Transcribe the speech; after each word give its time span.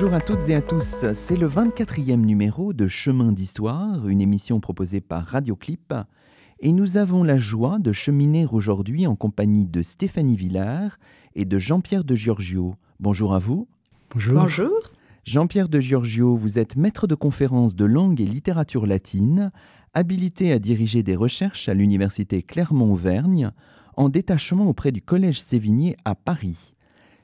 Bonjour 0.00 0.14
à 0.14 0.20
toutes 0.20 0.48
et 0.48 0.54
à 0.54 0.62
tous, 0.62 1.06
c'est 1.12 1.36
le 1.36 1.48
24e 1.48 2.24
numéro 2.24 2.72
de 2.72 2.86
Chemin 2.86 3.32
d'Histoire, 3.32 4.06
une 4.06 4.20
émission 4.20 4.60
proposée 4.60 5.00
par 5.00 5.26
Radioclip, 5.26 5.92
et 6.60 6.70
nous 6.70 6.98
avons 6.98 7.24
la 7.24 7.36
joie 7.36 7.80
de 7.80 7.92
cheminer 7.92 8.46
aujourd'hui 8.46 9.08
en 9.08 9.16
compagnie 9.16 9.66
de 9.66 9.82
Stéphanie 9.82 10.36
Villard 10.36 11.00
et 11.34 11.44
de 11.44 11.58
Jean-Pierre 11.58 12.04
de 12.04 12.14
Giorgio. 12.14 12.76
Bonjour 13.00 13.34
à 13.34 13.40
vous. 13.40 13.66
Bonjour. 14.14 14.34
Bonjour. 14.34 14.92
Jean-Pierre 15.24 15.68
de 15.68 15.80
Giorgio, 15.80 16.36
vous 16.36 16.60
êtes 16.60 16.76
maître 16.76 17.08
de 17.08 17.16
conférences 17.16 17.74
de 17.74 17.84
langue 17.84 18.20
et 18.20 18.26
littérature 18.26 18.86
latine, 18.86 19.50
habilité 19.94 20.52
à 20.52 20.60
diriger 20.60 21.02
des 21.02 21.16
recherches 21.16 21.68
à 21.68 21.74
l'université 21.74 22.44
Clermont-Auvergne, 22.44 23.50
en 23.96 24.08
détachement 24.08 24.68
auprès 24.68 24.92
du 24.92 25.02
Collège 25.02 25.40
Sévigné 25.40 25.96
à 26.04 26.14
Paris. 26.14 26.76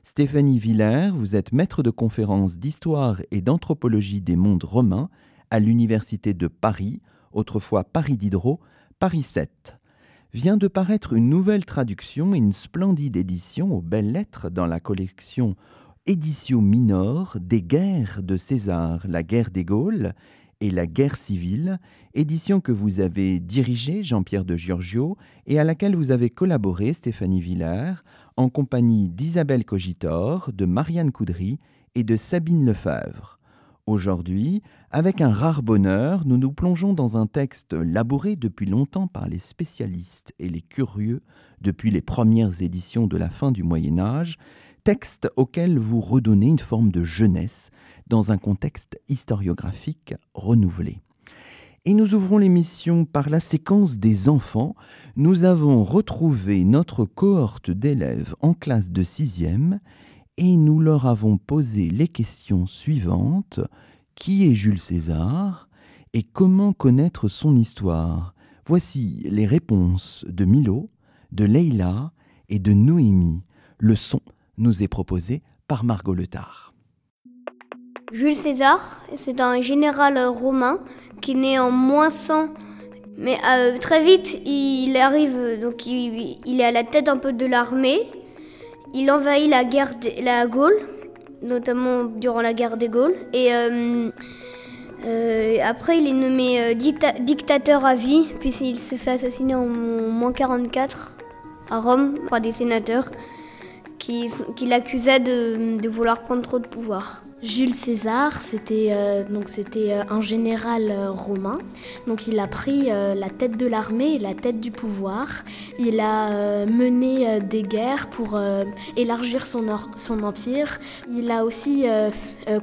Stéphanie 0.07 0.59
Villers, 0.59 1.09
vous 1.15 1.35
êtes 1.35 1.53
maître 1.53 1.83
de 1.83 1.89
conférences 1.89 2.59
d'histoire 2.59 3.23
et 3.31 3.41
d'anthropologie 3.41 4.21
des 4.21 4.37
mondes 4.37 4.63
romains 4.63 5.09
à 5.51 5.61
l'Université 5.61 6.35
de 6.35 6.47
Paris, 6.47 7.01
autrefois 7.33 7.85
Paris 7.85 8.19
Diderot, 8.19 8.61
Paris 8.99 9.23
7. 9.23 9.79
Vient 10.35 10.59
de 10.59 10.69
paraître 10.69 11.15
une 11.15 11.31
nouvelle 11.31 11.65
traduction 11.65 12.35
une 12.35 12.53
splendide 12.53 13.17
édition 13.17 13.73
aux 13.73 13.81
belles 13.81 14.13
lettres 14.13 14.51
dans 14.51 14.67
la 14.67 14.79
collection 14.79 15.57
Édition 16.05 16.61
Minor 16.61 17.39
des 17.41 17.63
guerres 17.63 18.23
de 18.23 18.37
César, 18.37 19.07
la 19.09 19.23
guerre 19.23 19.51
des 19.51 19.65
Gaules 19.65 20.13
et 20.61 20.71
la 20.71 20.87
guerre 20.87 21.17
civile, 21.17 21.81
édition 22.13 22.61
que 22.61 22.73
vous 22.73 23.01
avez 23.01 23.41
dirigée, 23.41 24.03
Jean-Pierre 24.03 24.45
de 24.45 24.59
Giorgio, 24.59 25.17
et 25.47 25.59
à 25.59 25.65
laquelle 25.65 25.97
vous 25.97 26.11
avez 26.11 26.29
collaboré, 26.29 26.93
Stéphanie 26.93 27.41
Villers, 27.41 27.95
en 28.37 28.49
compagnie 28.49 29.09
d'Isabelle 29.09 29.65
Cogitor, 29.65 30.51
de 30.53 30.65
Marianne 30.65 31.13
Coudry 31.13 31.61
et 31.95 32.03
de 32.03 32.17
Sabine 32.17 32.67
Lefebvre. 32.67 33.39
Aujourd'hui, 33.87 34.63
avec 34.91 35.21
un 35.21 35.31
rare 35.31 35.63
bonheur, 35.63 36.27
nous 36.27 36.39
nous 36.39 36.53
plongeons 36.53 36.95
dans 36.95 37.17
un 37.17 37.27
texte 37.27 37.75
labouré 37.75 38.35
depuis 38.35 38.67
longtemps 38.67 39.07
par 39.07 39.29
les 39.29 39.39
spécialistes 39.39 40.33
et 40.39 40.49
les 40.49 40.63
curieux 40.63 41.23
depuis 41.61 41.91
les 41.91 42.01
premières 42.01 42.63
éditions 42.63 43.07
de 43.07 43.17
la 43.17 43.29
fin 43.29 43.53
du 43.53 43.63
Moyen 43.63 43.99
Âge, 43.99 44.37
texte 44.83 45.29
auquel 45.37 45.79
vous 45.79 46.01
redonnez 46.01 46.47
une 46.47 46.59
forme 46.59 46.91
de 46.91 47.05
jeunesse 47.05 47.71
dans 48.07 48.33
un 48.33 48.39
contexte 48.39 48.99
historiographique 49.09 50.15
renouvelé. 50.35 51.01
Et 51.87 51.93
nous 51.93 52.15
ouvrons 52.15 52.39
l'émission 52.39 53.05
par 53.05 53.29
la 53.29 53.41
séquence 53.41 53.99
des 53.99 54.31
enfants. 54.31 54.75
Nous 55.17 55.45
avons 55.45 55.85
retrouvé 55.85 56.65
notre 56.65 57.05
cohorte 57.05 57.71
d'élèves 57.71 58.35
en 58.41 58.55
classe 58.55 58.91
de 58.91 59.03
sixième 59.03 59.81
et 60.39 60.57
nous 60.57 60.81
leur 60.81 61.07
avons 61.07 61.37
posé 61.37 61.91
les 61.91 62.09
questions 62.09 62.67
suivantes. 62.67 63.61
Qui 64.15 64.47
est 64.47 64.55
Jules 64.55 64.81
César 64.81 65.69
et 66.15 66.23
comment 66.23 66.73
connaître 66.73 67.29
son 67.29 67.55
histoire? 67.55 68.35
Voici 68.67 69.21
les 69.29 69.45
réponses 69.45 70.25
de 70.27 70.47
Milo, 70.47 70.87
de 71.33 71.45
Leïla 71.45 72.13
et 72.49 72.61
de 72.61 72.73
Noémie. 72.73 73.43
Le 73.79 73.95
son 73.95 74.21
nous 74.57 74.83
est 74.83 74.89
proposé 74.89 75.43
par 75.69 75.85
Margot 75.85 76.15
Letard. 76.15 76.74
Jules 78.15 78.37
César, 78.37 79.01
c'est 79.17 79.41
un 79.41 79.61
général 79.61 80.17
romain 80.29 80.79
qui 81.21 81.35
né 81.35 81.59
en 81.59 81.73
moins 81.73 82.11
100. 82.11 82.47
Mais 83.19 83.37
euh, 83.45 83.77
très 83.79 84.05
vite, 84.05 84.39
il 84.47 84.97
arrive, 84.97 85.59
donc 85.61 85.85
il, 85.85 86.39
il, 86.47 86.61
est 86.61 86.65
à 86.65 86.71
la 86.71 86.85
tête 86.85 87.09
un 87.09 87.17
peu 87.17 87.33
de 87.33 87.45
l'armée. 87.45 88.09
Il 88.95 89.11
envahit 89.11 89.51
la 89.51 89.65
guerre 89.65 89.97
de 89.99 90.25
la 90.25 90.47
Gaule, 90.47 90.77
notamment 91.43 92.05
durant 92.05 92.41
la 92.41 92.53
guerre 92.53 92.77
des 92.77 92.89
Gaules. 92.89 93.17
Et 93.33 93.53
euh, 93.53 94.11
euh, 95.07 95.59
après, 95.65 95.99
il 95.99 96.07
est 96.07 96.13
nommé 96.13 96.77
dictateur 96.77 97.85
à 97.85 97.97
vie, 97.97 98.27
puisqu'il 98.39 98.79
se 98.79 98.95
fait 98.95 99.11
assassiner 99.11 99.57
en 99.57 99.67
moins 99.67 100.33
44 100.33 101.17
à 101.69 101.81
Rome 101.81 102.15
par 102.31 102.41
des 102.41 102.53
sénateurs 102.53 103.11
qui, 103.99 104.31
l'accusaient 104.65 105.19
de 105.19 105.89
vouloir 105.89 106.23
prendre 106.23 106.43
trop 106.43 106.61
de 106.61 106.69
pouvoir. 106.69 107.21
Jules 107.43 107.75
César, 107.75 108.43
c'était 108.43 108.89
euh, 108.93 109.23
donc 109.25 109.51
euh, 109.77 110.03
un 110.09 110.21
général 110.23 110.91
euh, 110.91 111.11
romain. 111.11 111.59
Donc 112.07 112.27
il 112.27 112.39
a 112.39 112.47
pris 112.47 112.87
la 112.87 113.29
tête 113.29 113.57
de 113.57 113.67
l'armée 113.67 114.15
et 114.15 114.19
la 114.19 114.35
tête 114.35 114.61
du 114.61 114.71
pouvoir. 114.71 115.27
Il 115.79 116.01
a 116.01 116.65
mené 116.67 117.41
des 117.41 117.63
guerres 117.63 118.09
pour 118.09 118.39
élargir 118.97 119.47
son, 119.47 119.69
empire. 120.23 120.79
Il 121.11 121.31
a 121.31 121.45
aussi 121.45 121.87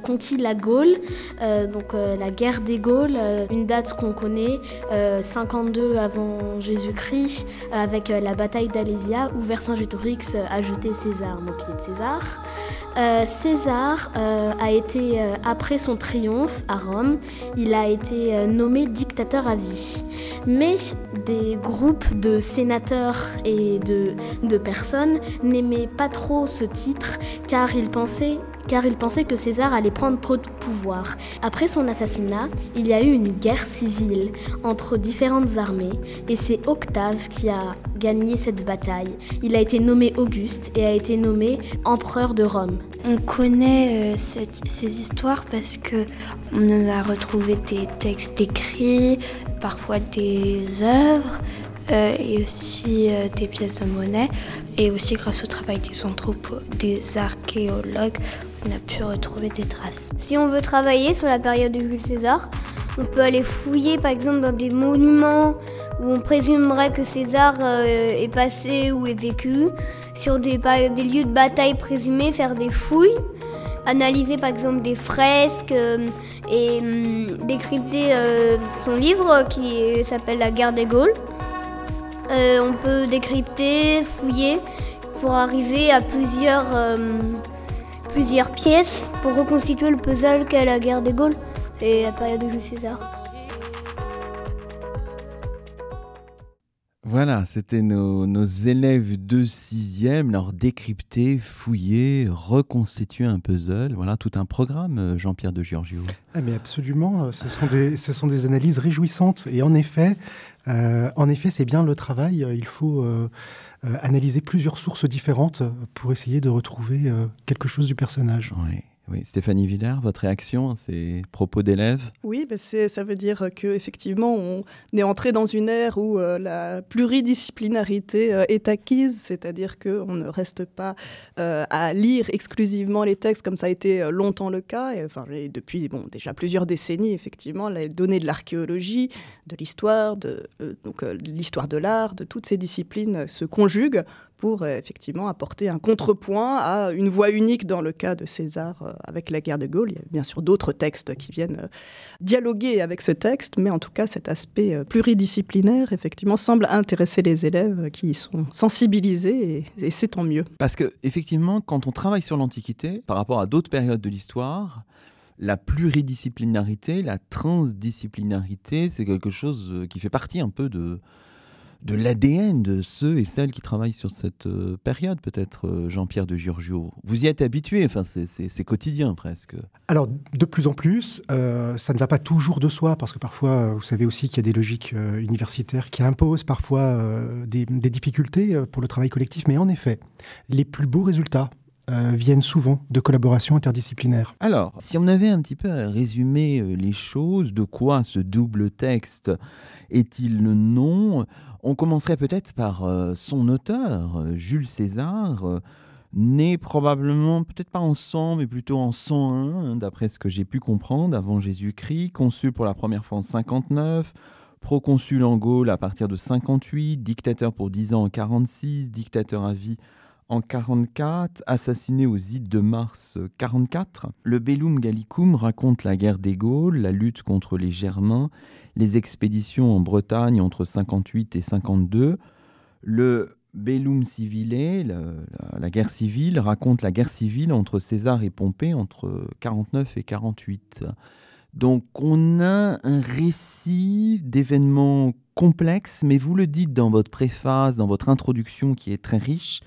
conquis 0.02 0.36
la 0.36 0.54
Gaule, 0.54 0.98
donc 1.40 1.92
la 1.92 2.30
guerre 2.30 2.60
des 2.60 2.78
Gaules, 2.78 3.18
une 3.50 3.66
date 3.66 3.94
qu'on 3.94 4.12
connaît, 4.12 4.58
52 5.20 5.96
avant 5.96 6.60
Jésus-Christ, 6.60 7.46
avec 7.72 8.08
la 8.08 8.34
bataille 8.34 8.68
d'Alésia 8.68 9.30
où 9.36 9.40
Vercingétorix 9.40 10.36
a 10.50 10.62
jeté 10.62 10.92
César 10.92 11.38
au 11.40 11.52
pied 11.52 11.74
de 11.74 11.80
César. 11.80 12.42
César 13.26 14.10
a 14.62 14.70
été, 14.70 15.20
euh, 15.20 15.34
après 15.44 15.78
son 15.78 15.96
triomphe 15.96 16.62
à 16.68 16.76
Rome, 16.76 17.18
il 17.56 17.74
a 17.74 17.88
été 17.88 18.34
euh, 18.34 18.46
nommé 18.46 18.86
dictateur 18.86 19.48
à 19.48 19.54
vie. 19.54 20.04
Mais 20.46 20.76
des 21.26 21.58
groupes 21.62 22.18
de 22.18 22.40
sénateurs 22.40 23.26
et 23.44 23.78
de 23.78 24.58
personnes 24.58 25.20
n'aimaient 25.42 25.88
pas 25.88 26.08
trop 26.08 26.46
ce 26.46 26.64
titre 26.64 27.18
car 27.48 27.74
ils 27.74 27.90
pensaient 27.90 28.38
car 28.72 28.86
il 28.86 28.96
pensait 28.96 29.24
que 29.24 29.36
César 29.36 29.74
allait 29.74 29.90
prendre 29.90 30.18
trop 30.18 30.38
de 30.38 30.48
pouvoir. 30.58 31.18
Après 31.42 31.68
son 31.68 31.88
assassinat, 31.88 32.48
il 32.74 32.88
y 32.88 32.94
a 32.94 33.02
eu 33.02 33.12
une 33.12 33.28
guerre 33.28 33.66
civile 33.66 34.32
entre 34.64 34.96
différentes 34.96 35.58
armées 35.58 36.00
et 36.26 36.36
c'est 36.36 36.66
Octave 36.66 37.28
qui 37.28 37.50
a 37.50 37.76
gagné 37.98 38.38
cette 38.38 38.64
bataille. 38.64 39.12
Il 39.42 39.54
a 39.56 39.60
été 39.60 39.78
nommé 39.78 40.14
Auguste 40.16 40.72
et 40.74 40.86
a 40.86 40.92
été 40.92 41.18
nommé 41.18 41.58
empereur 41.84 42.32
de 42.32 42.44
Rome. 42.44 42.78
On 43.04 43.18
connaît 43.18 44.14
euh, 44.14 44.16
ces 44.16 45.00
histoires 45.00 45.44
parce 45.50 45.76
que 45.76 46.06
on 46.56 46.88
a 46.88 47.02
retrouvé 47.02 47.56
des 47.68 47.86
textes 47.98 48.40
écrits, 48.40 49.18
parfois 49.60 49.98
des 49.98 50.82
œuvres 50.82 51.40
euh, 51.92 52.14
et 52.18 52.42
aussi 52.42 53.08
euh, 53.10 53.28
des 53.36 53.46
pièces 53.46 53.80
de 53.80 53.86
monnaie. 53.86 54.28
Et 54.78 54.90
aussi 54.90 55.14
grâce 55.14 55.44
au 55.44 55.46
travail 55.46 55.78
des 55.78 56.04
anthropologues, 56.06 56.62
des 56.78 57.18
archéologues, 57.18 58.16
on 58.66 58.70
a 58.70 58.78
pu 58.78 59.02
retrouver 59.02 59.48
des 59.50 59.64
traces. 59.64 60.08
Si 60.18 60.38
on 60.38 60.48
veut 60.48 60.62
travailler 60.62 61.14
sur 61.14 61.26
la 61.26 61.38
période 61.38 61.72
de 61.72 61.80
Jules 61.80 62.00
César, 62.06 62.48
on 62.98 63.04
peut 63.04 63.20
aller 63.20 63.42
fouiller 63.42 63.98
par 63.98 64.10
exemple 64.10 64.40
dans 64.40 64.52
des 64.52 64.70
monuments 64.70 65.54
où 66.02 66.12
on 66.12 66.20
présumerait 66.20 66.92
que 66.92 67.04
César 67.04 67.54
euh, 67.62 67.84
est 67.86 68.32
passé 68.32 68.92
ou 68.92 69.06
est 69.06 69.18
vécu, 69.18 69.66
sur 70.14 70.38
des, 70.38 70.56
lieux 70.56 71.24
de 71.24 71.32
bataille 71.32 71.74
présumés, 71.74 72.32
faire 72.32 72.54
des 72.54 72.70
fouilles, 72.70 73.16
analyser 73.86 74.36
par 74.36 74.50
exemple 74.50 74.80
des 74.80 74.94
fresques 74.94 75.72
et 76.50 76.78
euh, 76.82 77.26
décrypter 77.44 78.14
son 78.84 78.94
livre 78.94 79.46
qui 79.48 80.04
s'appelle 80.04 80.38
La 80.38 80.50
guerre 80.50 80.72
des 80.72 80.86
Gaules. 80.86 81.12
Euh, 82.32 82.60
on 82.60 82.72
peut 82.72 83.06
décrypter, 83.06 84.02
fouiller 84.04 84.58
pour 85.20 85.32
arriver 85.32 85.90
à 85.90 86.00
plusieurs, 86.00 86.74
euh, 86.74 86.96
plusieurs 88.12 88.50
pièces 88.52 89.06
pour 89.22 89.36
reconstituer 89.36 89.90
le 89.90 89.98
puzzle 89.98 90.46
qu'est 90.48 90.64
la 90.64 90.78
guerre 90.78 91.02
des 91.02 91.12
Gaules 91.12 91.34
et 91.80 92.04
la 92.04 92.12
période 92.12 92.40
de 92.40 92.48
Jules 92.48 92.64
César. 92.64 93.21
Voilà, 97.04 97.44
c'était 97.46 97.82
nos, 97.82 98.28
nos, 98.28 98.44
élèves 98.44 99.26
de 99.26 99.44
sixième, 99.44 100.30
leur 100.30 100.52
décrypter, 100.52 101.38
fouiller, 101.40 102.28
reconstituer 102.30 103.24
un 103.24 103.40
puzzle. 103.40 103.92
Voilà, 103.94 104.16
tout 104.16 104.30
un 104.36 104.44
programme, 104.44 104.98
euh, 104.98 105.18
Jean-Pierre 105.18 105.52
de 105.52 105.64
Giorgio. 105.64 106.00
Ah 106.34 106.40
mais 106.40 106.54
absolument, 106.54 107.32
ce 107.32 107.48
sont, 107.48 107.66
des, 107.66 107.96
ce 107.96 108.12
sont 108.12 108.28
des 108.28 108.46
analyses 108.46 108.78
réjouissantes. 108.78 109.48
Et 109.50 109.62
en 109.62 109.74
effet, 109.74 110.16
euh, 110.68 111.10
en 111.16 111.28
effet, 111.28 111.50
c'est 111.50 111.64
bien 111.64 111.82
le 111.82 111.96
travail. 111.96 112.46
Il 112.54 112.66
faut 112.66 113.02
euh, 113.02 113.28
analyser 113.82 114.40
plusieurs 114.40 114.78
sources 114.78 115.04
différentes 115.04 115.64
pour 115.94 116.12
essayer 116.12 116.40
de 116.40 116.48
retrouver 116.48 117.12
quelque 117.46 117.66
chose 117.66 117.88
du 117.88 117.96
personnage. 117.96 118.54
Oui. 118.64 118.78
Oui, 119.12 119.26
Stéphanie 119.26 119.66
Villard, 119.66 120.00
votre 120.00 120.22
réaction 120.22 120.70
à 120.70 120.76
ces 120.76 121.20
propos 121.32 121.62
d'élèves? 121.62 122.12
Oui, 122.22 122.46
ben 122.48 122.56
ça 122.56 123.04
veut 123.04 123.14
dire 123.14 123.50
qu'effectivement, 123.54 124.34
on 124.34 124.64
est 124.96 125.02
entré 125.02 125.32
dans 125.32 125.44
une 125.44 125.68
ère 125.68 125.98
où 125.98 126.18
euh, 126.18 126.38
la 126.38 126.80
pluridisciplinarité 126.80 128.32
euh, 128.32 128.44
est 128.48 128.68
acquise, 128.68 129.20
c'est-à-dire 129.20 129.78
qu'on 129.78 130.14
ne 130.14 130.26
reste 130.26 130.64
pas 130.64 130.94
euh, 131.38 131.66
à 131.68 131.92
lire 131.92 132.30
exclusivement 132.32 133.04
les 133.04 133.16
textes 133.16 133.44
comme 133.44 133.58
ça 133.58 133.66
a 133.66 133.68
été 133.68 134.10
longtemps 134.10 134.48
le 134.48 134.62
cas, 134.62 134.94
et, 134.94 135.04
enfin, 135.04 135.26
depuis 135.28 135.90
déjà 136.10 136.32
plusieurs 136.32 136.64
décennies, 136.64 137.12
effectivement, 137.12 137.68
les 137.68 137.90
données 137.90 138.18
de 138.18 138.26
l'archéologie, 138.26 139.10
de 139.46 139.56
l'histoire, 139.56 140.16
de, 140.16 140.48
l'histoire 141.26 141.68
de 141.68 141.76
l'art, 141.76 142.14
de 142.14 142.24
toutes 142.24 142.46
ces 142.46 142.56
disciplines 142.56 143.28
se 143.28 143.44
conjuguent 143.44 144.04
pour 144.42 144.64
euh, 144.64 144.76
effectivement 144.76 145.28
apporter 145.28 145.68
un 145.68 145.78
contrepoint 145.78 146.56
à 146.56 146.90
une 146.90 147.08
voix 147.08 147.30
unique 147.30 147.64
dans 147.64 147.80
le 147.80 147.92
cas 147.92 148.16
de 148.16 148.24
César 148.24 148.74
euh, 148.82 148.92
avec 149.04 149.30
la 149.30 149.40
guerre 149.40 149.56
de 149.56 149.68
Gaulle. 149.68 149.90
Il 149.90 149.94
y 149.94 149.98
a 150.00 150.04
bien 150.10 150.24
sûr 150.24 150.42
d'autres 150.42 150.72
textes 150.72 151.14
qui 151.14 151.30
viennent 151.30 151.60
euh, 151.62 151.68
dialoguer 152.20 152.80
avec 152.80 153.02
ce 153.02 153.12
texte, 153.12 153.56
mais 153.56 153.70
en 153.70 153.78
tout 153.78 153.92
cas 153.92 154.08
cet 154.08 154.28
aspect 154.28 154.84
pluridisciplinaire 154.86 155.92
effectivement 155.92 156.36
semble 156.36 156.66
intéresser 156.68 157.22
les 157.22 157.46
élèves 157.46 157.88
qui 157.92 158.08
y 158.08 158.14
sont 158.14 158.46
sensibilisés 158.50 159.64
et, 159.78 159.86
et 159.86 159.90
c'est 159.92 160.08
tant 160.08 160.24
mieux. 160.24 160.42
Parce 160.58 160.74
que 160.74 160.92
effectivement, 161.04 161.60
quand 161.60 161.86
on 161.86 161.92
travaille 161.92 162.22
sur 162.22 162.36
l'Antiquité, 162.36 163.00
par 163.06 163.18
rapport 163.18 163.38
à 163.38 163.46
d'autres 163.46 163.70
périodes 163.70 164.00
de 164.00 164.10
l'histoire, 164.10 164.82
la 165.38 165.56
pluridisciplinarité, 165.56 167.02
la 167.02 167.18
transdisciplinarité, 167.18 168.90
c'est 168.90 169.04
quelque 169.04 169.30
chose 169.30 169.86
qui 169.88 170.00
fait 170.00 170.10
partie 170.10 170.40
un 170.40 170.50
peu 170.50 170.68
de, 170.68 170.98
de 171.84 171.94
l'ADN 171.94 172.62
de 172.62 172.80
ceux 172.82 173.18
et 173.18 173.24
celles 173.24 173.50
qui 173.50 173.60
travaillent 173.60 173.92
sur 173.92 174.10
cette 174.10 174.46
euh, 174.46 174.76
période, 174.82 175.20
peut-être 175.20 175.66
euh, 175.66 175.88
Jean-Pierre 175.88 176.26
de 176.26 176.36
Giorgio. 176.36 176.92
Vous 177.02 177.24
y 177.24 177.26
êtes 177.26 177.42
habitué, 177.42 177.84
enfin, 177.84 178.04
c'est 178.04 178.64
quotidien 178.64 179.14
presque. 179.14 179.56
Alors, 179.88 180.06
de 180.06 180.44
plus 180.44 180.66
en 180.66 180.74
plus, 180.74 181.22
euh, 181.30 181.76
ça 181.76 181.92
ne 181.92 181.98
va 181.98 182.06
pas 182.06 182.18
toujours 182.18 182.60
de 182.60 182.68
soi, 182.68 182.96
parce 182.96 183.12
que 183.12 183.18
parfois, 183.18 183.74
vous 183.74 183.82
savez 183.82 184.06
aussi 184.06 184.28
qu'il 184.28 184.38
y 184.38 184.40
a 184.40 184.44
des 184.44 184.52
logiques 184.52 184.92
universitaires 184.92 185.90
qui 185.90 186.02
imposent 186.02 186.44
parfois 186.44 186.98
des, 187.46 187.66
difficultés 187.66 188.60
pour 188.70 188.80
le 188.80 188.88
travail 188.88 189.10
collectif, 189.10 189.44
mais 189.48 189.58
en 189.58 189.68
effet, 189.68 189.98
les 190.48 190.64
plus 190.64 190.86
beaux 190.86 191.02
résultats 191.02 191.50
viennent 191.88 192.42
souvent 192.42 192.80
de 192.90 193.00
collaborations 193.00 193.56
interdisciplinaires. 193.56 194.34
Alors, 194.40 194.72
si 194.78 194.96
on 194.96 195.06
avait 195.08 195.28
un 195.28 195.42
petit 195.42 195.56
peu 195.56 195.70
à 195.70 195.90
résumer 195.90 196.62
les 196.76 196.92
choses, 196.92 197.52
de 197.52 197.64
quoi 197.64 198.04
ce 198.04 198.20
double 198.20 198.70
texte 198.70 199.30
est-il 199.92 200.42
le 200.42 200.54
nom? 200.54 201.26
On 201.62 201.74
commencerait 201.74 202.16
peut-être 202.16 202.52
par 202.54 202.84
euh, 202.84 203.14
son 203.14 203.48
auteur, 203.48 204.16
euh, 204.16 204.34
Jules 204.34 204.66
César, 204.66 205.44
euh, 205.44 205.60
né 206.12 206.58
probablement, 206.58 207.44
peut-être 207.44 207.70
pas 207.70 207.78
en 207.78 207.94
100, 207.94 208.36
mais 208.36 208.46
plutôt 208.46 208.78
en 208.78 208.90
101, 208.90 209.30
hein, 209.30 209.76
d'après 209.76 210.08
ce 210.08 210.18
que 210.18 210.28
j'ai 210.28 210.44
pu 210.44 210.58
comprendre, 210.58 211.16
avant 211.16 211.40
Jésus-Christ, 211.40 212.10
consul 212.12 212.52
pour 212.52 212.64
la 212.64 212.74
première 212.74 213.04
fois 213.04 213.18
en 213.18 213.22
59, 213.22 214.12
proconsul 214.60 215.24
en 215.24 215.36
Gaule 215.36 215.70
à 215.70 215.76
partir 215.76 216.08
de 216.08 216.16
58, 216.16 216.98
dictateur 216.98 217.52
pour 217.52 217.70
10 217.70 217.94
ans 217.94 218.04
en 218.04 218.08
46, 218.10 218.90
dictateur 218.90 219.44
à 219.44 219.54
vie 219.54 219.76
en 220.32 220.40
44, 220.40 221.42
assassiné 221.46 222.06
aux 222.06 222.16
ides 222.16 222.48
de 222.48 222.60
mars 222.60 223.18
44. 223.38 224.08
Le 224.22 224.38
Bellum 224.38 224.80
Gallicum 224.80 225.34
raconte 225.34 225.84
la 225.84 225.96
guerre 225.96 226.18
des 226.18 226.36
Gaules, 226.36 226.78
la 226.78 226.90
lutte 226.92 227.22
contre 227.22 227.58
les 227.58 227.70
Germains 227.70 228.30
les 228.76 228.96
expéditions 228.96 229.74
en 229.74 229.80
Bretagne 229.80 230.40
entre 230.40 230.64
58 230.64 231.36
et 231.36 231.42
52. 231.42 232.18
Le 232.82 233.36
Bellum 233.54 234.02
Civile, 234.02 234.96
la, 235.58 235.70
guerre 235.70 235.90
civile, 235.90 236.38
raconte 236.38 236.82
la 236.82 236.90
guerre 236.90 237.10
civile 237.10 237.52
entre 237.52 237.78
César 237.78 238.22
et 238.22 238.30
Pompée 238.30 238.74
entre 238.74 239.28
49 239.40 239.96
et 239.98 240.02
48. 240.02 240.84
Donc 241.52 241.84
on 241.94 242.40
a 242.40 242.78
un 242.82 243.00
récit 243.00 244.20
d'événements 244.24 245.12
complexes, 245.34 246.02
mais 246.02 246.16
vous 246.16 246.34
le 246.34 246.46
dites 246.46 246.72
dans 246.72 246.88
votre 246.88 247.10
préface, 247.10 247.76
dans 247.76 247.86
votre 247.86 248.08
introduction 248.08 248.74
qui 248.74 248.90
est 248.92 249.02
très 249.02 249.18
riche, 249.18 249.60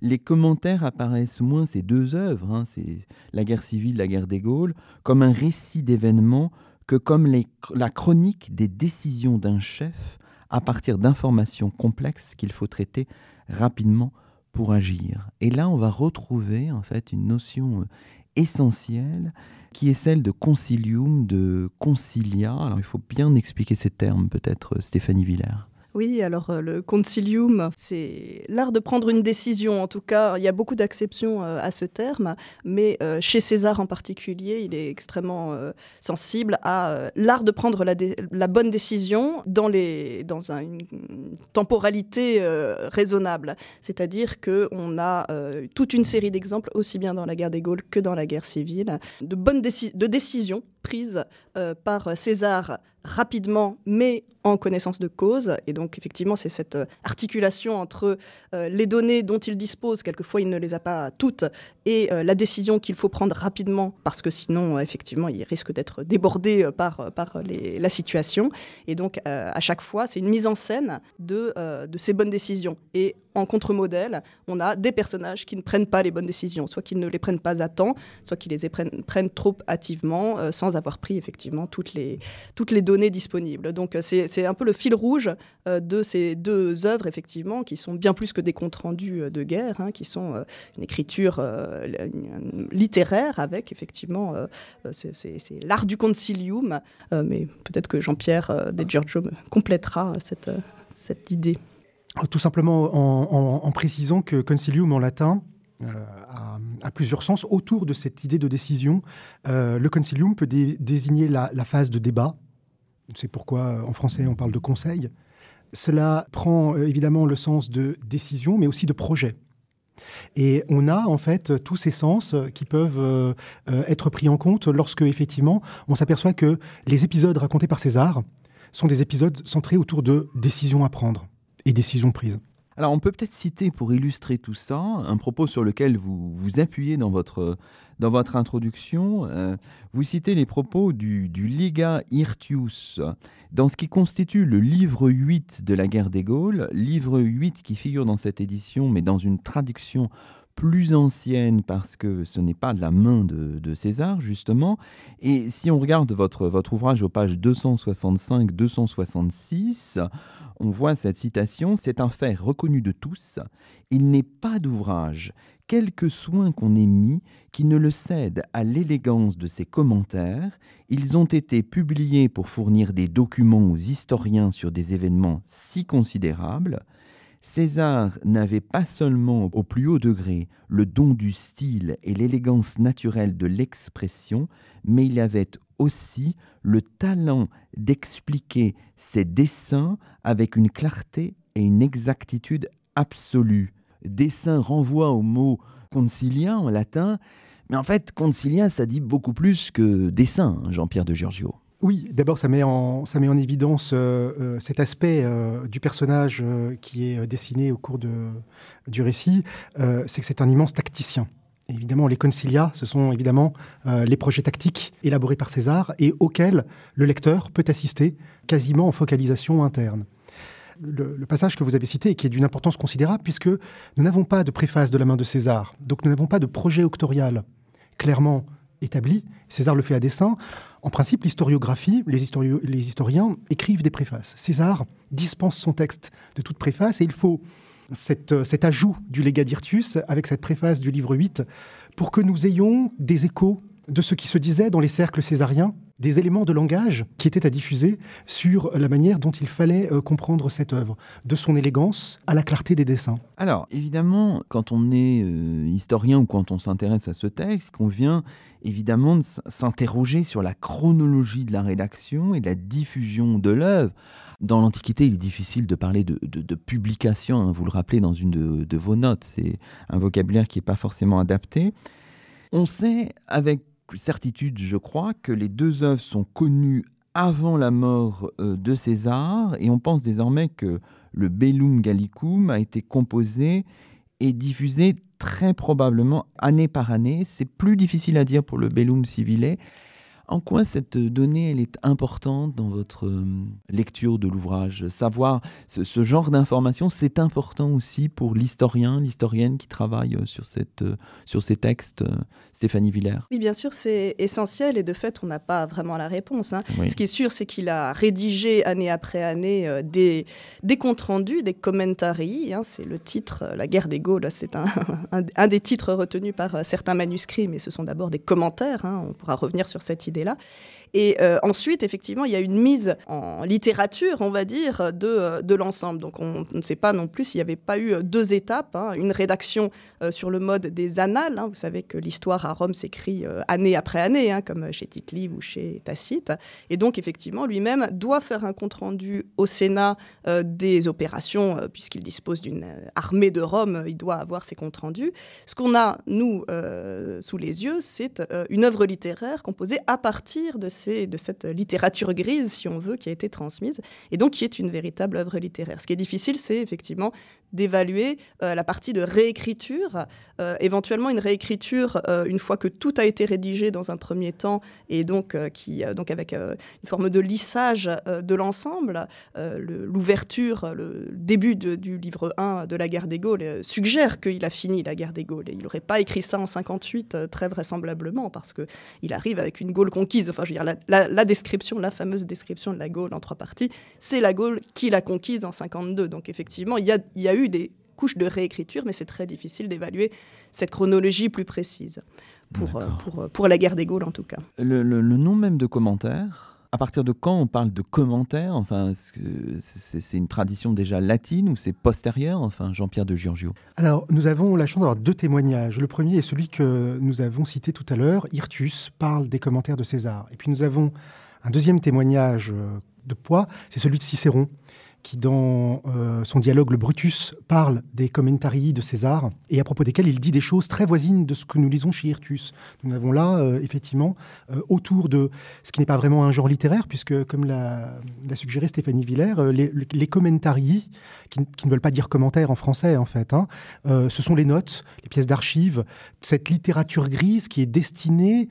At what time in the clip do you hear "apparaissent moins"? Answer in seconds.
0.84-1.66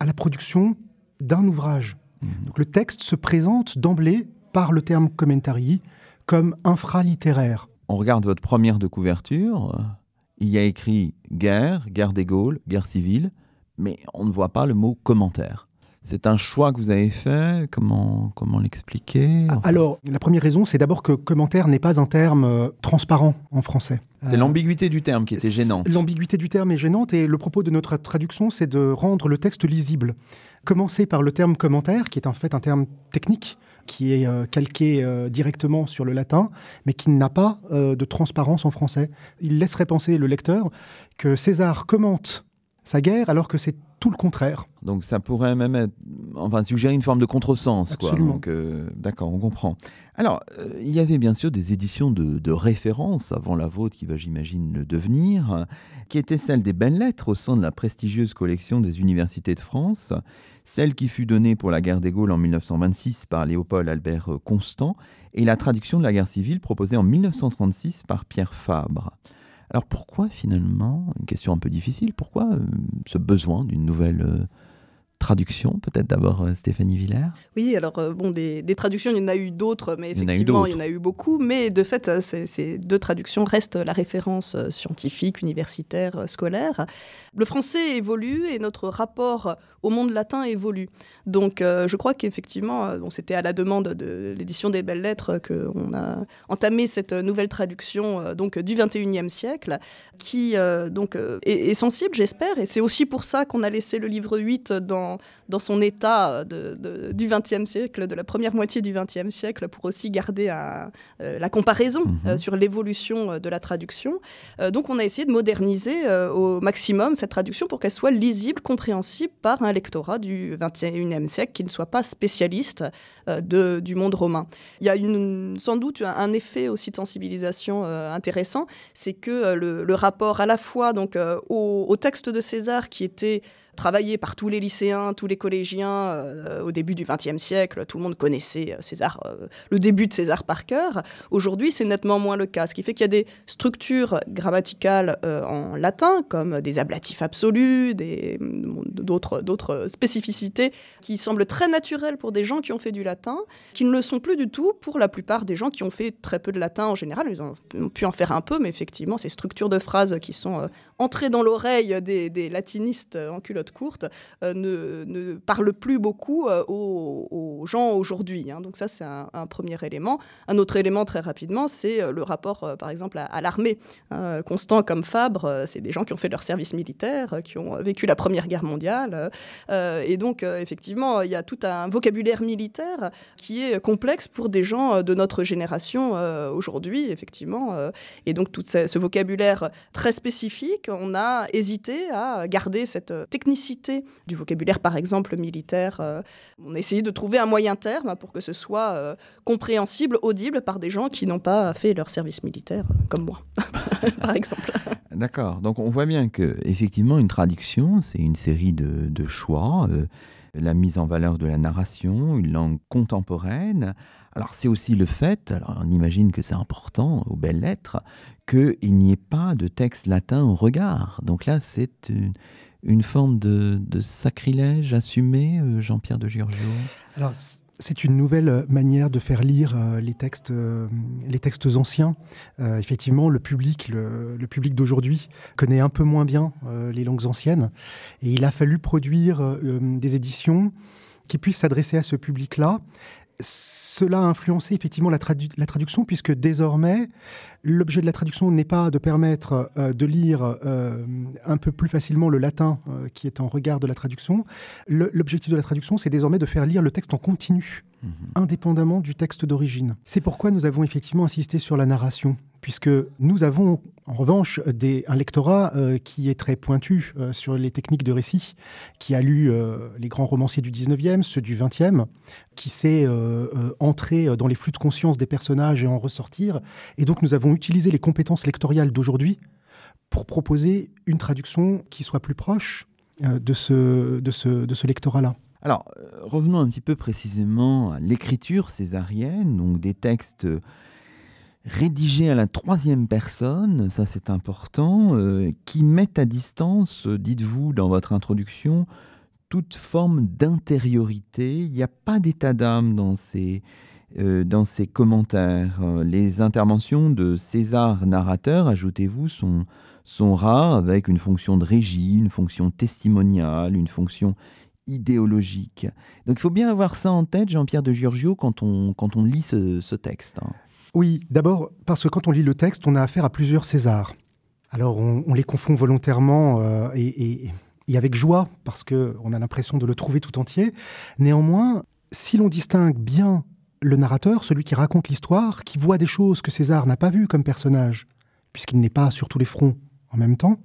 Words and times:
à 0.00 0.06
la 0.06 0.12
production 0.12 0.76
d'un 1.20 1.44
ouvrage. 1.44 1.96
Mmh. 2.20 2.26
Donc, 2.46 2.58
le 2.58 2.64
texte 2.64 3.02
se 3.02 3.16
présente 3.16 3.78
d'emblée 3.78 4.28
par 4.54 4.72
le 4.72 4.82
terme 4.82 5.10
commentary 5.10 5.82
comme 6.26 6.56
infralittéraire. 6.64 7.68
On 7.88 7.96
regarde 7.96 8.24
votre 8.24 8.40
première 8.40 8.78
de 8.78 8.86
couverture. 8.86 9.76
Il 10.38 10.48
y 10.48 10.56
a 10.56 10.62
écrit 10.62 11.12
guerre, 11.30 11.86
guerre 11.90 12.12
des 12.12 12.24
Gaules, 12.24 12.60
guerre 12.68 12.86
civile, 12.86 13.32
mais 13.76 13.98
on 14.14 14.24
ne 14.24 14.30
voit 14.30 14.50
pas 14.50 14.64
le 14.64 14.74
mot 14.74 14.96
commentaire. 15.02 15.68
C'est 16.02 16.26
un 16.26 16.36
choix 16.36 16.72
que 16.72 16.78
vous 16.78 16.90
avez 16.90 17.10
fait 17.10 17.68
Comment, 17.70 18.30
comment 18.36 18.60
l'expliquer? 18.60 19.46
Alors, 19.64 19.98
la 20.08 20.18
première 20.18 20.42
raison, 20.42 20.64
c'est 20.64 20.78
d'abord 20.78 21.02
que 21.02 21.12
commentaire 21.12 21.66
n'est 21.66 21.78
pas 21.78 21.98
un 21.98 22.06
terme 22.06 22.44
euh, 22.44 22.68
transparent 22.80 23.34
en 23.50 23.62
français. 23.62 24.00
C'est 24.22 24.36
l'ambiguïté 24.36 24.88
du 24.88 25.02
terme 25.02 25.24
qui 25.24 25.34
était 25.34 25.48
gênante. 25.48 25.88
L'ambiguïté 25.88 26.36
du 26.36 26.48
terme 26.48 26.70
est 26.70 26.76
gênante 26.76 27.12
et 27.12 27.26
le 27.26 27.38
propos 27.38 27.62
de 27.62 27.70
notre 27.70 27.96
traduction, 27.96 28.50
c'est 28.50 28.66
de 28.66 28.92
rendre 28.92 29.28
le 29.28 29.36
texte 29.36 29.64
lisible. 29.64 30.14
Commencer 30.64 31.06
par 31.06 31.22
le 31.22 31.32
terme 31.32 31.56
commentaire, 31.56 32.08
qui 32.08 32.20
est 32.20 32.26
en 32.26 32.32
fait 32.32 32.54
un 32.54 32.60
terme 32.60 32.86
technique, 33.12 33.58
qui 33.86 34.12
est 34.12 34.26
euh, 34.26 34.46
calqué 34.46 35.02
euh, 35.02 35.28
directement 35.28 35.86
sur 35.86 36.04
le 36.04 36.12
latin, 36.12 36.50
mais 36.86 36.92
qui 36.92 37.10
n'a 37.10 37.28
pas 37.28 37.58
de 37.70 38.04
transparence 38.04 38.64
en 38.64 38.70
français. 38.70 39.10
Il 39.40 39.58
laisserait 39.58 39.86
penser 39.86 40.18
le 40.18 40.26
lecteur 40.26 40.70
que 41.18 41.36
César 41.36 41.86
commente 41.86 42.44
sa 42.84 43.00
guerre 43.00 43.30
alors 43.30 43.48
que 43.48 43.58
c'est 43.58 43.74
tout 43.98 44.10
le 44.10 44.16
contraire. 44.16 44.66
Donc 44.82 45.02
ça 45.02 45.18
pourrait 45.18 45.54
même 45.54 45.74
être, 45.74 45.94
enfin, 46.34 46.62
suggérer 46.62 46.92
une 46.92 47.00
forme 47.00 47.18
de 47.18 47.24
contresens. 47.24 47.92
Absolument. 47.92 48.38
Euh, 48.46 48.90
d'accord, 48.94 49.32
on 49.32 49.38
comprend. 49.38 49.78
Alors, 50.14 50.42
euh, 50.58 50.68
il 50.80 50.90
y 50.90 51.00
avait 51.00 51.16
bien 51.16 51.32
sûr 51.32 51.50
des 51.50 51.72
éditions 51.72 52.10
de, 52.10 52.52
référence 52.52 53.32
avant 53.32 53.56
la 53.56 53.66
vôtre 53.66 53.96
qui 53.96 54.04
va, 54.04 54.18
j'imagine, 54.18 54.74
le 54.74 54.84
devenir, 54.84 55.66
qui 56.10 56.18
étaient 56.18 56.36
celles 56.36 56.62
des 56.62 56.74
belles 56.74 56.98
lettres 56.98 57.28
au 57.28 57.34
sein 57.34 57.56
de 57.56 57.62
la 57.62 57.72
prestigieuse 57.72 58.34
collection 58.34 58.80
des 58.80 59.00
universités 59.00 59.54
de 59.54 59.60
France, 59.60 60.12
celle 60.64 60.94
qui 60.94 61.08
fut 61.08 61.26
donnée 61.26 61.56
pour 61.56 61.70
la 61.70 61.80
guerre 61.80 62.00
des 62.00 62.10
Gaules 62.10 62.32
en 62.32 62.38
1926 62.38 63.26
par 63.26 63.46
Léopold 63.46 63.88
Albert 63.88 64.30
Constant, 64.44 64.96
et 65.34 65.44
la 65.44 65.56
traduction 65.56 65.98
de 65.98 66.04
la 66.04 66.12
guerre 66.12 66.28
civile 66.28 66.60
proposée 66.60 66.96
en 66.96 67.02
1936 67.02 68.04
par 68.04 68.24
Pierre 68.24 68.54
Fabre. 68.54 69.12
Alors 69.70 69.84
pourquoi 69.84 70.28
finalement, 70.28 71.12
une 71.18 71.26
question 71.26 71.52
un 71.52 71.58
peu 71.58 71.70
difficile, 71.70 72.14
pourquoi 72.14 72.48
euh, 72.52 72.64
ce 73.06 73.18
besoin 73.18 73.64
d'une 73.64 73.84
nouvelle 73.84 74.22
euh, 74.22 74.46
traduction, 75.18 75.78
peut-être 75.82 76.06
d'abord 76.06 76.42
euh, 76.42 76.54
Stéphanie 76.54 76.96
Villers? 76.96 77.30
Oui, 77.56 77.76
alors 77.76 77.92
bon, 78.14 78.30
des, 78.30 78.62
traductions, 78.76 79.10
il 79.10 79.18
y 79.18 79.20
en 79.20 79.28
a 79.28 79.36
eu 79.36 79.50
d'autres, 79.50 79.96
mais 79.98 80.10
effectivement, 80.10 80.66
il 80.66 80.72
y 80.72 80.76
en 80.76 80.80
a 80.80 80.88
eu, 80.88 80.98
beaucoup. 80.98 81.38
Mais 81.38 81.70
de 81.70 81.82
fait, 81.82 82.20
ces, 82.20 82.78
deux 82.78 82.98
traductions 82.98 83.44
restent 83.44 83.76
la 83.76 83.92
référence 83.92 84.56
scientifique, 84.68 85.42
universitaire, 85.42 86.28
scolaire. 86.28 86.86
Le 87.36 87.44
français 87.44 87.96
évolue 87.96 88.46
et 88.46 88.58
notre 88.58 88.88
rapport 88.88 89.56
au 89.84 89.90
monde 89.90 90.10
latin 90.10 90.42
évolue. 90.42 90.88
Donc 91.26 91.60
euh, 91.60 91.86
je 91.86 91.96
crois 91.96 92.14
qu'effectivement, 92.14 92.86
euh, 92.86 92.98
c'était 93.10 93.34
à 93.34 93.42
la 93.42 93.52
demande 93.52 93.88
de 93.88 94.34
l'édition 94.36 94.70
des 94.70 94.82
Belles 94.82 95.02
Lettres 95.02 95.38
qu'on 95.38 95.92
a 95.94 96.24
entamé 96.48 96.86
cette 96.86 97.12
nouvelle 97.12 97.48
traduction 97.48 98.20
euh, 98.20 98.34
donc, 98.34 98.58
du 98.58 98.74
21e 98.74 99.28
siècle, 99.28 99.78
qui 100.18 100.54
donc, 100.90 101.18
est, 101.42 101.74
sensible, 101.74 102.14
j'espère, 102.14 102.58
et 102.58 102.66
c'est 102.66 102.80
aussi 102.80 103.04
pour 103.04 103.24
ça 103.24 103.44
qu'on 103.44 103.62
a 103.62 103.68
laissé 103.68 103.98
le 103.98 104.06
livre 104.06 104.38
8 104.38 104.72
dans, 104.72 105.03
dans 105.48 105.58
son 105.58 105.80
état 105.80 106.44
de, 106.44 107.12
du 107.12 107.28
20e 107.28 107.66
siècle, 107.66 108.06
de 108.06 108.14
la 108.14 108.24
première 108.24 108.54
moitié 108.54 108.80
du 108.80 108.92
20e 108.92 109.30
siècle, 109.30 109.68
pour 109.68 109.84
aussi 109.84 110.10
garder 110.10 110.46
la 111.18 111.48
comparaison 111.48 112.04
mhm. 112.24 112.36
sur 112.36 112.56
l'évolution 112.56 113.38
de 113.38 113.48
la 113.48 113.60
traduction. 113.60 114.20
donc 114.72 114.90
on 114.90 114.98
a 114.98 115.04
essayé 115.04 115.26
de 115.26 115.32
moderniser 115.32 116.08
au 116.34 116.60
maximum 116.60 117.14
cette 117.14 117.30
traduction 117.30 117.66
pour 117.66 117.80
qu'elle 117.80 117.90
soit 117.90 118.10
lisible, 118.10 118.60
compréhensible 118.60 119.32
par 119.42 119.62
un 119.62 119.72
lectorat 119.72 120.18
du 120.18 120.56
XXIe 120.60 121.28
siècle 121.28 121.52
qui 121.52 121.64
ne 121.64 121.68
soit 121.68 121.86
pas 121.86 122.02
spécialiste 122.02 122.84
euh, 123.28 123.40
de, 123.40 123.80
du 123.80 123.94
monde 123.94 124.14
romain. 124.14 124.46
Il 124.80 124.86
y 124.86 124.90
a 124.90 124.96
une, 124.96 125.56
sans 125.58 125.76
doute 125.76 126.02
un, 126.02 126.32
effet 126.32 126.68
aussi 126.68 126.90
de 126.90 126.96
sensibilisation 126.96 127.84
euh, 127.84 128.12
intéressant, 128.12 128.66
c'est 128.92 129.12
que 129.12 129.30
euh, 129.30 129.84
le, 129.84 129.94
rapport 129.94 130.40
à 130.40 130.46
la 130.46 130.56
fois 130.56 130.92
donc, 130.92 131.16
au, 131.48 131.86
au 131.88 131.96
texte 131.96 132.28
de 132.28 132.40
César 132.40 132.88
qui 132.88 133.04
était 133.04 133.42
travaillé 133.74 134.18
par 134.18 134.36
tous 134.36 134.48
les 134.48 134.60
lycéens, 134.60 135.12
tous 135.14 135.26
les 135.26 135.36
collégiens 135.36 135.88
euh, 135.88 136.62
au 136.62 136.72
début 136.72 136.94
du 136.94 137.04
XXe 137.04 137.36
siècle. 137.36 137.84
Tout 137.86 137.98
le 137.98 138.04
monde 138.04 138.16
connaissait 138.16 138.72
euh, 138.72 138.76
César, 138.80 139.20
euh, 139.26 139.46
le 139.70 139.78
début 139.78 140.06
de 140.06 140.12
César 140.12 140.44
par 140.44 140.66
cœur. 140.66 141.02
Aujourd'hui, 141.30 141.72
c'est 141.72 141.84
nettement 141.84 142.18
moins 142.18 142.36
le 142.36 142.46
cas, 142.46 142.66
ce 142.66 142.74
qui 142.74 142.82
fait 142.82 142.94
qu'il 142.94 143.04
y 143.04 143.04
a 143.04 143.08
des 143.08 143.26
structures 143.46 144.20
grammaticales 144.28 145.18
en 145.22 145.76
latin, 145.76 146.22
comme 146.28 146.60
des 146.60 146.78
ablatifs 146.78 147.22
absolus, 147.22 147.94
d'autres, 147.94 149.86
spécificités 149.88 150.72
qui 151.00 151.18
semblent 151.18 151.46
très 151.46 151.68
naturelles 151.68 152.16
pour 152.16 152.32
des 152.32 152.44
gens 152.44 152.60
qui 152.60 152.72
ont 152.72 152.78
fait 152.78 152.92
du 152.92 153.02
latin, 153.02 153.38
qui 153.72 153.84
ne 153.84 153.90
le 153.90 154.02
sont 154.02 154.20
plus 154.20 154.36
du 154.36 154.48
tout 154.48 154.72
pour 154.80 154.98
la 154.98 155.08
plupart 155.08 155.44
des 155.44 155.56
gens 155.56 155.70
qui 155.70 155.82
ont 155.82 155.90
fait 155.90 156.12
très 156.22 156.38
peu 156.38 156.52
de 156.52 156.60
latin 156.60 156.86
en 156.86 156.94
général. 156.94 157.26
Ils 157.30 157.42
ont, 157.42 157.54
pu 157.94 158.04
en 158.04 158.12
faire 158.12 158.32
un 158.32 158.40
peu, 158.40 158.58
mais 158.58 158.68
effectivement, 158.68 159.18
ces 159.18 159.28
structures 159.28 159.68
de 159.68 159.78
phrases 159.78 160.18
qui 160.20 160.32
sont 160.32 160.68
entrées 160.98 161.30
dans 161.30 161.42
l'oreille 161.42 162.00
des, 162.02 162.30
des 162.30 162.48
latinistes 162.48 163.16
en 163.16 163.40
culotte 163.40 163.63
courte 163.72 164.06
euh, 164.42 164.54
ne, 164.54 165.34
parle 165.34 165.72
plus 165.72 165.98
beaucoup 165.98 166.48
euh, 166.48 166.64
aux, 166.68 167.64
gens 167.66 167.92
aujourd'hui. 167.92 168.50
Hein. 168.50 168.60
Donc 168.60 168.76
ça, 168.76 168.88
c'est 168.88 169.04
un, 169.04 169.46
premier 169.48 169.76
élément. 169.82 170.18
Un 170.48 170.58
autre 170.58 170.76
élément, 170.76 171.04
très 171.04 171.20
rapidement, 171.20 171.68
c'est 171.68 172.02
euh, 172.02 172.12
le 172.12 172.22
rapport, 172.22 172.76
par 172.78 172.90
exemple, 172.90 173.18
à, 173.18 173.40
l'armée. 173.40 173.78
Hein. 174.10 174.42
Constant 174.42 174.82
comme 174.82 175.04
Fabre, 175.04 175.64
c'est 175.66 175.80
des 175.80 175.92
gens 175.92 176.04
qui 176.04 176.12
ont 176.12 176.16
fait 176.16 176.28
leur 176.28 176.42
service 176.42 176.74
militaire, 176.74 177.40
qui 177.44 177.58
ont 177.58 177.76
vécu 177.82 178.06
la 178.06 178.16
Première 178.16 178.46
Guerre 178.46 178.64
mondiale. 178.64 179.30
et 179.70 180.16
donc, 180.16 180.42
effectivement, 180.42 181.22
il 181.22 181.30
y 181.30 181.34
a 181.34 181.42
tout 181.42 181.58
un 181.62 181.88
vocabulaire 181.88 182.42
militaire 182.42 183.10
qui 183.36 183.62
est 183.62 183.80
complexe 183.80 184.28
pour 184.28 184.48
des 184.48 184.62
gens 184.62 185.02
de 185.02 185.14
notre 185.14 185.44
génération 185.44 186.12
aujourd'hui, 186.52 187.10
effectivement. 187.10 187.90
et 188.26 188.34
donc, 188.34 188.52
tout 188.52 188.62
ce, 188.64 188.98
vocabulaire 188.98 189.70
très 189.92 190.12
spécifique, 190.12 190.88
on 190.88 191.14
a 191.14 191.46
hésité 191.52 192.10
à 192.10 192.46
garder 192.48 192.86
cette 192.86 193.12
du 194.26 194.34
vocabulaire, 194.34 194.80
par 194.80 194.96
exemple, 194.96 195.36
militaire. 195.38 195.98
Euh, 196.00 196.22
on 196.62 196.74
a 196.74 196.80
de 196.80 197.10
trouver 197.10 197.38
un 197.38 197.46
moyen 197.46 197.76
terme 197.76 198.16
pour 198.16 198.32
que 198.32 198.40
ce 198.40 198.52
soit 198.52 198.90
euh, 198.90 199.16
compréhensible, 199.44 200.18
audible 200.22 200.60
par 200.62 200.78
des 200.78 200.90
gens 200.90 201.08
qui 201.08 201.26
n'ont 201.26 201.38
pas 201.38 201.72
fait 201.74 201.94
leur 201.94 202.10
service 202.10 202.42
militaire, 202.42 202.84
comme 203.08 203.24
moi, 203.24 203.40
par 204.20 204.34
exemple. 204.34 204.72
D'accord. 205.10 205.60
Donc 205.60 205.78
on 205.78 205.88
voit 205.88 206.06
bien 206.06 206.28
que 206.28 206.56
effectivement 206.62 207.18
une 207.18 207.28
traduction, 207.28 208.00
c'est 208.00 208.18
une 208.18 208.36
série 208.36 208.72
de, 208.72 209.26
choix. 209.26 209.88
Euh, 209.90 210.06
la 210.54 210.74
mise 210.74 210.98
en 210.98 211.06
valeur 211.06 211.36
de 211.36 211.46
la 211.46 211.58
narration, 211.58 212.38
une 212.38 212.52
langue 212.52 212.78
contemporaine. 212.88 213.94
Alors 214.36 214.54
c'est 214.54 214.68
aussi 214.68 214.94
le 214.94 215.06
fait, 215.06 215.50
alors 215.50 215.80
on 215.84 215.90
imagine 215.90 216.30
que 216.30 216.42
c'est 216.42 216.54
important 216.54 217.24
aux 217.26 217.36
belles 217.36 217.60
lettres, 217.60 218.02
qu'il 218.48 218.94
n'y 218.96 219.12
ait 219.12 219.16
pas 219.16 219.54
de 219.54 219.68
texte 219.68 220.06
latin 220.06 220.42
au 220.42 220.54
regard. 220.54 221.20
Donc 221.24 221.46
là, 221.46 221.60
c'est 221.60 222.08
une, 222.08 222.34
une 222.84 223.02
forme 223.02 223.38
de, 223.38 224.00
sacrilège 224.00 224.92
assumé, 224.92 225.58
euh, 225.60 225.80
Jean-Pierre 225.80 226.18
de 226.18 226.28
Giorgio? 226.28 226.68
Alors, 227.16 227.32
c'est 227.78 228.04
une 228.04 228.16
nouvelle 228.16 228.66
manière 228.68 229.10
de 229.10 229.18
faire 229.18 229.42
lire 229.42 229.74
euh, 229.76 230.00
les, 230.00 230.14
textes, 230.14 230.50
euh, 230.50 230.86
les 231.26 231.38
textes 231.38 231.66
anciens. 231.76 232.14
effectivement, 232.58 233.28
le 233.28 233.40
public, 233.40 233.88
le, 233.88 234.46
public 234.48 234.74
d'aujourd'hui 234.74 235.28
connaît 235.56 235.80
un 235.80 235.88
peu 235.88 236.04
moins 236.04 236.24
bien 236.24 236.52
les 236.92 237.04
langues 237.04 237.26
anciennes. 237.26 237.70
Et 238.22 238.32
il 238.32 238.44
a 238.44 238.50
fallu 238.50 238.78
produire 238.78 239.58
des 239.62 240.14
éditions 240.14 240.72
qui 241.28 241.38
puissent 241.38 241.58
s'adresser 241.58 241.96
à 241.96 242.02
ce 242.02 242.16
public-là 242.16 242.80
cela 243.40 244.18
a 244.18 244.22
influencé 244.22 244.74
effectivement 244.74 245.10
la, 245.10 245.18
traduction, 245.18 246.04
puisque 246.04 246.32
désormais, 246.32 247.08
l'objet 247.62 248.00
de 248.00 248.06
la 248.06 248.12
traduction 248.12 248.50
n'est 248.50 248.64
pas 248.64 248.90
de 248.90 248.98
permettre 248.98 249.70
euh, 249.76 249.92
de 249.92 250.06
lire 250.06 250.56
euh, 250.64 251.04
un 251.44 251.56
peu 251.56 251.72
plus 251.72 251.88
facilement 251.88 252.28
le 252.28 252.38
latin 252.38 252.78
euh, 252.88 253.08
qui 253.12 253.26
est 253.26 253.40
en 253.40 253.48
regard 253.48 253.80
de 253.80 253.86
la 253.86 253.94
traduction. 253.94 254.44
L'objectif 254.86 255.50
de 255.50 255.56
la 255.56 255.62
traduction, 255.62 255.96
c'est 255.96 256.10
désormais 256.10 256.38
de 256.38 256.46
faire 256.46 256.66
lire 256.66 256.82
le 256.82 256.90
texte 256.90 257.14
en 257.14 257.18
continu, 257.18 257.84
mhm. 258.02 258.10
indépendamment 258.36 259.00
du 259.00 259.14
texte 259.14 259.44
d'origine. 259.44 259.96
C'est 260.04 260.20
pourquoi 260.20 260.50
nous 260.50 260.66
avons 260.66 260.84
effectivement 260.84 261.24
insisté 261.24 261.58
sur 261.58 261.76
la 261.76 261.86
narration, 261.86 262.36
puisque 262.64 262.88
nous 263.18 263.44
avons 263.44 263.78
en 264.06 264.14
revanche 264.14 264.58
un 264.66 265.14
lectorat 265.16 265.72
euh, 265.76 265.98
qui 265.98 266.30
est 266.30 266.34
très 266.34 266.56
pointu 266.56 267.12
euh, 267.18 267.30
sur 267.34 267.58
les 267.58 267.70
techniques 267.70 268.04
de 268.04 268.10
récit, 268.10 268.54
qui 268.98 269.14
a 269.14 269.20
lu 269.20 269.50
euh, 269.50 269.90
les 269.98 270.08
grands 270.08 270.24
romanciers 270.24 270.62
du 270.62 270.70
19e, 270.70 271.20
ceux 271.20 271.42
du 271.42 271.54
20e, 271.58 272.06
qui 272.56 272.70
sait 272.70 273.06
entrer 273.80 274.34
dans 274.38 274.46
les 274.46 274.54
flux 274.54 274.72
de 274.72 274.78
conscience 274.78 275.18
des 275.18 275.26
personnages 275.26 275.84
et 275.84 275.86
en 275.86 275.98
ressortir. 275.98 276.62
Et 276.96 277.04
donc 277.04 277.20
nous 277.20 277.34
avons 277.34 277.52
utilisé 277.52 277.90
les 277.90 277.98
compétences 277.98 278.46
lectoriales 278.46 278.92
d'aujourd'hui 278.92 279.38
pour 280.08 280.24
proposer 280.24 280.90
une 281.04 281.18
traduction 281.18 281.84
qui 281.90 282.02
soit 282.02 282.20
plus 282.20 282.34
proche 282.34 282.86
de 283.20 283.52
ce, 283.52 284.86
lectorat-là. 284.86 285.36
Alors, 285.60 285.84
revenons 286.22 286.60
un 286.60 286.68
petit 286.68 286.80
peu 286.80 286.96
précisément 286.96 287.92
à 287.92 288.00
l'écriture 288.00 288.70
césarienne, 288.70 289.58
donc 289.58 289.80
des 289.80 289.92
textes 289.92 290.46
rédigé 291.64 292.30
à 292.30 292.34
la 292.34 292.46
troisième 292.46 293.08
personne, 293.08 293.88
ça 293.90 294.06
c'est 294.06 294.30
important, 294.30 295.16
euh, 295.16 295.52
qui 295.64 295.82
met 295.82 296.18
à 296.18 296.24
distance, 296.24 297.06
euh, 297.06 297.18
dites-vous 297.18 297.72
dans 297.72 297.88
votre 297.88 298.12
introduction, 298.12 298.86
toute 299.48 299.74
forme 299.74 300.26
d'intériorité. 300.26 301.58
Il 301.58 301.72
n'y 301.72 301.82
a 301.82 301.88
pas 301.88 302.20
d'état 302.20 302.52
d'âme 302.52 302.94
dans 302.94 303.14
ces, 303.14 303.62
euh, 304.18 304.44
dans 304.44 304.64
ces 304.64 304.86
commentaires. 304.86 305.80
Les 306.04 306.40
interventions 306.40 307.08
de 307.08 307.36
César 307.36 308.06
narrateur, 308.06 308.68
ajoutez-vous, 308.68 309.28
sont, 309.28 309.64
sont 310.04 310.34
rares 310.34 310.74
avec 310.74 311.08
une 311.08 311.18
fonction 311.18 311.56
de 311.56 311.64
régie, 311.64 312.14
une 312.18 312.30
fonction 312.30 312.70
testimoniale, 312.70 313.74
une 313.74 313.86
fonction 313.86 314.34
idéologique. 314.86 315.86
Donc 316.26 316.38
il 316.38 316.40
faut 316.40 316.50
bien 316.50 316.68
avoir 316.68 316.96
ça 316.96 317.10
en 317.10 317.24
tête, 317.24 317.48
Jean-Pierre 317.48 317.82
de 317.82 317.92
Giorgio, 317.92 318.34
quand 318.34 318.62
on, 318.62 318.92
quand 318.92 319.16
on 319.16 319.24
lit 319.24 319.42
ce, 319.42 319.94
texte. 319.94 320.40
Hein. 320.42 320.52
Oui, 320.94 321.20
d'abord 321.28 321.70
parce 321.86 322.04
que 322.04 322.08
quand 322.08 322.28
on 322.28 322.30
lit 322.30 322.44
le 322.44 322.54
texte, 322.54 322.86
on 322.86 322.94
a 322.94 323.02
affaire 323.02 323.24
à 323.24 323.30
plusieurs 323.30 323.64
Césars. 323.64 324.14
Alors 324.70 324.98
on, 324.98 325.34
les 325.34 325.42
confond 325.42 325.74
volontairement 325.74 326.60
euh, 326.60 326.88
et, 326.94 327.50
avec 327.94 328.14
joie, 328.14 328.48
parce 328.64 328.82
qu'on 328.84 329.32
a 329.32 329.38
l'impression 329.38 329.78
de 329.78 329.86
le 329.86 329.94
trouver 329.94 330.20
tout 330.20 330.38
entier. 330.38 330.72
Néanmoins, 331.18 331.84
si 332.12 332.36
l'on 332.36 332.48
distingue 332.48 332.96
bien 332.96 333.44
le 333.82 333.96
narrateur, 333.96 334.44
celui 334.44 334.64
qui 334.64 334.74
raconte 334.74 335.08
l'histoire, 335.08 335.64
qui 335.64 335.78
voit 335.78 335.98
des 335.98 336.06
choses 336.06 336.42
que 336.42 336.50
César 336.50 336.86
n'a 336.86 336.96
pas 336.96 337.10
vues 337.10 337.26
comme 337.26 337.44
personnage, 337.44 338.06
puisqu'il 338.52 338.80
n'est 338.80 338.88
pas 338.88 339.10
sur 339.10 339.28
tous 339.28 339.38
les 339.38 339.44
fronts 339.44 339.76
en 340.10 340.16
même 340.16 340.36
temps, 340.36 340.58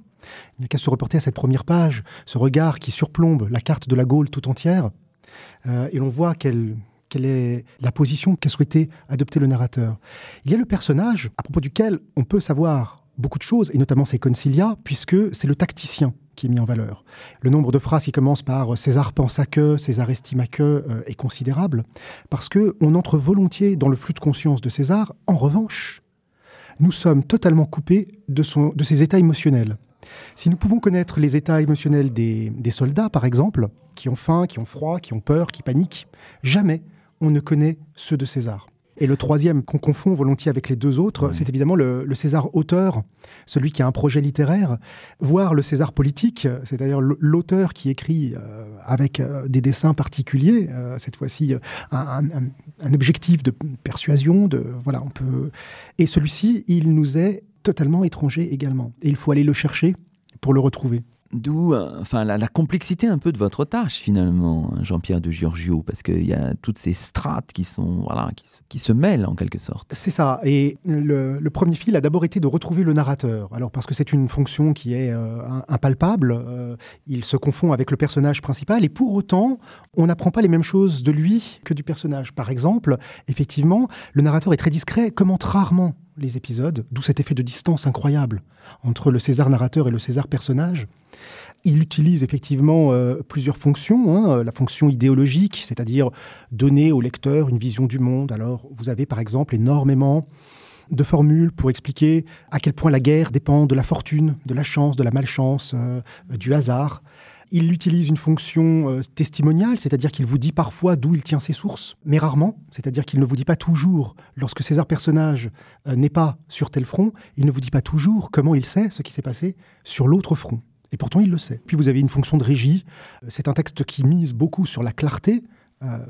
il 0.57 0.61
n'y 0.61 0.65
a 0.65 0.67
qu'à 0.67 0.77
se 0.77 0.89
reporter 0.89 1.17
à 1.17 1.21
cette 1.21 1.35
première 1.35 1.65
page, 1.65 2.03
ce 2.25 2.37
regard 2.37 2.79
qui 2.79 2.91
surplombe 2.91 3.47
la 3.49 3.61
carte 3.61 3.89
de 3.89 3.95
la 3.95 4.05
Gaule 4.05 4.29
tout 4.29 4.47
entière, 4.47 4.91
euh, 5.67 5.89
et 5.91 5.97
l'on 5.97 6.09
voit 6.09 6.35
quelle, 6.35 6.77
quelle 7.09 7.25
est 7.25 7.65
la 7.81 7.91
position 7.91 8.35
qu'a 8.35 8.49
souhaité 8.49 8.89
adopter 9.09 9.39
le 9.39 9.47
narrateur. 9.47 9.97
Il 10.45 10.51
y 10.51 10.55
a 10.55 10.57
le 10.57 10.65
personnage 10.65 11.29
à 11.37 11.43
propos 11.43 11.59
duquel 11.59 11.99
on 12.15 12.23
peut 12.23 12.39
savoir 12.39 13.03
beaucoup 13.17 13.37
de 13.37 13.43
choses, 13.43 13.69
et 13.73 13.77
notamment 13.77 14.05
ses 14.05 14.17
concilia, 14.17 14.77
puisque 14.83 15.35
c'est 15.35 15.47
le 15.47 15.55
tacticien 15.55 16.13
qui 16.35 16.45
est 16.45 16.49
mis 16.49 16.59
en 16.59 16.65
valeur. 16.65 17.03
Le 17.41 17.49
nombre 17.49 17.73
de 17.73 17.79
phrases 17.79 18.05
qui 18.05 18.13
commencent 18.13 18.43
par 18.43 18.77
César 18.77 19.11
pense 19.11 19.39
à 19.39 19.45
que, 19.45 19.75
César 19.75 20.09
estime 20.09 20.39
à 20.39 20.47
que 20.47 20.63
euh, 20.63 21.03
est 21.05 21.15
considérable, 21.15 21.83
parce 22.29 22.47
que 22.47 22.77
on 22.79 22.95
entre 22.95 23.17
volontiers 23.17 23.75
dans 23.75 23.89
le 23.89 23.97
flux 23.97 24.13
de 24.13 24.19
conscience 24.19 24.61
de 24.61 24.69
César. 24.69 25.13
En 25.27 25.35
revanche, 25.35 26.01
nous 26.79 26.93
sommes 26.93 27.25
totalement 27.25 27.65
coupés 27.65 28.07
de, 28.29 28.41
son, 28.41 28.69
de 28.69 28.83
ses 28.85 29.03
états 29.03 29.19
émotionnels. 29.19 29.77
Si 30.35 30.49
nous 30.49 30.57
pouvons 30.57 30.79
connaître 30.79 31.19
les 31.19 31.35
états 31.35 31.61
émotionnels 31.61 32.11
des, 32.13 32.71
soldats, 32.71 33.09
par 33.09 33.25
exemple, 33.25 33.67
qui 33.95 34.09
ont 34.09 34.15
faim, 34.15 34.45
qui 34.47 34.59
ont 34.59 34.65
froid, 34.65 34.99
qui 34.99 35.13
ont 35.13 35.19
peur, 35.19 35.47
qui 35.47 35.61
paniquent, 35.61 36.07
jamais 36.41 36.81
on 37.21 37.29
ne 37.29 37.39
connaît 37.39 37.77
ceux 37.95 38.17
de 38.17 38.25
César. 38.25 38.67
Et 38.99 39.07
le 39.07 39.15
troisième 39.15 39.63
qu'on 39.63 39.77
confond 39.77 40.13
volontiers 40.13 40.49
avec 40.49 40.67
les 40.67 40.75
deux 40.75 40.99
autres, 40.99 41.31
c'est 41.31 41.47
évidemment 41.47 41.75
le, 41.75 42.05
César 42.13 42.53
auteur, 42.53 43.03
celui 43.45 43.71
qui 43.71 43.81
a 43.81 43.87
un 43.87 43.93
projet 43.93 44.19
littéraire, 44.19 44.77
voire 45.21 45.53
le 45.53 45.61
César 45.61 45.93
politique, 45.93 46.47
c'est-à-dire 46.65 46.99
l'auteur 47.01 47.73
qui 47.73 47.89
écrit 47.89 48.33
euh, 48.35 48.65
avec 48.83 49.21
euh, 49.21 49.47
des 49.47 49.61
dessins 49.61 49.93
particuliers, 49.93 50.67
euh, 50.69 50.97
cette 50.97 51.15
fois-ci 51.15 51.55
un, 51.91 52.23
un, 52.81 52.93
objectif 52.93 53.41
de 53.41 53.53
persuasion, 53.83 54.49
de 54.49 54.65
voilà, 54.83 55.01
on 55.01 55.09
peut. 55.09 55.49
Et 55.97 56.05
celui-ci, 56.05 56.65
il 56.67 56.93
nous 56.93 57.17
est 57.17 57.43
totalement 57.63 58.03
étranger 58.03 58.53
également. 58.53 58.91
Et 59.01 59.07
il 59.07 59.15
faut 59.15 59.31
aller 59.31 59.43
le 59.43 59.53
chercher 59.53 59.95
pour 60.41 60.53
le 60.53 60.59
retrouver. 60.59 61.03
D'où 61.31 61.75
euh, 61.75 61.91
enfin, 62.01 62.23
la, 62.23 62.47
complexité 62.47 63.05
un 63.05 63.19
peu 63.19 63.31
de 63.31 63.37
votre 63.37 63.63
tâche 63.63 63.97
finalement, 63.97 64.71
hein, 64.73 64.79
Jean-Pierre 64.81 65.21
de 65.21 65.29
Giorgio, 65.29 65.83
parce 65.83 66.01
qu'il 66.01 66.25
y 66.25 66.33
a 66.33 66.55
toutes 66.55 66.79
ces 66.79 66.95
strates 66.95 67.51
qui, 67.53 67.63
sont, 67.63 68.01
voilà, 68.01 68.31
qui, 68.67 68.79
se, 68.79 68.91
mêlent 68.91 69.27
en 69.27 69.35
quelque 69.35 69.59
sorte. 69.59 69.91
C'est 69.93 70.09
ça. 70.09 70.39
Et 70.43 70.79
le, 70.85 71.39
premier 71.49 71.75
fil 71.75 71.95
a 71.95 72.01
d'abord 72.01 72.25
été 72.25 72.39
de 72.39 72.47
retrouver 72.47 72.83
le 72.83 72.93
narrateur. 72.93 73.53
Alors 73.53 73.69
parce 73.69 73.85
que 73.85 73.93
c'est 73.93 74.11
une 74.11 74.27
fonction 74.27 74.73
qui 74.73 74.95
est 74.95 75.11
euh, 75.11 75.41
impalpable, 75.67 76.31
euh, 76.31 76.75
il 77.05 77.23
se 77.23 77.37
confond 77.37 77.73
avec 77.73 77.91
le 77.91 77.97
personnage 77.97 78.41
principal, 78.41 78.83
et 78.83 78.89
pour 78.89 79.13
autant, 79.13 79.59
on 79.95 80.07
n'apprend 80.07 80.31
pas 80.31 80.41
les 80.41 80.47
mêmes 80.47 80.63
choses 80.63 81.03
de 81.03 81.11
lui 81.11 81.59
que 81.63 81.75
du 81.75 81.83
personnage. 81.83 82.33
Par 82.33 82.49
exemple, 82.49 82.97
effectivement, 83.27 83.87
le 84.13 84.23
narrateur 84.23 84.51
est 84.53 84.57
très 84.57 84.71
discret, 84.71 85.11
commente 85.11 85.43
rarement 85.43 85.93
les 86.19 86.37
épisodes, 86.37 86.85
d'où 86.91 87.01
cet 87.01 87.19
effet 87.19 87.35
de 87.35 87.41
distance 87.41 87.87
incroyable 87.87 88.41
entre 88.83 89.11
le 89.11 89.19
César 89.19 89.49
narrateur 89.49 89.87
et 89.87 89.91
le 89.91 89.99
César 89.99 90.27
personnage. 90.27 90.87
Il 91.63 91.81
utilise 91.81 92.23
effectivement 92.23 92.91
euh, 92.91 93.21
plusieurs 93.27 93.57
fonctions. 93.57 94.15
Hein, 94.15 94.29
euh, 94.29 94.43
la 94.43 94.51
fonction 94.51 94.89
idéologique, 94.89 95.61
c'est-à-dire 95.65 96.09
donner 96.51 96.91
au 96.91 97.01
lecteur 97.01 97.49
une 97.49 97.57
vision 97.57 97.85
du 97.85 97.99
monde. 97.99 98.31
Alors, 98.31 98.67
vous 98.71 98.89
avez 98.89 99.05
par 99.05 99.19
exemple 99.19 99.55
énormément 99.55 100.27
de 100.91 101.03
formules 101.03 101.51
pour 101.51 101.69
expliquer 101.69 102.25
à 102.51 102.59
quel 102.59 102.73
point 102.73 102.91
la 102.91 102.99
guerre 102.99 103.31
dépend 103.31 103.65
de 103.65 103.75
la 103.75 103.83
fortune, 103.83 104.35
de 104.45 104.53
la 104.53 104.63
chance, 104.63 104.95
de 104.95 105.03
la 105.03 105.11
malchance, 105.11 105.73
euh, 105.75 106.01
du 106.29 106.53
hasard. 106.53 107.03
Il 107.51 107.71
utilise 107.71 108.07
une 108.07 108.17
fonction 108.17 108.89
euh, 108.89 109.01
testimoniale, 109.15 109.79
c'est-à-dire 109.79 110.11
qu'il 110.11 110.25
vous 110.25 110.37
dit 110.37 110.51
parfois 110.51 110.95
d'où 110.95 111.15
il 111.15 111.23
tient 111.23 111.39
ses 111.39 111.53
sources, 111.53 111.95
mais 112.05 112.19
rarement, 112.19 112.59
c'est-à-dire 112.69 113.05
qu'il 113.05 113.19
ne 113.19 113.25
vous 113.25 113.35
dit 113.35 113.45
pas 113.45 113.55
toujours, 113.55 114.15
lorsque 114.35 114.63
César 114.63 114.85
personnage 114.85 115.49
euh, 115.87 115.95
n'est 115.95 116.09
pas 116.09 116.37
sur 116.47 116.69
tel 116.69 116.85
front, 116.85 117.11
il 117.37 117.45
ne 117.45 117.51
vous 117.51 117.59
dit 117.59 117.71
pas 117.71 117.81
toujours 117.81 118.29
comment 118.29 118.53
il 118.53 118.65
sait 118.65 118.91
ce 118.91 119.01
qui 119.01 119.11
s'est 119.11 119.23
passé 119.23 119.55
sur 119.83 120.07
l'autre 120.07 120.35
front. 120.35 120.61
Et 120.91 120.97
pourtant, 120.97 121.19
il 121.19 121.31
le 121.31 121.37
sait. 121.37 121.59
Puis 121.65 121.75
vous 121.75 121.87
avez 121.87 121.99
une 121.99 122.09
fonction 122.09 122.37
de 122.37 122.43
régie. 122.43 122.85
Euh, 123.23 123.27
c'est 123.29 123.47
un 123.47 123.53
texte 123.53 123.83
qui 123.83 124.03
mise 124.03 124.33
beaucoup 124.33 124.65
sur 124.65 124.83
la 124.83 124.91
clarté. 124.91 125.43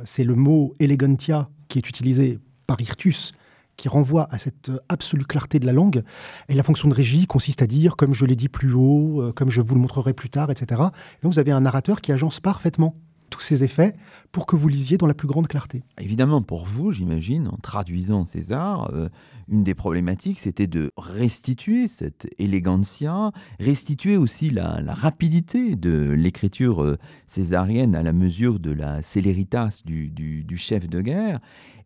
c'est 0.03 0.23
le 0.23 0.33
mot 0.33 0.73
elegantia 0.79 1.47
qui 1.67 1.77
est 1.77 1.87
utilisé 1.87 2.39
par 2.65 2.81
Hirtus 2.81 3.33
qui 3.79 3.89
renvoie 3.89 4.27
à 4.29 4.37
cette 4.37 4.71
absolue 4.89 5.25
clarté 5.25 5.57
de 5.57 5.65
la 5.65 5.71
langue. 5.71 6.03
Et 6.49 6.53
la 6.53 6.63
fonction 6.63 6.89
de 6.89 6.93
régie 6.93 7.25
consiste 7.25 7.61
à 7.61 7.67
dire, 7.67 7.95
comme 7.95 8.13
je 8.13 8.25
l'ai 8.25 8.35
dit 8.35 8.49
plus 8.49 8.73
haut, 8.73 9.21
euh, 9.21 9.31
comme 9.31 9.49
je 9.49 9.61
vous 9.61 9.73
le 9.73 9.81
montrerai 9.81 10.13
plus 10.13 10.29
tard, 10.29 10.51
etc. 10.51 10.81
donc 11.23 11.33
vous 11.33 11.39
avez 11.39 11.51
un 11.51 11.61
narrateur 11.61 12.01
qui 12.01 12.11
agence 12.11 12.39
parfaitement 12.39 12.95
tous 13.29 13.41
ces 13.41 13.63
effets 13.63 13.95
pour 14.31 14.47
que 14.47 14.55
vous 14.55 14.67
lisiez 14.67 14.97
dans 14.97 15.05
la 15.05 15.13
plus 15.13 15.27
grande 15.27 15.47
clarté. 15.47 15.83
Évidemment, 15.99 16.41
pour 16.41 16.65
vous, 16.65 16.91
j'imagine, 16.91 17.47
en 17.47 17.57
traduisant 17.61 18.25
César, 18.25 18.89
euh, 18.91 19.07
une 19.47 19.63
des 19.63 19.75
problématiques, 19.75 20.39
c'était 20.39 20.67
de 20.67 20.91
restituer 20.97 21.87
cette 21.87 22.27
élégancia, 22.39 23.31
restituer 23.59 24.17
aussi 24.17 24.49
la, 24.49 24.81
rapidité 24.87 25.75
de 25.75 26.09
l'écriture 26.09 26.83
euh, 26.83 26.97
césarienne 27.27 27.95
à 27.95 28.03
la 28.03 28.13
mesure 28.13 28.59
de 28.59 28.71
la 28.71 29.01
céléritas 29.01 29.81
du, 29.85 30.09
du 30.09 30.57
chef 30.57 30.89
de 30.89 31.01
guerre, 31.01 31.39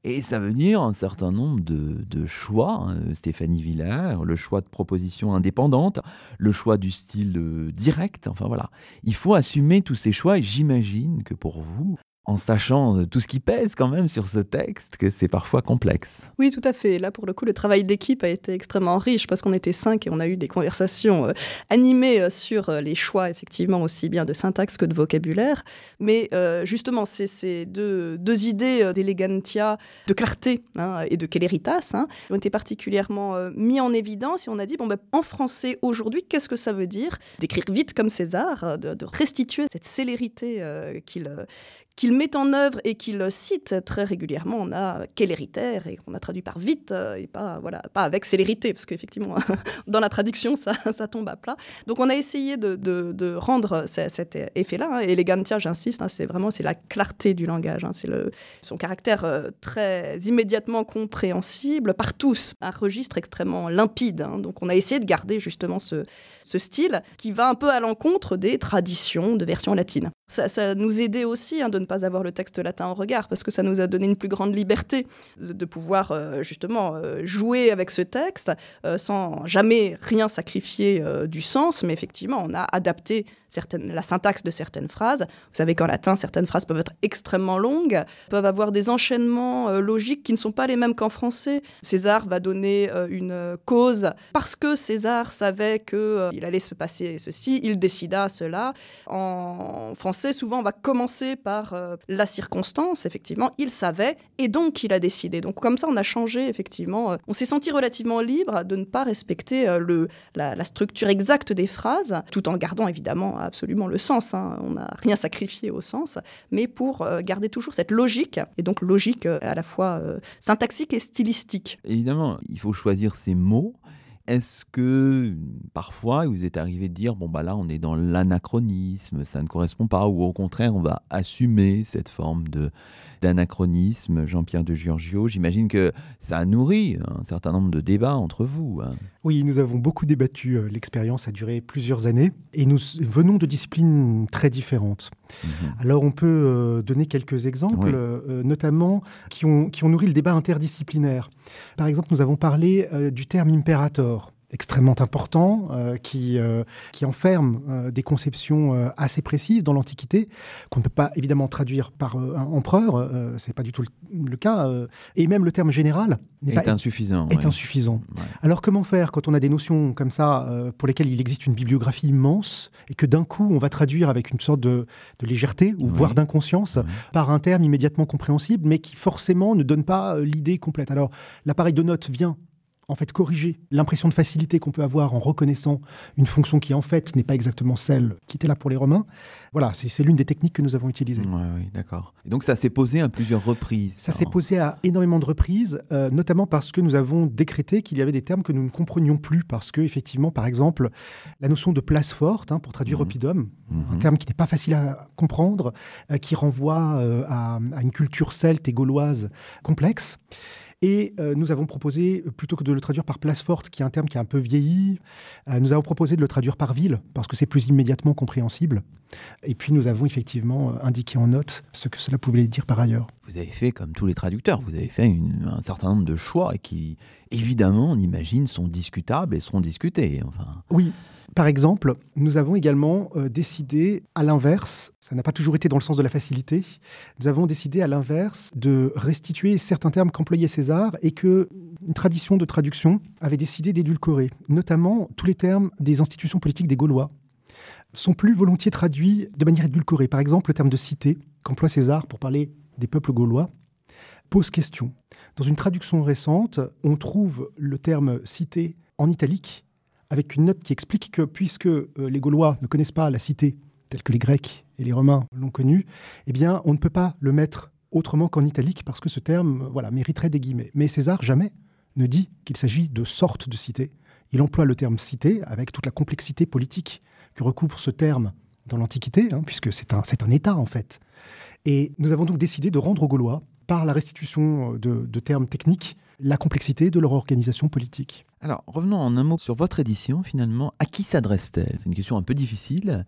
et 0.03 0.21
ça 0.21 0.39
veut 0.39 0.53
dire 0.53 0.81
un 0.81 0.93
certain 0.93 1.31
nombre 1.31 1.61
de, 1.61 2.25
choix. 2.25 2.85
Hein, 2.87 3.13
Stéphanie 3.13 3.61
Villers, 3.61 4.17
le 4.23 4.35
choix 4.35 4.61
de 4.61 4.67
propositions 4.67 5.33
indépendantes, 5.33 5.99
le 6.37 6.51
choix 6.51 6.77
du 6.77 6.91
style 6.91 7.37
euh, 7.37 7.71
direct. 7.71 8.27
Enfin 8.27 8.47
voilà. 8.47 8.69
Il 9.03 9.15
faut 9.15 9.33
assumer 9.33 9.81
tous 9.81 9.95
ces 9.95 10.11
choix 10.11 10.37
et 10.37 10.43
j'imagine 10.43 11.23
que 11.23 11.33
pour 11.33 11.61
vous, 11.61 11.97
en 12.25 12.37
sachant 12.37 12.97
euh, 12.97 13.05
tout 13.05 13.19
ce 13.19 13.27
qui 13.27 13.39
pèse 13.39 13.75
quand 13.75 13.89
même 13.89 14.07
sur 14.07 14.27
ce 14.27 14.39
texte, 14.39 14.95
que 14.97 15.09
c'est 15.09 15.27
parfois 15.27 15.61
complexe. 15.61 16.29
Oui, 16.39 16.51
tout 16.51 16.61
à 16.63 16.71
fait. 16.71 16.97
Là, 16.97 17.11
pour 17.11 17.25
le 17.25 17.33
coup, 17.33 17.43
le 17.43 17.53
travail 17.53 17.83
d'équipe 17.83 18.23
a 18.23 18.29
été 18.29 18.53
extrêmement 18.53 18.97
riche 18.97 19.27
parce 19.27 19.41
qu'on 19.41 19.51
était 19.51 19.73
cinq 19.73 20.07
et 20.07 20.09
on 20.09 20.19
a 20.19 20.27
eu 20.27 20.37
des 20.37 20.47
conversations 20.47 21.25
euh, 21.25 21.33
animées 21.69 22.21
euh, 22.21 22.29
sur 22.29 22.71
les 22.71 22.95
choix, 22.95 23.29
effectivement, 23.29 23.81
aussi 23.81 24.07
bien 24.07 24.23
de 24.23 24.31
syntaxe 24.31 24.77
que 24.77 24.85
de 24.85 24.93
vocabulaire. 24.93 25.63
Mais 25.99 26.29
justement, 26.63 27.05
c'est 27.05 27.27
ces 27.27 27.65
deux, 27.65 28.17
idées 28.45 28.91
d'elegantia, 28.93 29.77
de 30.07 30.13
clarté 30.13 30.63
hein, 30.75 31.05
et 31.09 31.17
de 31.17 31.25
quelleritas 31.25 31.91
hein, 31.93 32.07
ont 32.29 32.35
été 32.35 32.49
particulièrement 32.49 33.35
mis 33.55 33.79
en 33.79 33.93
évidence 33.93 34.47
et 34.47 34.49
on 34.49 34.59
a 34.59 34.65
dit, 34.65 34.77
bon, 34.77 34.87
ben, 34.87 34.97
en 35.11 35.21
français, 35.21 35.79
aujourd'hui, 35.81 36.23
qu'est-ce 36.27 36.49
que 36.49 36.55
ça 36.55 36.73
veut 36.73 36.87
dire? 36.87 37.17
D'écrire 37.39 37.65
vite 37.69 37.93
comme 37.93 38.09
César, 38.09 38.77
de, 38.77 38.93
de 38.93 39.05
restituer 39.05 39.65
cette 39.71 39.85
célérité 39.85 40.63
qu'il 41.05 41.29
qu'il 41.95 42.13
met 42.13 42.35
en 42.35 42.53
œuvre 42.53 42.79
et 42.83 42.95
qu'il 42.95 43.25
cite 43.29 43.75
très 43.85 44.03
régulièrement. 44.03 44.57
On 44.59 44.71
a 44.71 45.05
céléritaire 45.17 45.87
et 45.87 45.95
qu'on 45.95 46.13
a 46.13 46.19
traduit 46.19 46.41
par 46.41 46.59
vite 46.59 46.91
euh, 46.91 47.15
et 47.15 47.27
pas 47.27 47.59
voilà 47.59 47.81
pas 47.93 48.01
avec 48.01 48.25
célérité 48.25 48.73
parce 48.73 48.85
qu'effectivement 48.85 49.35
dans 49.87 49.99
la 49.99 50.09
traduction 50.09 50.55
ça, 50.55 50.73
ça, 50.91 51.07
tombe 51.07 51.29
à 51.29 51.35
plat. 51.35 51.55
Donc 51.87 51.99
on 51.99 52.09
a 52.09 52.15
essayé 52.15 52.57
de, 52.57 52.75
de, 52.75 53.35
rendre 53.35 53.85
cet 53.87 54.37
effet-là. 54.55 54.89
Hein. 54.91 54.99
Elegantia, 54.99 55.59
j'insiste, 55.59 56.01
hein, 56.01 56.07
c'est 56.07 56.25
vraiment 56.25 56.51
c'est 56.51 56.63
la 56.63 56.75
clarté 56.75 57.33
du 57.33 57.45
langage. 57.45 57.83
Hein. 57.83 57.91
c'est 57.93 58.07
le 58.07 58.31
son 58.61 58.77
caractère 58.77 59.23
euh, 59.23 59.49
très 59.61 60.17
immédiatement 60.19 60.83
compréhensible 60.83 61.93
par 61.93 62.13
tous, 62.13 62.53
un 62.61 62.71
registre 62.71 63.17
extrêmement 63.17 63.69
limpide. 63.69 64.21
Hein. 64.21 64.39
Donc 64.39 64.61
on 64.61 64.69
a 64.69 64.75
essayé 64.75 64.99
de 64.99 65.05
garder 65.05 65.39
justement 65.39 65.79
ce, 65.79 66.03
ce 66.43 66.57
style 66.57 67.01
qui 67.17 67.31
va 67.31 67.47
un 67.49 67.55
peu 67.55 67.69
à 67.69 67.79
l'encontre 67.79 68.37
des 68.37 68.57
traditions 68.57 69.35
de 69.35 69.45
version 69.45 69.73
latine. 69.73 70.11
Ça, 70.27 70.49
ça 70.49 70.75
nous 70.75 71.01
aidait 71.01 71.25
aussi 71.25 71.61
de 71.69 71.82
ne 71.83 71.87
pas 71.87 72.05
avoir 72.05 72.23
le 72.23 72.31
texte 72.31 72.59
latin 72.59 72.87
en 72.87 72.93
regard, 72.93 73.27
parce 73.27 73.43
que 73.43 73.51
ça 73.51 73.63
nous 73.63 73.81
a 73.81 73.87
donné 73.87 74.05
une 74.07 74.15
plus 74.15 74.29
grande 74.29 74.55
liberté 74.55 75.07
de, 75.39 75.65
pouvoir 75.65 76.11
euh, 76.11 76.43
justement 76.43 76.95
euh, 76.95 77.21
jouer 77.25 77.71
avec 77.71 77.91
ce 77.91 78.01
texte 78.01 78.51
euh, 78.85 78.97
sans 78.97 79.45
jamais 79.45 79.97
rien 80.01 80.27
sacrifier 80.27 81.03
du 81.27 81.41
sens, 81.41 81.83
mais 81.83 81.93
effectivement, 81.93 82.43
on 82.45 82.53
a 82.53 82.65
adapté 82.71 83.25
la 83.73 84.01
syntaxe 84.01 84.43
de 84.43 84.51
certaines 84.51 84.87
phrases. 84.87 85.21
Vous 85.21 85.53
savez 85.53 85.75
qu'en 85.75 85.87
latin, 85.87 86.15
certaines 86.15 86.45
phrases 86.45 86.65
peuvent 86.65 86.79
être 86.79 86.93
extrêmement 87.01 87.57
longues, 87.57 88.03
peuvent 88.29 88.45
avoir 88.45 88.71
des 88.71 88.89
enchaînements 88.89 89.71
logiques 89.79 90.23
qui 90.23 90.31
ne 90.31 90.37
sont 90.37 90.51
pas 90.51 90.67
les 90.67 90.75
mêmes 90.75 90.95
qu'en 90.95 91.09
français. 91.09 91.61
César 91.81 92.27
va 92.27 92.39
donner 92.39 92.89
une 93.09 93.57
cause 93.65 94.09
parce 94.33 94.55
que 94.55 94.75
César 94.75 95.31
savait 95.31 95.79
qu'il 95.79 96.45
allait 96.45 96.59
se 96.59 96.75
passer 96.75 97.17
ceci, 97.17 97.59
il 97.63 97.79
décida 97.79 98.29
cela. 98.29 98.73
En 99.07 99.93
français, 99.95 100.33
souvent, 100.33 100.59
on 100.59 100.63
va 100.63 100.71
commencer 100.71 101.35
par 101.35 101.75
la 102.07 102.25
circonstance, 102.25 103.05
effectivement, 103.05 103.51
il 103.57 103.71
savait 103.71 104.17
et 104.37 104.47
donc 104.47 104.83
il 104.83 104.93
a 104.93 104.99
décidé. 104.99 105.41
Donc 105.41 105.55
comme 105.55 105.77
ça, 105.77 105.87
on 105.89 105.97
a 105.97 106.03
changé, 106.03 106.47
effectivement. 106.47 107.17
on 107.27 107.33
s'est 107.33 107.45
senti 107.45 107.71
relativement 107.71 108.21
libre 108.21 108.63
de 108.63 108.75
ne 108.75 108.85
pas 108.85 109.03
respecter 109.03 109.65
la, 110.35 110.63
structure 110.63 111.09
exacte 111.09 111.51
des 111.51 111.67
phrases, 111.67 112.21
tout 112.31 112.47
en 112.47 112.57
gardant 112.57 112.87
évidemment 112.87 113.37
absolument 113.43 113.87
le 113.87 113.97
sens. 113.97 114.33
Hein. 114.33 114.57
On 114.61 114.71
n'a 114.71 114.93
rien 115.01 115.15
sacrifié 115.15 115.71
au 115.71 115.81
sens, 115.81 116.17
mais 116.51 116.67
pour 116.67 117.07
garder 117.21 117.49
toujours 117.49 117.73
cette 117.73 117.91
logique, 117.91 118.39
et 118.57 118.63
donc 118.63 118.81
logique 118.81 119.25
à 119.25 119.55
la 119.55 119.63
fois 119.63 120.01
syntaxique 120.39 120.93
et 120.93 120.99
stylistique. 120.99 121.79
Évidemment, 121.83 122.39
il 122.49 122.59
faut 122.59 122.73
choisir 122.73 123.15
ses 123.15 123.35
mots. 123.35 123.75
Est-ce 124.25 124.63
que 124.63 125.33
parfois 125.73 126.27
vous 126.27 126.45
êtes 126.45 126.55
arrivé 126.55 126.87
de 126.87 126.93
dire 126.93 127.15
bon 127.15 127.27
bah 127.27 127.43
là 127.43 127.57
on 127.57 127.67
est 127.67 127.77
dans 127.77 127.95
l'anachronisme, 127.95 129.25
ça 129.25 129.41
ne 129.41 129.47
correspond 129.47 129.87
pas, 129.87 130.07
ou 130.07 130.23
au 130.23 130.31
contraire 130.31 130.73
on 130.75 130.81
va 130.81 131.03
assumer 131.09 131.83
cette 131.83 132.07
forme 132.07 132.47
de 132.47 132.71
d'anachronisme, 133.23 134.27
Jean-Pierre 134.27 134.65
de 134.65 134.75
Giorgio. 134.75 135.29
J'imagine 135.29 135.69
que 135.69 135.93
ça 136.19 136.37
a 136.37 136.45
nourri 136.45 136.97
un 137.07 137.23
certain 137.23 137.53
nombre 137.53 137.71
de 137.71 137.79
débats 137.79 138.15
entre 138.15 138.43
vous. 138.43 138.81
Hein. 138.83 138.95
Oui, 139.23 139.45
nous 139.45 139.59
avons 139.59 139.77
beaucoup 139.77 140.05
débattu. 140.05 140.57
Euh, 140.57 140.67
l'expérience 140.69 141.29
a 141.29 141.31
duré 141.31 141.61
plusieurs 141.61 142.05
années 142.05 142.33
et 142.53 142.65
nous 142.65 142.77
venons 142.99 143.37
de 143.37 143.45
disciplines 143.45 144.27
très 144.29 144.49
différentes. 144.49 145.09
Mhm. 145.43 145.49
Alors 145.79 146.03
on 146.03 146.11
peut 146.11 146.25
euh, 146.27 146.81
donner 146.81 147.05
quelques 147.05 147.45
exemples, 147.45 147.91
euh, 147.93 148.43
notamment 148.43 149.03
qui 149.29 149.45
ont, 149.45 149.69
qui 149.69 149.85
ont 149.85 149.89
nourri 149.89 150.07
le 150.07 150.13
débat 150.13 150.33
interdisciplinaire. 150.33 151.29
Par 151.77 151.87
exemple, 151.87 152.09
nous 152.11 152.19
avons 152.19 152.35
parlé 152.35 152.89
du 153.11 153.25
terme 153.25 153.49
imperator 153.49 154.33
extrêmement 154.53 154.95
important, 154.99 155.69
euh, 155.71 155.97
qui, 155.97 156.37
euh, 156.37 156.63
qui 156.91 157.05
enferme 157.05 157.61
euh, 157.67 157.91
des 157.91 158.03
conceptions 158.03 158.91
assez 158.95 159.21
précises 159.21 159.63
dans 159.63 159.73
l'Antiquité, 159.73 160.29
qu'on 160.69 160.79
ne 160.79 160.83
peut 160.83 160.89
pas 160.89 161.11
évidemment 161.15 161.47
traduire 161.47 161.91
par 161.91 162.15
un 162.15 162.43
empereur, 162.43 163.09
c'est 163.37 163.53
pas 163.53 163.63
du 163.63 163.71
tout 163.71 163.83
le, 164.11 164.37
cas, 164.37 164.69
et 165.15 165.27
même 165.27 165.43
le 165.43 165.51
terme 165.51 165.71
général 165.71 166.19
est 166.47 166.67
insuffisant. 166.67 167.27
Est 167.29 167.45
insuffisant. 167.45 168.01
Alors 168.41 168.61
comment 168.61 168.83
faire 168.83 169.11
quand 169.11 169.27
on 169.27 169.33
a 169.33 169.39
des 169.39 169.49
notions 169.49 169.93
comme 169.93 170.11
ça, 170.11 170.47
pour 170.77 170.87
lesquelles 170.87 171.11
il 171.11 171.19
existe 171.19 171.47
une 171.47 171.53
bibliographie 171.53 172.07
immense, 172.07 172.71
et 172.89 172.95
que 172.95 173.05
d'un 173.05 173.23
coup 173.23 173.47
on 173.49 173.57
va 173.57 173.69
traduire 173.69 174.09
avec 174.09 174.31
une 174.31 174.39
sorte 174.39 174.59
de, 174.59 174.85
de 175.19 175.27
légèreté, 175.27 175.73
ou 175.79 175.87
voire 175.87 176.13
d'inconscience, 176.13 176.77
par 177.11 177.31
un 177.31 177.39
terme 177.39 177.63
immédiatement 177.63 178.05
compréhensible, 178.05 178.67
mais 178.67 178.79
qui 178.79 178.95
forcément 178.95 179.55
ne 179.55 179.63
donne 179.63 179.83
pas 179.83 180.19
l'idée 180.19 180.57
complète. 180.59 180.91
Alors 180.91 181.09
l'appareil 181.45 181.73
de 181.73 181.83
notes 181.83 182.09
vient 182.09 182.37
en 182.87 182.95
fait 182.95 183.11
corriger 183.11 183.59
l'impression 183.71 184.09
de 184.09 184.13
facilité 184.13 184.59
qu'on 184.59 184.71
peut 184.71 184.83
avoir 184.83 185.13
en 185.13 185.19
reconnaissant 185.19 185.81
une 186.17 186.25
fonction 186.25 186.59
qui 186.59 186.73
en 186.73 186.81
fait 186.81 187.15
n'est 187.15 187.23
pas 187.23 187.35
exactement 187.35 187.75
celle 187.75 188.15
qui 188.27 188.37
était 188.37 188.47
là 188.47 188.55
pour 188.55 188.69
les 188.69 188.75
Romains. 188.75 189.05
Voilà, 189.51 189.71
c'est 189.73 190.03
l'une 190.03 190.15
des 190.15 190.25
techniques 190.25 190.53
que 190.53 190.61
nous 190.61 190.75
avons 190.75 190.89
utilisées. 190.89 191.21
oui, 191.23 191.69
d'accord. 191.73 192.13
Et 192.25 192.29
donc 192.29 192.43
ça 192.43 192.55
s'est 192.55 192.69
posé 192.69 193.01
à 193.01 193.09
plusieurs 193.09 193.43
reprises. 193.43 193.93
Ça 193.93 194.11
s'est 194.11 194.25
posé 194.25 194.59
à 194.59 194.77
énormément 194.83 195.19
de 195.19 195.25
reprises, 195.25 195.81
euh, 195.91 196.09
notamment 196.09 196.47
parce 196.47 196.71
que 196.71 196.81
nous 196.81 196.95
avons 196.95 197.25
décrété 197.25 197.81
qu'il 197.81 197.97
y 197.97 198.01
avait 198.01 198.11
des 198.11 198.21
termes 198.21 198.43
que 198.43 198.51
nous 198.51 198.63
ne 198.63 198.69
comprenions 198.69 199.17
plus, 199.17 199.43
parce 199.43 199.71
que 199.71 199.81
effectivement, 199.81 200.31
par 200.31 200.45
exemple, 200.45 200.89
la 201.39 201.49
notion 201.49 201.71
de 201.71 201.81
place 201.81 202.11
forte, 202.11 202.51
hein, 202.51 202.59
pour 202.59 202.73
traduire 202.73 202.99
mmh. 202.99 203.01
oppidum, 203.01 203.49
un 203.71 203.93
mhm. 203.93 203.99
terme 203.99 204.17
qui 204.17 204.27
n'est 204.27 204.33
pas 204.33 204.45
facile 204.45 204.73
à 204.73 205.07
comprendre, 205.15 205.73
euh, 206.11 206.17
qui 206.17 206.35
renvoie 206.35 206.95
euh, 206.97 207.23
à, 207.27 207.59
à, 207.75 207.81
une 207.81 207.91
culture 207.91 208.33
celte 208.33 208.67
et 208.67 208.73
gauloise 208.73 209.29
complexe. 209.63 210.19
Et 210.83 211.13
euh, 211.17 211.33
nous 211.33 211.53
avons 211.53 211.65
proposé, 211.65 212.25
plutôt 212.35 212.57
que 212.57 212.63
de 212.65 212.73
le 212.73 212.81
traduire 212.81 213.05
par 213.05 213.17
place 213.17 213.41
forte, 213.41 213.69
qui 213.69 213.81
est 213.81 213.85
un 213.85 213.89
terme 213.89 214.09
qui 214.09 214.17
est 214.17 214.19
un 214.19 214.25
peu 214.25 214.37
vieilli, 214.37 214.99
euh, 215.47 215.61
nous 215.61 215.71
avons 215.71 215.81
proposé 215.81 216.17
de 216.17 216.21
le 216.21 216.27
traduire 216.27 216.57
par 216.57 216.73
ville, 216.73 216.99
parce 217.13 217.25
que 217.25 217.37
c'est 217.37 217.45
plus 217.45 217.67
immédiatement 217.67 218.13
compréhensible. 218.13 218.83
Et 219.43 219.55
puis 219.55 219.71
nous 219.71 219.87
avons 219.87 220.05
effectivement 220.05 220.71
euh, 220.71 220.73
indiqué 220.81 221.17
en 221.17 221.27
note 221.27 221.63
ce 221.71 221.87
que 221.87 221.97
cela 221.97 222.17
pouvait 222.17 222.47
dire 222.47 222.65
par 222.65 222.81
ailleurs. 222.81 223.07
Vous 223.29 223.37
avez 223.37 223.47
fait 223.47 223.71
comme 223.71 223.93
tous 223.93 224.07
les 224.07 224.13
traducteurs, 224.13 224.59
vous 224.59 224.75
avez 224.75 224.89
fait 224.89 225.09
un 225.45 225.61
certain 225.61 225.87
nombre 225.87 226.03
de 226.03 226.17
choix 226.17 226.57
qui, 226.57 226.97
évidemment, 227.31 227.91
on 227.91 227.97
imagine, 227.97 228.45
sont 228.45 228.67
discutables 228.67 229.37
et 229.37 229.39
seront 229.39 229.61
discutés. 229.61 230.21
Enfin. 230.27 230.63
Oui, 230.69 230.91
par 231.33 231.47
exemple, 231.47 231.95
nous 232.15 232.37
avons 232.37 232.55
également 232.55 233.09
euh, 233.15 233.29
décidé, 233.29 234.03
à 234.15 234.23
l'inverse, 234.23 234.93
ça 235.01 235.15
n'a 235.15 235.23
pas 235.23 235.31
toujours 235.31 235.55
été 235.55 235.69
dans 235.69 235.77
le 235.77 235.81
sens 235.81 235.97
de 235.97 236.03
la 236.03 236.09
facilité, 236.09 236.63
nous 237.19 237.27
avons 237.27 237.45
décidé 237.45 237.81
à 237.81 237.87
l'inverse 237.87 238.51
de 238.55 238.91
restituer 238.95 239.57
certains 239.57 239.91
termes 239.91 240.11
qu'employait 240.11 240.47
César 240.47 240.95
et 241.01 241.11
que 241.11 241.49
une 241.85 241.93
tradition 241.93 242.37
de 242.37 242.45
traduction 242.45 243.01
avait 243.21 243.37
décidé 243.37 243.73
d'édulcorer, 243.73 244.29
notamment 244.47 245.09
tous 245.15 245.25
les 245.25 245.35
termes 245.35 245.71
des 245.79 246.01
institutions 246.01 246.39
politiques 246.39 246.67
des 246.67 246.77
Gaulois 246.77 247.11
sont 247.93 248.13
plus 248.13 248.33
volontiers 248.33 248.71
traduits 248.71 249.27
de 249.37 249.45
manière 249.45 249.65
édulcorée. 249.65 250.07
Par 250.07 250.19
exemple, 250.19 250.49
le 250.49 250.53
terme 250.55 250.69
de 250.69 250.77
cité 250.77 251.17
qu'emploie 251.43 251.69
César 251.69 252.07
pour 252.07 252.19
parler 252.19 252.51
des 252.77 252.87
peuples 252.87 253.13
gaulois 253.13 253.49
pose 254.29 254.49
question. 254.49 254.93
Dans 255.35 255.43
une 255.43 255.55
traduction 255.55 256.01
récente, 256.01 256.59
on 256.83 256.95
trouve 256.95 257.51
le 257.55 257.77
terme 257.77 258.19
cité 258.23 258.75
en 258.97 259.09
italique 259.09 259.63
avec 260.13 260.35
une 260.35 260.45
note 260.45 260.59
qui 260.59 260.73
explique 260.73 261.09
que 261.09 261.23
puisque 261.23 261.65
euh, 261.65 261.89
les 261.97 262.19
Gaulois 262.19 262.59
ne 262.61 262.67
connaissent 262.67 262.91
pas 262.91 263.09
la 263.09 263.17
cité 263.17 263.57
telle 263.89 264.03
que 264.03 264.11
les 264.11 264.19
Grecs 264.19 264.63
et 264.77 264.83
les 264.83 264.93
Romains 264.93 265.27
l'ont 265.35 265.49
connue, 265.49 265.87
eh 266.27 266.33
bien, 266.33 266.61
on 266.65 266.73
ne 266.73 266.77
peut 266.77 266.91
pas 266.91 267.15
le 267.19 267.31
mettre 267.31 267.71
autrement 267.91 268.27
qu'en 268.27 268.45
italique 268.45 268.83
parce 268.85 268.99
que 268.99 269.09
ce 269.09 269.19
terme 269.19 269.67
voilà, 269.71 269.89
mériterait 269.89 270.29
des 270.29 270.39
guillemets. 270.39 270.69
Mais 270.75 270.87
César 270.87 271.23
jamais 271.23 271.51
ne 271.95 272.05
dit 272.05 272.29
qu'il 272.45 272.57
s'agit 272.57 272.89
de 272.89 273.03
sorte 273.03 273.49
de 273.49 273.57
cité. 273.57 273.91
Il 274.31 274.41
emploie 274.43 274.65
le 274.65 274.75
terme 274.75 274.99
cité 274.99 275.41
avec 275.45 275.71
toute 275.71 275.87
la 275.87 275.91
complexité 275.91 276.45
politique 276.45 277.01
que 277.33 277.43
recouvre 277.43 277.79
ce 277.79 277.89
terme 277.89 278.33
dans 278.67 278.77
l'Antiquité, 278.77 279.33
hein, 279.33 279.41
puisque 279.43 279.73
c'est 279.73 279.95
un, 279.95 280.03
un 280.03 280.29
État 280.29 280.55
en 280.55 280.67
fait. 280.67 280.99
Et 281.65 281.91
nous 281.97 282.11
avons 282.11 282.25
donc 282.25 282.37
décidé 282.37 282.69
de 282.69 282.77
rendre 282.77 283.01
aux 283.01 283.07
Gaulois, 283.07 283.41
par 283.67 283.85
la 283.85 283.93
restitution 283.93 284.73
de, 284.73 285.05
de 285.05 285.19
termes 285.19 285.47
techniques, 285.47 285.97
la 286.19 286.37
complexité 286.37 286.89
de 286.89 286.99
leur 286.99 287.13
organisation 287.13 287.69
politique. 287.69 288.25
Alors, 288.41 288.63
revenons 288.67 288.97
en 288.97 289.15
un 289.17 289.23
mot 289.23 289.37
sur 289.39 289.55
votre 289.55 289.79
édition, 289.79 290.23
finalement. 290.23 290.73
À 290.79 290.85
qui 290.85 291.03
s'adresse-t-elle? 291.03 291.73
C'est 291.77 291.85
une 291.85 291.95
question 291.95 292.17
un 292.17 292.23
peu 292.23 292.33
difficile. 292.33 293.05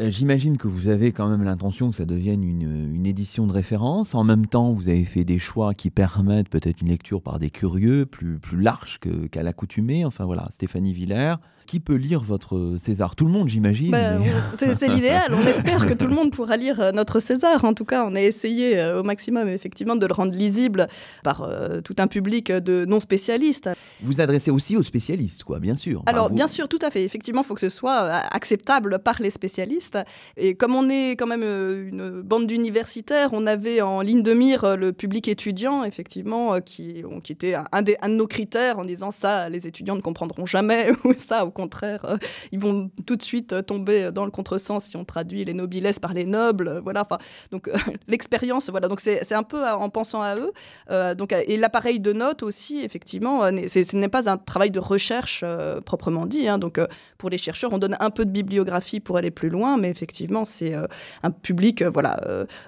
Euh, 0.00 0.10
j'imagine 0.10 0.56
que 0.56 0.68
vous 0.68 0.88
avez 0.88 1.12
quand 1.12 1.28
même 1.28 1.42
l'intention 1.42 1.90
que 1.90 1.96
ça 1.96 2.06
devienne 2.06 2.42
une, 2.42 3.04
édition 3.04 3.46
de 3.46 3.52
référence. 3.52 4.14
En 4.14 4.24
même 4.24 4.46
temps, 4.46 4.72
vous 4.72 4.88
avez 4.88 5.04
fait 5.04 5.24
des 5.24 5.38
choix 5.38 5.74
qui 5.74 5.90
permettent 5.90 6.48
peut-être 6.48 6.80
une 6.80 6.88
lecture 6.88 7.20
par 7.20 7.38
des 7.38 7.50
curieux 7.50 8.06
plus, 8.06 8.38
plus 8.38 8.60
large 8.60 8.98
qu'à 9.30 9.42
l'accoutumée. 9.42 10.04
Enfin 10.04 10.24
voilà, 10.24 10.48
Stéphanie 10.50 10.94
Villers, 10.94 11.34
qui 11.66 11.80
peut 11.80 11.94
lire 11.94 12.22
votre 12.22 12.76
César? 12.78 13.16
Tout 13.16 13.26
le 13.26 13.32
monde, 13.32 13.48
j'imagine. 13.48 13.90
Bah, 13.90 14.18
c'est 14.56 14.88
l'idéal. 14.88 15.34
On 15.34 15.46
espère 15.46 15.86
que 15.86 15.94
tout 15.94 16.06
le 16.06 16.14
monde 16.14 16.30
pourra 16.30 16.56
lire 16.56 16.80
euh, 16.80 16.92
notre 16.92 17.20
César. 17.20 17.64
En 17.64 17.74
tout 17.74 17.84
cas, 17.84 18.04
on 18.06 18.14
a 18.14 18.20
essayé 18.20 18.78
euh, 18.78 19.00
au 19.00 19.02
maximum, 19.02 19.48
effectivement, 19.48 19.96
de 19.96 20.06
le 20.06 20.12
rendre 20.12 20.32
lisible 20.32 20.88
par 21.22 21.42
euh, 21.42 21.80
tout 21.80 21.96
un 21.98 22.06
public 22.06 22.52
de 22.52 22.84
non 22.84 23.00
spécialistes. 23.00 23.70
Vous 24.02 24.20
adressez 24.20 24.50
aussi 24.50 24.76
aux 24.76 24.82
spécialistes, 24.82 25.44
quoi, 25.44 25.58
bien 25.58 25.76
sûr. 25.76 26.02
Alors, 26.06 26.30
bien 26.30 26.46
sûr, 26.46 26.68
tout 26.68 26.78
à 26.82 26.90
fait. 26.90 27.04
Effectivement, 27.04 27.42
il 27.42 27.46
faut 27.46 27.54
que 27.54 27.60
ce 27.60 27.68
soit 27.68 28.10
acceptable 28.30 28.98
par 28.98 29.20
les 29.20 29.30
spécialistes. 29.30 29.98
Et 30.36 30.54
comme 30.54 30.74
on 30.74 30.88
est 30.88 31.12
quand 31.12 31.26
même 31.26 31.42
une 31.42 32.22
bande 32.22 32.46
d'universitaires, 32.46 33.30
on 33.32 33.46
avait 33.46 33.80
en 33.80 34.00
ligne 34.00 34.22
de 34.22 34.32
mire 34.32 34.76
le 34.76 34.92
public 34.92 35.28
étudiant, 35.28 35.84
effectivement, 35.84 36.60
qui, 36.60 37.02
qui 37.22 37.32
était 37.32 37.54
un, 37.72 37.82
des, 37.82 37.96
un 38.02 38.08
de 38.08 38.14
nos 38.14 38.26
critères 38.26 38.78
en 38.78 38.84
disant 38.84 39.10
ça, 39.10 39.48
les 39.48 39.66
étudiants 39.66 39.96
ne 39.96 40.00
comprendront 40.00 40.46
jamais, 40.46 40.90
ou 41.04 41.14
ça, 41.16 41.44
contraire, 41.52 42.04
euh, 42.04 42.16
ils 42.50 42.58
vont 42.58 42.90
tout 43.06 43.16
de 43.16 43.22
suite 43.22 43.52
euh, 43.52 43.62
tomber 43.62 44.10
dans 44.12 44.24
le 44.24 44.30
contresens 44.30 44.84
si 44.84 44.96
on 44.96 45.04
traduit 45.04 45.44
les 45.44 45.54
noblesses 45.54 45.98
par 45.98 46.12
les 46.12 46.24
nobles. 46.24 46.68
Euh, 46.68 46.80
voilà, 46.80 47.02
enfin, 47.02 47.18
donc 47.50 47.70
l'expérience, 48.08 48.70
voilà, 48.70 48.88
donc 48.88 49.00
c'est 49.00 49.32
un 49.32 49.42
peu 49.42 49.64
en 49.64 49.88
pensant 49.88 50.22
à 50.22 50.36
eux. 50.36 50.52
donc, 51.14 51.32
et 51.32 51.56
l'appareil 51.56 52.00
de 52.00 52.12
notes 52.12 52.42
aussi, 52.42 52.82
effectivement, 52.82 53.42
ce 53.42 53.96
n'est 53.96 54.08
pas 54.08 54.28
un 54.28 54.36
travail 54.36 54.70
de 54.70 54.80
recherche 54.80 55.44
proprement 55.84 56.26
dit. 56.26 56.48
Hein. 56.48 56.58
donc, 56.58 56.80
pour 57.18 57.30
les 57.30 57.38
chercheurs, 57.38 57.72
on 57.72 57.78
donne 57.78 57.96
un 58.00 58.10
peu 58.10 58.24
de 58.24 58.30
bibliographie 58.30 59.00
pour 59.00 59.16
aller 59.16 59.30
plus 59.30 59.48
loin, 59.48 59.76
mais 59.76 59.90
effectivement, 59.90 60.44
c'est 60.44 60.74
un 61.22 61.30
public, 61.30 61.82
voilà, 61.82 62.18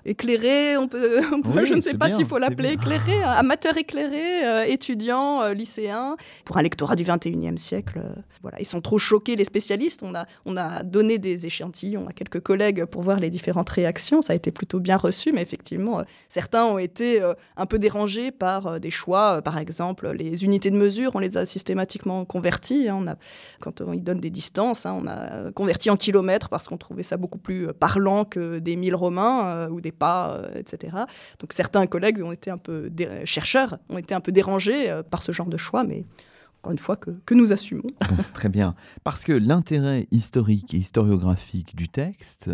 éclairé. 0.05 0.77
On 0.77 0.88
peut, 0.88 1.20
je 1.64 1.75
ne 1.75 1.81
sais 1.81 1.94
pas 1.94 2.11
s'il 2.11 2.27
faut 2.27 2.38
l'appeler 2.38 2.73
éclairé, 2.73 3.23
amateur 3.23 3.77
éclairé, 3.77 4.70
étudiant, 4.70 5.49
lycéen, 5.49 6.16
pour 6.44 6.57
un 6.57 6.62
lectorat 6.62 6.97
du 6.97 7.05
21e 7.05 7.57
siècle. 7.57 8.01
voilà, 8.42 8.61
ils 8.61 8.66
sont 8.66 8.74
trop 8.81 8.99
choqués, 8.99 9.37
les 9.37 9.45
spécialistes. 9.45 10.03
On 10.03 10.15
a, 10.15 10.27
on 10.45 10.57
a 10.57 10.83
donné 10.83 11.19
des 11.19 11.47
échantillons 11.47 12.09
à 12.09 12.13
quelques 12.13 12.41
collègues 12.41 12.85
pour 12.85 13.03
voir 13.03 13.19
les 13.19 13.31
différentes 13.31 13.71
réactions. 13.71 14.23
Ça 14.23 14.33
a 14.33 14.37
été 14.37 14.51
plutôt 14.51 14.81
bien 14.81 14.97
reçu, 14.97 15.33
mais 15.33 15.43
effectivement, 15.43 16.01
euh, 16.01 16.03
certains 16.29 16.65
ont 16.65 16.79
été 16.79 17.21
euh, 17.23 17.35
un 17.57 17.67
peu 17.67 17.79
dérangés 17.79 18.31
par 18.31 18.67
euh, 18.67 18.79
des 18.79 18.91
choix. 18.91 19.43
par 19.43 19.59
exemple, 19.59 20.11
les 20.13 20.45
unités 20.45 20.71
de 20.71 20.77
mesure, 20.77 21.13
on 21.15 21.19
les 21.19 21.37
a 21.37 21.45
systématiquement 21.45 22.25
converties. 22.25 22.89
Hein. 22.89 22.99
On 23.01 23.07
a, 23.09 23.17
quand 23.61 23.81
on 23.81 23.93
y 23.93 24.01
donne 24.01 24.21
des 24.21 24.31
distances, 24.31 24.87
hein, 24.87 24.99
on 25.01 25.07
a 25.07 25.53
converti 25.53 25.91
en 25.91 25.97
kilomètres 25.97 26.49
parce 26.49 26.69
qu'on 26.69 26.77
trouvait 26.77 27.03
ça 27.03 27.17
beaucoup 27.17 27.39
plus 27.39 27.73
parlant 27.73 28.25
que 28.25 28.59
des 28.59 28.77
milles 28.77 28.95
romains 28.95 29.69
ou 29.69 29.81
des 29.81 29.93
pas, 29.93 30.43
etc. 30.57 30.97
Donc 31.39 31.53
certains 31.53 31.87
collègues 31.87 32.23
ont 32.23 32.33
été 32.33 32.51
un 32.51 32.59
peu 32.59 32.91
chercheurs 33.25 33.79
ont 33.89 33.99
été 33.99 34.15
un 34.15 34.21
peu 34.21 34.33
dérangés 34.33 35.01
par 35.11 35.23
ce 35.23 35.33
genre 35.33 35.47
de 35.47 35.57
choix, 35.57 35.85
mais 35.85 36.05
encore 36.64 36.72
une 36.72 36.79
fois, 36.79 36.96
que, 36.96 37.35
nous 37.35 37.53
assumons. 37.53 37.90
très 38.33 38.48
bien. 38.48 38.74
Parce 39.03 39.22
que 39.22 39.35
l'intérêt 39.35 40.09
historique 40.11 40.72
et 40.72 40.79
historiographique 40.79 41.77
du 41.77 41.90
texte 41.90 42.50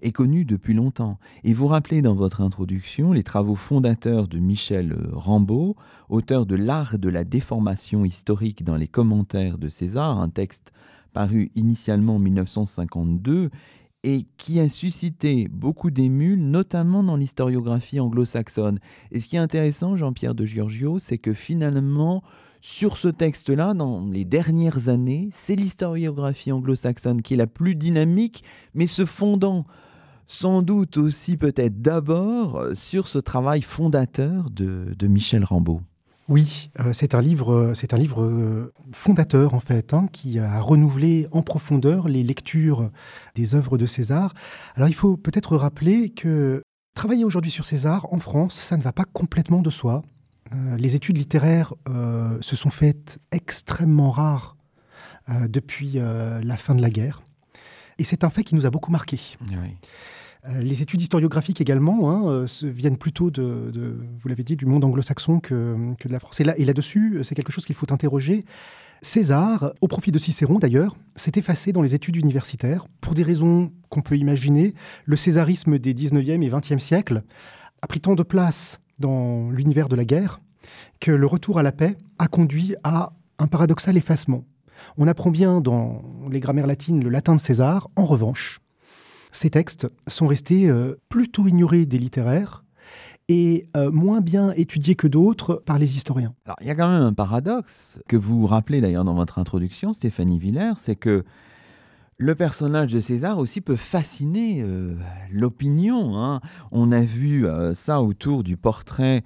est 0.00 0.12
connu 0.12 0.46
depuis 0.46 0.72
longtemps. 0.72 1.18
Et 1.44 1.52
vous 1.52 1.66
rappelez 1.66 2.00
dans 2.00 2.14
votre 2.14 2.40
introduction 2.40 3.12
les 3.12 3.22
travaux 3.22 3.56
fondateurs 3.56 4.28
de 4.28 4.38
Michel 4.38 4.96
Rambaud, 5.12 5.76
auteur 6.08 6.46
de 6.46 6.56
L'art 6.56 6.98
de 6.98 7.10
la 7.10 7.24
déformation 7.24 8.06
historique 8.06 8.64
dans 8.64 8.76
les 8.76 8.88
commentaires 8.88 9.58
de 9.58 9.68
César, 9.68 10.18
un 10.18 10.30
texte 10.30 10.72
paru 11.12 11.50
initialement 11.54 12.14
en 12.14 12.18
1952 12.18 13.50
et 14.04 14.24
qui 14.38 14.58
a 14.58 14.70
suscité 14.70 15.48
beaucoup 15.48 15.90
d'émules, 15.90 16.40
notamment 16.40 17.02
dans 17.02 17.16
l'historiographie 17.16 18.00
anglo-saxonne. 18.00 18.78
Et 19.12 19.20
ce 19.20 19.28
qui 19.28 19.36
est 19.36 19.40
intéressant, 19.40 19.96
Jean-Pierre 19.96 20.34
de 20.34 20.46
Giorgio, 20.46 20.98
c'est 20.98 21.18
que 21.18 21.34
finalement, 21.34 22.22
sur 22.60 22.96
ce 22.98 23.08
texte-là, 23.08 23.72
dans 23.72 24.06
les 24.06 24.24
dernières 24.24 24.88
années, 24.88 25.30
c'est 25.32 25.56
l'historiographie 25.56 26.52
anglo-saxonne 26.52 27.22
qui 27.22 27.34
est 27.34 27.38
la 27.38 27.46
plus 27.46 27.74
dynamique, 27.74 28.44
mais 28.74 28.86
se 28.86 29.04
fondant 29.04 29.64
sans 30.26 30.62
doute 30.62 30.96
aussi 30.96 31.36
peut-être 31.36 31.80
d'abord 31.82 32.64
sur 32.74 33.08
ce 33.08 33.18
travail 33.18 33.62
fondateur 33.62 34.50
de, 34.50 35.06
Michel 35.06 35.42
Rambaud. 35.42 35.80
Oui, 36.28 36.70
euh, 36.78 36.92
c'est 36.92 37.16
un 37.16 37.20
livre, 37.20 37.72
c'est 37.74 37.94
un 37.94 37.96
livre 37.96 38.22
euh, 38.22 38.72
fondateur 38.92 39.54
en 39.54 39.58
fait, 39.58 39.92
hein, 39.92 40.06
qui 40.12 40.38
a 40.38 40.60
renouvelé 40.60 41.26
en 41.32 41.42
profondeur 41.42 42.08
les 42.08 42.22
lectures 42.22 42.90
des 43.34 43.56
œuvres 43.56 43.78
de 43.78 43.86
César. 43.86 44.34
Alors 44.76 44.88
il 44.88 44.94
faut 44.94 45.16
peut-être 45.16 45.56
rappeler 45.56 46.10
que 46.10 46.62
travailler 46.94 47.24
aujourd'hui 47.24 47.50
sur 47.50 47.64
César 47.64 48.06
en 48.12 48.20
France, 48.20 48.54
ça 48.54 48.76
ne 48.76 48.82
va 48.82 48.92
pas 48.92 49.06
complètement 49.06 49.62
de 49.62 49.70
soi. 49.70 50.02
Euh, 50.52 50.76
les 50.76 50.96
études 50.96 51.18
littéraires 51.18 51.74
se 52.40 52.56
sont 52.56 52.70
faites 52.70 53.20
extrêmement 53.32 54.10
rares 54.10 54.56
depuis 55.48 55.92
la 55.92 56.56
fin 56.56 56.74
de 56.74 56.82
la 56.82 56.90
guerre, 56.90 57.22
et 57.98 58.04
c'est 58.04 58.24
un 58.24 58.30
fait 58.30 58.42
qui 58.42 58.54
nous 58.54 58.66
a 58.66 58.70
beaucoup 58.70 58.90
marqué. 58.90 59.20
Oui. 59.48 59.76
Euh, 60.48 60.62
les 60.62 60.80
études 60.80 61.02
historiographiques 61.02 61.60
également 61.60 62.10
hein, 62.10 62.26
euh, 62.28 62.46
viennent 62.62 62.96
plutôt 62.96 63.30
de, 63.30 63.98
vous 64.18 64.28
l'avez 64.28 64.42
dit, 64.42 64.56
du 64.56 64.64
monde 64.64 64.84
anglo-saxon 64.84 65.38
que, 65.38 65.76
de 66.02 66.12
la 66.12 66.18
France. 66.18 66.40
Et 66.40 66.44
là, 66.44 66.58
et 66.58 66.64
là-dessus, 66.64 67.20
c'est 67.22 67.34
quelque 67.34 67.52
chose 67.52 67.66
qu'il 67.66 67.76
faut 67.76 67.92
interroger. 67.92 68.44
César, 69.02 69.72
au 69.80 69.88
profit 69.88 70.12
de 70.12 70.18
Cicéron 70.18 70.58
d'ailleurs, 70.58 70.96
s'est 71.14 71.32
effacé 71.36 71.72
dans 71.72 71.82
les 71.82 71.94
études 71.94 72.16
universitaires 72.16 72.86
pour 73.00 73.14
des 73.14 73.22
raisons 73.22 73.72
qu'on 73.90 74.02
peut 74.02 74.16
imaginer. 74.16 74.74
Le 75.04 75.16
césarisme 75.16 75.78
des 75.78 75.94
19e 75.94 76.42
et 76.42 76.50
20e 76.50 76.78
siècles 76.78 77.22
a 77.82 77.86
pris 77.86 78.00
tant 78.00 78.14
de 78.14 78.22
place 78.22 78.80
dans 79.00 79.50
l'univers 79.50 79.88
de 79.88 79.96
la 79.96 80.04
guerre 80.04 80.40
que 81.00 81.10
le 81.10 81.26
retour 81.26 81.58
à 81.58 81.62
la 81.62 81.72
paix 81.72 81.96
a 82.18 82.28
conduit 82.28 82.76
à 82.84 83.12
un 83.38 83.46
paradoxal 83.46 83.96
effacement. 83.96 84.44
On 84.96 85.08
apprend 85.08 85.30
bien 85.30 85.60
dans 85.60 86.02
les 86.30 86.40
grammaires 86.40 86.66
latines 86.66 87.02
le 87.02 87.10
latin 87.10 87.34
de 87.34 87.40
César. 87.40 87.88
En 87.96 88.04
revanche, 88.04 88.60
ces 89.32 89.50
textes 89.50 89.88
sont 90.06 90.26
restés 90.26 90.68
euh, 90.68 90.94
plutôt 91.08 91.46
ignorés 91.46 91.86
des 91.86 91.98
littéraires 91.98 92.64
et 93.28 93.68
euh, 93.76 93.90
moins 93.90 94.20
bien 94.20 94.52
étudiés 94.52 94.96
que 94.96 95.06
d'autres 95.06 95.62
par 95.64 95.78
les 95.78 95.96
historiens. 95.96 96.34
Alors, 96.44 96.56
il 96.60 96.66
y 96.66 96.70
a 96.70 96.74
quand 96.74 96.90
même 96.90 97.02
un 97.02 97.12
paradoxe 97.12 98.00
que 98.08 98.16
vous 98.16 98.46
rappelez 98.46 98.80
d'ailleurs 98.80 99.04
dans 99.04 99.14
votre 99.14 99.38
introduction, 99.38 99.92
Stéphanie 99.92 100.38
Villers, 100.38 100.74
c'est 100.78 100.96
que 100.96 101.24
le 102.20 102.34
personnage 102.34 102.92
de 102.92 103.00
César 103.00 103.38
aussi 103.38 103.62
peut 103.62 103.76
fasciner 103.76 104.60
euh, 104.60 104.94
l'opinion. 105.32 106.18
Hein. 106.18 106.42
On 106.70 106.92
a 106.92 107.00
vu 107.00 107.46
ça 107.72 108.02
autour 108.02 108.44
du 108.44 108.58
portrait 108.58 109.24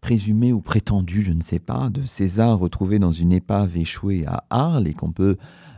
présumé 0.00 0.52
ou 0.52 0.60
prétendu, 0.60 1.22
je 1.22 1.32
ne 1.32 1.40
sais 1.40 1.60
pas, 1.60 1.88
de 1.88 2.04
César 2.04 2.58
retrouvé 2.58 2.98
dans 2.98 3.12
une 3.12 3.32
épave 3.32 3.76
échouée 3.76 4.24
à 4.26 4.44
Arles 4.50 4.88
et 4.88 4.92
qu'on 4.92 5.12
peut 5.12 5.36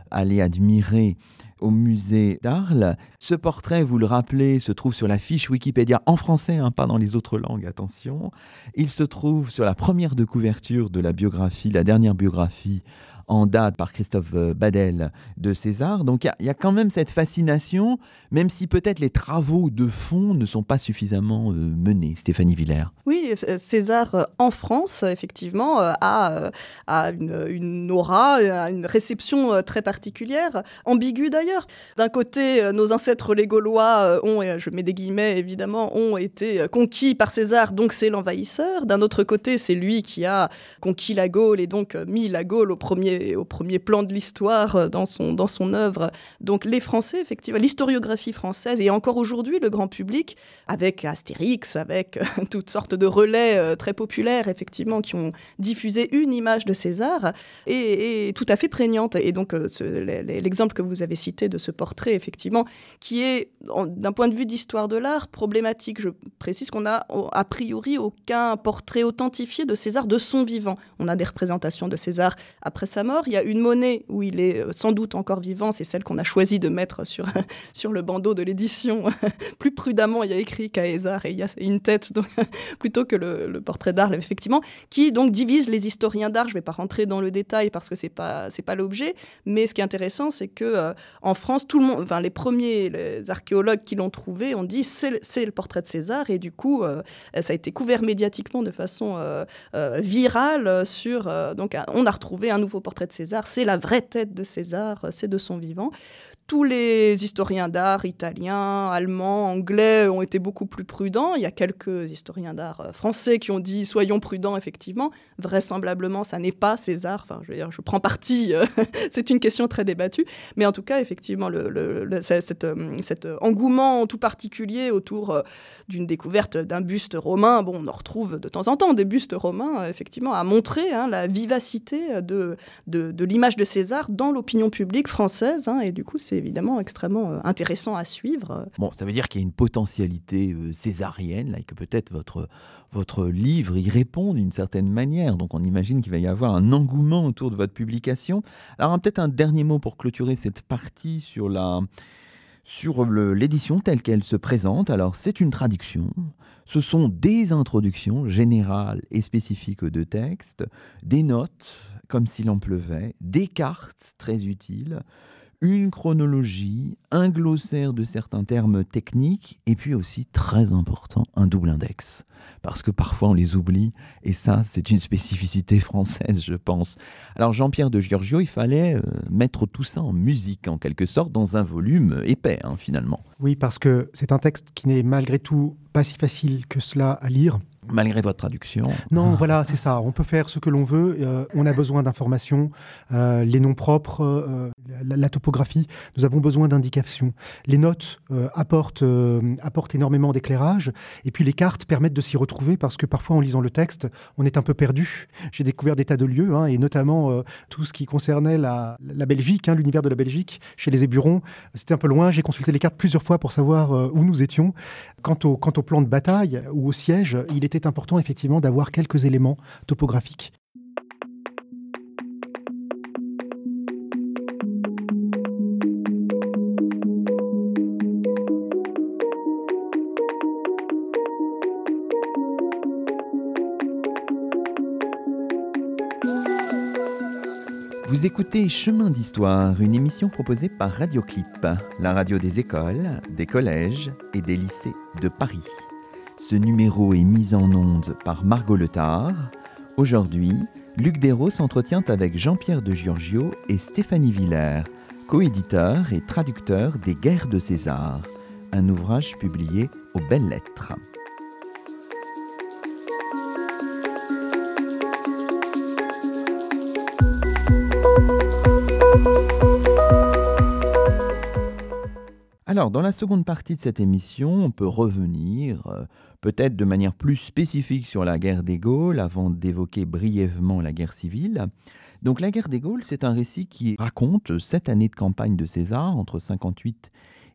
aller 0.09 0.41
admirer 0.41 1.17
au 1.61 1.69
musée 1.69 2.39
d'Arles. 2.41 2.97
Ce 3.19 3.35
portrait, 3.35 3.83
vous 3.83 3.99
le 3.99 4.07
rappelez, 4.07 4.59
se 4.59 4.71
trouve 4.71 4.95
sur 4.95 5.07
la 5.07 5.19
fiche 5.19 5.51
Wikipédia 5.51 6.01
en 6.07 6.15
français, 6.15 6.57
hein, 6.57 6.71
pas 6.71 6.87
dans 6.87 6.97
les 6.97 7.15
autres 7.15 7.37
langues, 7.37 7.67
attention. 7.67 8.31
Il 8.73 8.89
se 8.89 9.03
trouve 9.03 9.51
sur 9.51 9.65
la 9.65 9.75
première 9.75 10.15
de 10.15 10.25
couverture 10.25 10.89
de 10.89 10.99
la 10.99 11.13
biographie, 11.13 11.69
la 11.69 11.83
dernière 11.83 12.15
biographie 12.15 12.81
en 13.27 13.47
date 13.47 13.75
par 13.75 13.91
Christophe 13.91 14.33
euh, 14.33 14.53
Badel 14.53 15.11
de 15.37 15.53
César. 15.53 16.03
Donc 16.03 16.25
il 16.25 16.45
y, 16.45 16.49
a 16.49 16.53
quand 16.53 16.71
même 16.71 16.89
cette 16.89 17.09
fascination, 17.09 17.97
même 18.31 18.49
si 18.49 18.67
peut-être 18.67 18.99
les 18.99 19.09
travaux 19.09 19.69
de 19.69 19.87
fond 19.87 20.33
ne 20.33 20.45
sont 20.45 20.63
pas 20.63 20.77
suffisamment 20.77 21.51
euh, 21.51 21.55
menés. 21.55 22.13
Stéphanie 22.15 22.55
Villers. 22.55 22.85
Oui, 23.05 23.33
euh, 23.47 23.57
César 23.57 24.27
en 24.37 24.51
France, 24.51 25.03
effectivement, 25.03 25.79
a, 25.79 26.51
a 26.87 27.11
une, 27.11 27.91
aura, 27.91 28.41
une 28.69 28.85
réception 28.85 29.61
très 29.63 29.81
particulière, 29.81 30.63
ambiguë 30.85 31.29
d'ailleurs. 31.29 31.67
D'un 31.97 32.09
côté, 32.09 32.71
nos 32.73 32.91
ancêtres 32.91 33.35
les 33.35 33.47
Gaulois 33.47 34.19
ont, 34.23 34.41
et 34.41 34.59
je 34.59 34.69
mets 34.69 34.83
des 34.83 34.93
guillemets 34.93 35.37
évidemment, 35.37 35.95
ont 35.95 36.17
été 36.17 36.65
conquis 36.71 37.15
par 37.15 37.31
César, 37.31 37.73
donc 37.73 37.93
c'est 37.93 38.09
l'envahisseur. 38.09 38.85
D'un 38.85 39.01
autre 39.01 39.23
côté, 39.23 39.57
c'est 39.57 39.75
lui 39.75 40.03
qui 40.03 40.25
a 40.25 40.49
conquis 40.81 41.13
la 41.13 41.29
Gaule 41.29 41.59
et 41.59 41.67
donc 41.67 41.95
mis 42.07 42.27
la 42.27 42.43
Gaule 42.43 42.71
au 42.71 42.75
premier 42.75 43.14
au 43.35 43.45
premier 43.45 43.79
plan 43.79 44.03
de 44.03 44.13
l'histoire 44.13 44.75
euh, 44.75 44.87
dans 44.89 45.05
son, 45.05 45.33
dans 45.33 45.47
son 45.47 45.73
œuvre. 45.73 46.11
Donc 46.41 46.65
les 46.65 46.79
Français, 46.79 47.21
effectivement, 47.21 47.59
l'historiographie 47.59 48.33
française, 48.33 48.81
et 48.81 48.89
encore 48.89 49.17
aujourd'hui 49.17 49.59
le 49.59 49.69
grand 49.69 49.87
public, 49.87 50.37
avec 50.67 51.05
Astérix, 51.05 51.75
avec 51.75 52.17
euh, 52.17 52.23
toutes 52.51 52.69
sortes 52.69 52.95
de 52.95 53.05
relais 53.05 53.57
euh, 53.57 53.75
très 53.75 53.93
populaires, 53.93 54.47
effectivement, 54.47 55.01
qui 55.01 55.15
ont 55.15 55.31
diffusé 55.59 56.15
une 56.15 56.33
image 56.33 56.65
de 56.65 56.73
César, 56.73 57.33
est, 57.67 58.35
tout 58.35 58.45
à 58.49 58.55
fait 58.55 58.69
prégnante. 58.69 59.15
Et 59.15 59.31
donc 59.31 59.53
l'exemple 59.53 60.73
que 60.73 60.81
vous 60.81 61.03
avez 61.03 61.15
cité 61.15 61.49
de 61.49 61.57
ce 61.57 61.71
portrait, 61.71 62.13
effectivement, 62.13 62.65
qui 62.99 63.21
est, 63.21 63.51
d'un 63.87 64.11
point 64.11 64.27
de 64.27 64.35
vue 64.35 64.45
d'histoire 64.45 64.87
de 64.87 64.97
l'art, 64.97 65.27
problématique. 65.27 66.01
Je 66.01 66.09
précise 66.39 66.69
qu'on 66.71 66.85
a 66.85 67.05
a 67.31 67.43
priori 67.43 67.97
aucun 67.97 68.57
portrait 68.57 69.03
authentifié 69.03 69.65
de 69.65 69.75
César 69.75 70.07
de 70.07 70.17
son 70.17 70.43
vivant. 70.43 70.77
On 70.99 71.07
a 71.07 71.15
des 71.15 71.23
représentations 71.23 71.87
de 71.87 71.95
César 71.95 72.35
après 72.61 72.85
sa 72.85 73.03
Il 73.27 73.33
y 73.33 73.37
a 73.37 73.43
une 73.43 73.59
monnaie 73.59 74.05
où 74.09 74.23
il 74.23 74.39
est 74.39 74.59
euh, 74.59 74.71
sans 74.71 74.91
doute 74.91 75.15
encore 75.15 75.39
vivant, 75.39 75.71
c'est 75.71 75.83
celle 75.83 76.03
qu'on 76.03 76.17
a 76.17 76.23
choisi 76.23 76.59
de 76.59 76.69
mettre 76.69 77.05
sur, 77.05 77.25
sur 77.73 77.91
le 77.91 78.01
bandeau 78.01 78.33
de 78.33 78.41
l'édition. 78.41 79.05
Plus 79.59 79.71
prudemment, 79.71 80.23
il 80.23 80.31
y 80.31 80.33
a 80.33 80.37
écrit 80.37 80.69
Caesar 80.69 81.25
et 81.25 81.31
il 81.31 81.37
y 81.37 81.43
a 81.43 81.47
une 81.59 81.79
tête 81.79 82.11
plutôt 82.79 83.05
que 83.05 83.15
le, 83.15 83.61
portrait 83.61 83.93
d'art, 83.93 84.13
effectivement, 84.13 84.61
qui 84.89 85.11
donc 85.11 85.31
divise 85.31 85.69
les 85.69 85.87
historiens 85.87 86.29
d'art. 86.29 86.45
Je 86.47 86.51
ne 86.51 86.55
vais 86.55 86.61
pas 86.61 86.71
rentrer 86.71 87.05
dans 87.05 87.21
le 87.21 87.31
détail 87.31 87.69
parce 87.69 87.89
que 87.89 87.95
ce 87.95 88.05
n'est 88.05 88.09
pas, 88.09 88.47
pas 88.65 88.75
l'objet, 88.75 89.15
mais 89.45 89.67
ce 89.67 89.73
qui 89.73 89.81
est 89.81 89.83
intéressant, 89.83 90.29
c'est 90.29 90.47
que 90.47 90.65
euh, 90.65 90.93
en 91.21 91.33
France, 91.33 91.67
tout 91.67 91.79
le 91.79 91.85
monde, 91.85 92.01
enfin, 92.01 92.21
les 92.21 92.29
premiers 92.29 92.91
archéologues 93.27 93.83
qui 93.83 93.95
l'ont 93.95 94.09
trouvé 94.09 94.55
ont 94.55 94.63
dit 94.63 94.83
c'est 94.83 95.45
le 95.45 95.51
portrait 95.51 95.81
de 95.81 95.87
César 95.87 96.29
et 96.29 96.39
du 96.39 96.51
coup, 96.51 96.83
euh, 96.83 97.01
ça 97.41 97.53
a 97.53 97.55
été 97.55 97.71
couvert 97.71 98.01
médiatiquement 98.01 98.63
de 98.63 98.71
façon 98.71 99.17
virale 99.73 100.85
sur. 100.85 101.23
donc, 101.55 101.77
on 101.93 102.05
a 102.05 102.11
retrouvé 102.11 102.51
un 102.51 102.57
nouveau 102.57 102.79
portrait 102.79 102.94
c'est 103.47 103.65
la 103.65 103.77
vraie 103.77 104.01
tête 104.01 104.33
de 104.33 104.43
César, 104.43 105.05
c'est 105.11 105.27
de 105.27 105.37
son 105.37 105.57
vivant 105.57 105.91
tous 106.47 106.63
les 106.63 107.23
historiens 107.23 107.69
d'art 107.69 108.05
italiens, 108.05 108.87
allemands, 108.91 109.49
anglais 109.51 110.07
ont 110.07 110.21
été 110.21 110.37
beaucoup 110.37 110.67
plus 110.67 110.83
prudents. 110.83 111.33
Il 111.33 111.41
y 111.41 111.45
a 111.45 111.51
quelques 111.51 112.11
historiens 112.11 112.53
d'art 112.53 112.81
euh, 112.81 112.91
français 112.91 113.39
qui 113.39 113.49
ont 113.49 113.59
dit 113.59 113.83
soyons 113.83 114.19
prudents, 114.19 114.55
effectivement. 114.55 115.09
Vraisemblablement, 115.39 116.23
ça 116.23 116.37
n'est 116.37 116.51
pas 116.51 116.77
César. 116.77 117.21
Enfin, 117.23 117.39
je 117.43 117.51
veux 117.51 117.57
dire, 117.57 117.71
je 117.71 117.81
prends 117.81 117.99
parti. 117.99 118.53
Euh, 118.53 118.65
c'est 119.09 119.31
une 119.31 119.39
question 119.39 119.67
très 119.67 119.83
débattue. 119.85 120.25
Mais 120.55 120.67
en 120.67 120.71
tout 120.71 120.83
cas, 120.83 121.01
effectivement, 121.01 121.49
le, 121.49 122.19
cet, 122.21 122.63
euh, 122.63 122.95
cet, 123.01 123.27
engouement 123.41 124.05
tout 124.05 124.19
particulier 124.19 124.91
autour 124.91 125.41
d'une 125.87 126.05
découverte 126.05 126.57
d'un 126.57 126.81
buste 126.81 127.15
romain, 127.15 127.63
bon, 127.63 127.81
on 127.83 127.87
en 127.87 127.91
retrouve 127.91 128.39
de 128.39 128.49
temps 128.49 128.67
en 128.67 128.77
temps 128.77 128.93
des 128.93 129.05
bustes 129.05 129.33
romains, 129.35 129.87
effectivement, 129.89 130.33
a 130.33 130.43
montré 130.43 130.93
hein, 130.93 131.07
la 131.07 131.25
vivacité 131.25 132.21
de, 132.21 132.55
de, 132.85 133.25
l'image 133.25 133.55
de 133.55 133.63
César 133.63 134.11
dans 134.11 134.31
l'opinion 134.31 134.69
publique 134.69 135.07
française. 135.07 135.67
Hein, 135.67 135.79
et 135.79 135.91
du 135.91 136.03
coup, 136.03 136.19
c'est 136.19 136.34
évidemment 136.37 136.79
extrêmement 136.79 137.31
euh, 137.31 137.39
intéressant 137.43 137.95
à 137.95 138.03
suivre. 138.03 138.67
Bon, 138.77 138.91
ça 138.91 139.05
veut 139.05 139.13
dire 139.13 139.27
qu'il 139.27 139.41
y 139.41 139.43
a 139.43 139.47
une 139.47 139.53
potentialité 139.53 140.53
euh, 140.53 140.73
césarienne, 140.73 141.51
là, 141.51 141.59
et 141.59 141.63
que 141.63 141.75
peut-être 141.75 142.11
votre, 142.11 142.47
votre 142.91 143.25
livre 143.25 143.77
y 143.77 143.89
répond 143.89 144.33
d'une 144.33 144.51
certaine 144.51 144.89
manière. 144.89 145.35
Donc 145.35 145.53
on 145.53 145.63
imagine 145.63 146.01
qu'il 146.01 146.11
va 146.11 146.17
y 146.17 146.27
avoir 146.27 146.55
un 146.55 146.71
engouement 146.71 147.25
autour 147.25 147.51
de 147.51 147.55
votre 147.55 147.73
publication. 147.73 148.41
Alors 148.77 148.99
peut-être 148.99 149.19
un 149.19 149.29
dernier 149.29 149.63
mot 149.63 149.79
pour 149.79 149.97
clôturer 149.97 150.35
cette 150.35 150.61
partie 150.61 151.19
sur 151.19 151.49
la 151.49 151.81
sur 152.67 153.05
l'édition 153.05 153.79
telle 153.79 154.01
qu'elle 154.01 154.23
se 154.23 154.35
présente. 154.35 154.89
Alors 154.89 155.13
c'est 155.13 155.39
une 155.39 155.51
traduction, 155.51 156.09
ce 156.65 156.81
sont 156.81 157.09
des 157.09 157.51
introductions 157.51 158.27
générales 158.27 159.03
et 159.11 159.21
spécifiques 159.21 159.85
de 159.85 160.03
textes, 160.03 160.65
des 161.03 161.21
notes 161.21 161.91
comme 162.07 162.27
s'il 162.27 162.49
en 162.49 162.59
pleuvait, 162.59 163.15
des 163.21 163.47
cartes 163.47 164.15
très 164.17 164.45
utiles, 164.45 165.01
une 165.61 165.91
chronologie, 165.91 166.97
un 167.11 167.29
glossaire 167.29 167.93
de 167.93 168.03
certains 168.03 168.43
termes 168.43 168.83
techniques, 168.83 169.59
et 169.65 169.75
puis 169.75 169.93
aussi, 169.93 170.25
très 170.25 170.73
important, 170.73 171.23
un 171.35 171.47
double 171.47 171.69
index. 171.69 172.25
Parce 172.61 172.81
que 172.81 172.91
parfois 172.91 173.29
on 173.29 173.33
les 173.33 173.55
oublie, 173.55 173.91
et 174.23 174.33
ça, 174.33 174.63
c'est 174.63 174.89
une 174.91 174.99
spécificité 174.99 175.79
française, 175.79 176.43
je 176.43 176.53
pense. 176.53 176.97
Alors 177.35 177.53
Jean-Pierre 177.53 177.89
de 177.89 177.99
Giorgio, 177.99 178.39
il 178.39 178.47
fallait 178.47 178.95
euh, 178.95 179.01
mettre 179.29 179.65
tout 179.65 179.83
ça 179.83 180.01
en 180.01 180.13
musique, 180.13 180.67
en 180.67 180.77
quelque 180.77 181.05
sorte, 181.05 181.31
dans 181.31 181.57
un 181.57 181.63
volume 181.63 182.21
épais, 182.25 182.59
hein, 182.63 182.75
finalement. 182.77 183.19
Oui, 183.39 183.55
parce 183.55 183.79
que 183.79 184.09
c'est 184.13 184.31
un 184.31 184.39
texte 184.39 184.69
qui 184.73 184.87
n'est 184.87 185.03
malgré 185.03 185.39
tout 185.39 185.75
pas 185.93 186.03
si 186.03 186.15
facile 186.15 186.65
que 186.67 186.79
cela 186.79 187.11
à 187.11 187.29
lire. 187.29 187.59
Malgré 187.91 188.21
votre 188.21 188.37
traduction. 188.37 188.89
Non, 189.11 189.33
ah. 189.33 189.35
voilà, 189.37 189.63
c'est 189.63 189.75
ça. 189.75 190.01
On 190.01 190.11
peut 190.11 190.23
faire 190.23 190.49
ce 190.49 190.59
que 190.59 190.69
l'on 190.69 190.83
veut. 190.83 191.17
Euh, 191.19 191.45
on 191.53 191.65
a 191.65 191.73
besoin 191.73 192.03
d'informations, 192.03 192.71
euh, 193.13 193.43
les 193.45 193.59
noms 193.59 193.73
propres, 193.73 194.23
euh, 194.23 194.71
la, 195.03 195.29
topographie. 195.29 195.87
Nous 196.17 196.25
avons 196.25 196.39
besoin 196.39 196.67
d'indications. 196.67 197.33
Les 197.65 197.77
notes 197.77 198.21
apportent, 198.53 199.03
apportent 199.61 199.95
énormément 199.95 200.31
d'éclairage. 200.31 200.91
Et 201.25 201.31
puis 201.31 201.43
les 201.43 201.53
cartes 201.53 201.85
permettent 201.85 202.13
de 202.13 202.21
s'y 202.21 202.37
retrouver 202.37 202.77
parce 202.77 202.97
que 202.97 203.05
parfois, 203.05 203.35
en 203.35 203.39
lisant 203.39 203.61
le 203.61 203.69
texte, 203.69 204.07
on 204.37 204.45
est 204.45 204.57
un 204.57 204.61
peu 204.61 204.73
perdu. 204.73 205.27
J'ai 205.51 205.63
découvert 205.63 205.95
des 205.95 206.05
tas 206.05 206.17
de 206.17 206.25
lieux, 206.25 206.55
hein, 206.55 206.65
et 206.65 206.77
notamment 206.77 207.43
tout 207.69 207.83
ce 207.83 207.93
qui 207.93 208.05
concernait 208.05 208.57
la, 208.57 208.97
Belgique, 209.01 209.67
hein, 209.67 209.75
l'univers 209.75 210.01
de 210.01 210.09
la 210.09 210.15
Belgique, 210.15 210.61
chez 210.77 210.91
les 210.91 211.03
Éburons. 211.03 211.41
C'était 211.73 211.93
un 211.93 211.97
peu 211.97 212.07
loin. 212.07 212.31
J'ai 212.31 212.41
consulté 212.41 212.71
les 212.71 212.79
cartes 212.79 212.95
plusieurs 212.95 213.23
fois 213.23 213.39
pour 213.39 213.51
savoir 213.51 213.91
où 213.91 214.23
nous 214.23 214.41
étions. 214.41 214.73
Quant 215.21 215.37
au, 215.43 215.57
quant 215.57 215.73
au 215.75 215.81
plan 215.81 216.01
de 216.01 216.07
bataille 216.07 216.61
ou 216.71 216.87
au 216.87 216.91
siège, 216.91 217.37
il 217.53 217.65
était 217.65 217.74
c'est 217.75 217.87
important 217.87 218.19
effectivement 218.19 218.61
d'avoir 218.61 218.89
quelques 218.89 219.25
éléments 219.25 219.57
topographiques. 219.85 220.53
Vous 238.07 238.25
écoutez 238.25 238.69
Chemin 238.69 239.09
d'Histoire, 239.09 239.81
une 239.81 239.95
émission 239.95 240.29
proposée 240.29 240.69
par 240.69 240.93
Radioclip, 240.93 241.67
la 241.99 242.13
radio 242.13 242.39
des 242.39 242.61
écoles, 242.61 243.19
des 243.31 243.45
collèges 243.45 244.13
et 244.33 244.41
des 244.41 244.55
lycées 244.55 244.93
de 245.21 245.27
Paris. 245.27 245.59
Ce 246.47 246.55
numéro 246.55 247.15
est 247.15 247.23
mis 247.23 247.55
en 247.55 247.73
onde 247.73 248.15
par 248.23 248.45
Margot 248.45 248.75
Letard. 248.75 249.49
Aujourd'hui, 249.97 250.53
Luc 250.95 251.17
Dérault 251.17 251.49
s'entretient 251.49 252.03
avec 252.07 252.37
Jean-Pierre 252.37 252.83
de 252.83 252.93
Giorgio 252.93 253.51
et 253.67 253.79
Stéphanie 253.79 254.31
Villers, 254.31 254.83
coéditeur 255.27 256.13
et 256.13 256.21
traducteur 256.21 256.99
des 256.99 257.15
Guerres 257.15 257.47
de 257.47 257.57
César, 257.57 258.21
un 258.73 258.87
ouvrage 258.89 259.35
publié 259.39 259.89
aux 260.13 260.21
Belles 260.29 260.47
Lettres. 260.47 260.93
Alors, 272.75 272.91
dans 272.91 273.01
la 273.01 273.13
seconde 273.13 273.45
partie 273.45 273.77
de 273.77 273.79
cette 273.79 274.01
émission, 274.01 274.53
on 274.53 274.69
peut 274.69 274.85
revenir, 274.85 275.87
euh, 275.87 276.03
peut-être 276.41 276.75
de 276.75 276.83
manière 276.83 277.13
plus 277.13 277.37
spécifique 277.37 278.05
sur 278.05 278.25
la 278.25 278.37
guerre 278.37 278.63
des 278.63 278.79
Gaules, 278.79 279.21
avant 279.21 279.49
d'évoquer 279.49 280.03
brièvement 280.03 280.81
la 280.81 280.91
guerre 280.91 281.13
civile. 281.13 281.67
Donc, 282.21 282.41
la 282.41 282.51
guerre 282.51 282.67
des 282.67 282.81
Gaules, 282.81 283.05
c'est 283.05 283.23
un 283.23 283.31
récit 283.31 283.65
qui 283.65 283.95
raconte 283.97 284.59
sept 284.59 284.89
années 284.89 285.07
de 285.07 285.15
campagne 285.15 285.55
de 285.55 285.65
César, 285.65 286.17
entre 286.17 286.37
58 286.37 287.11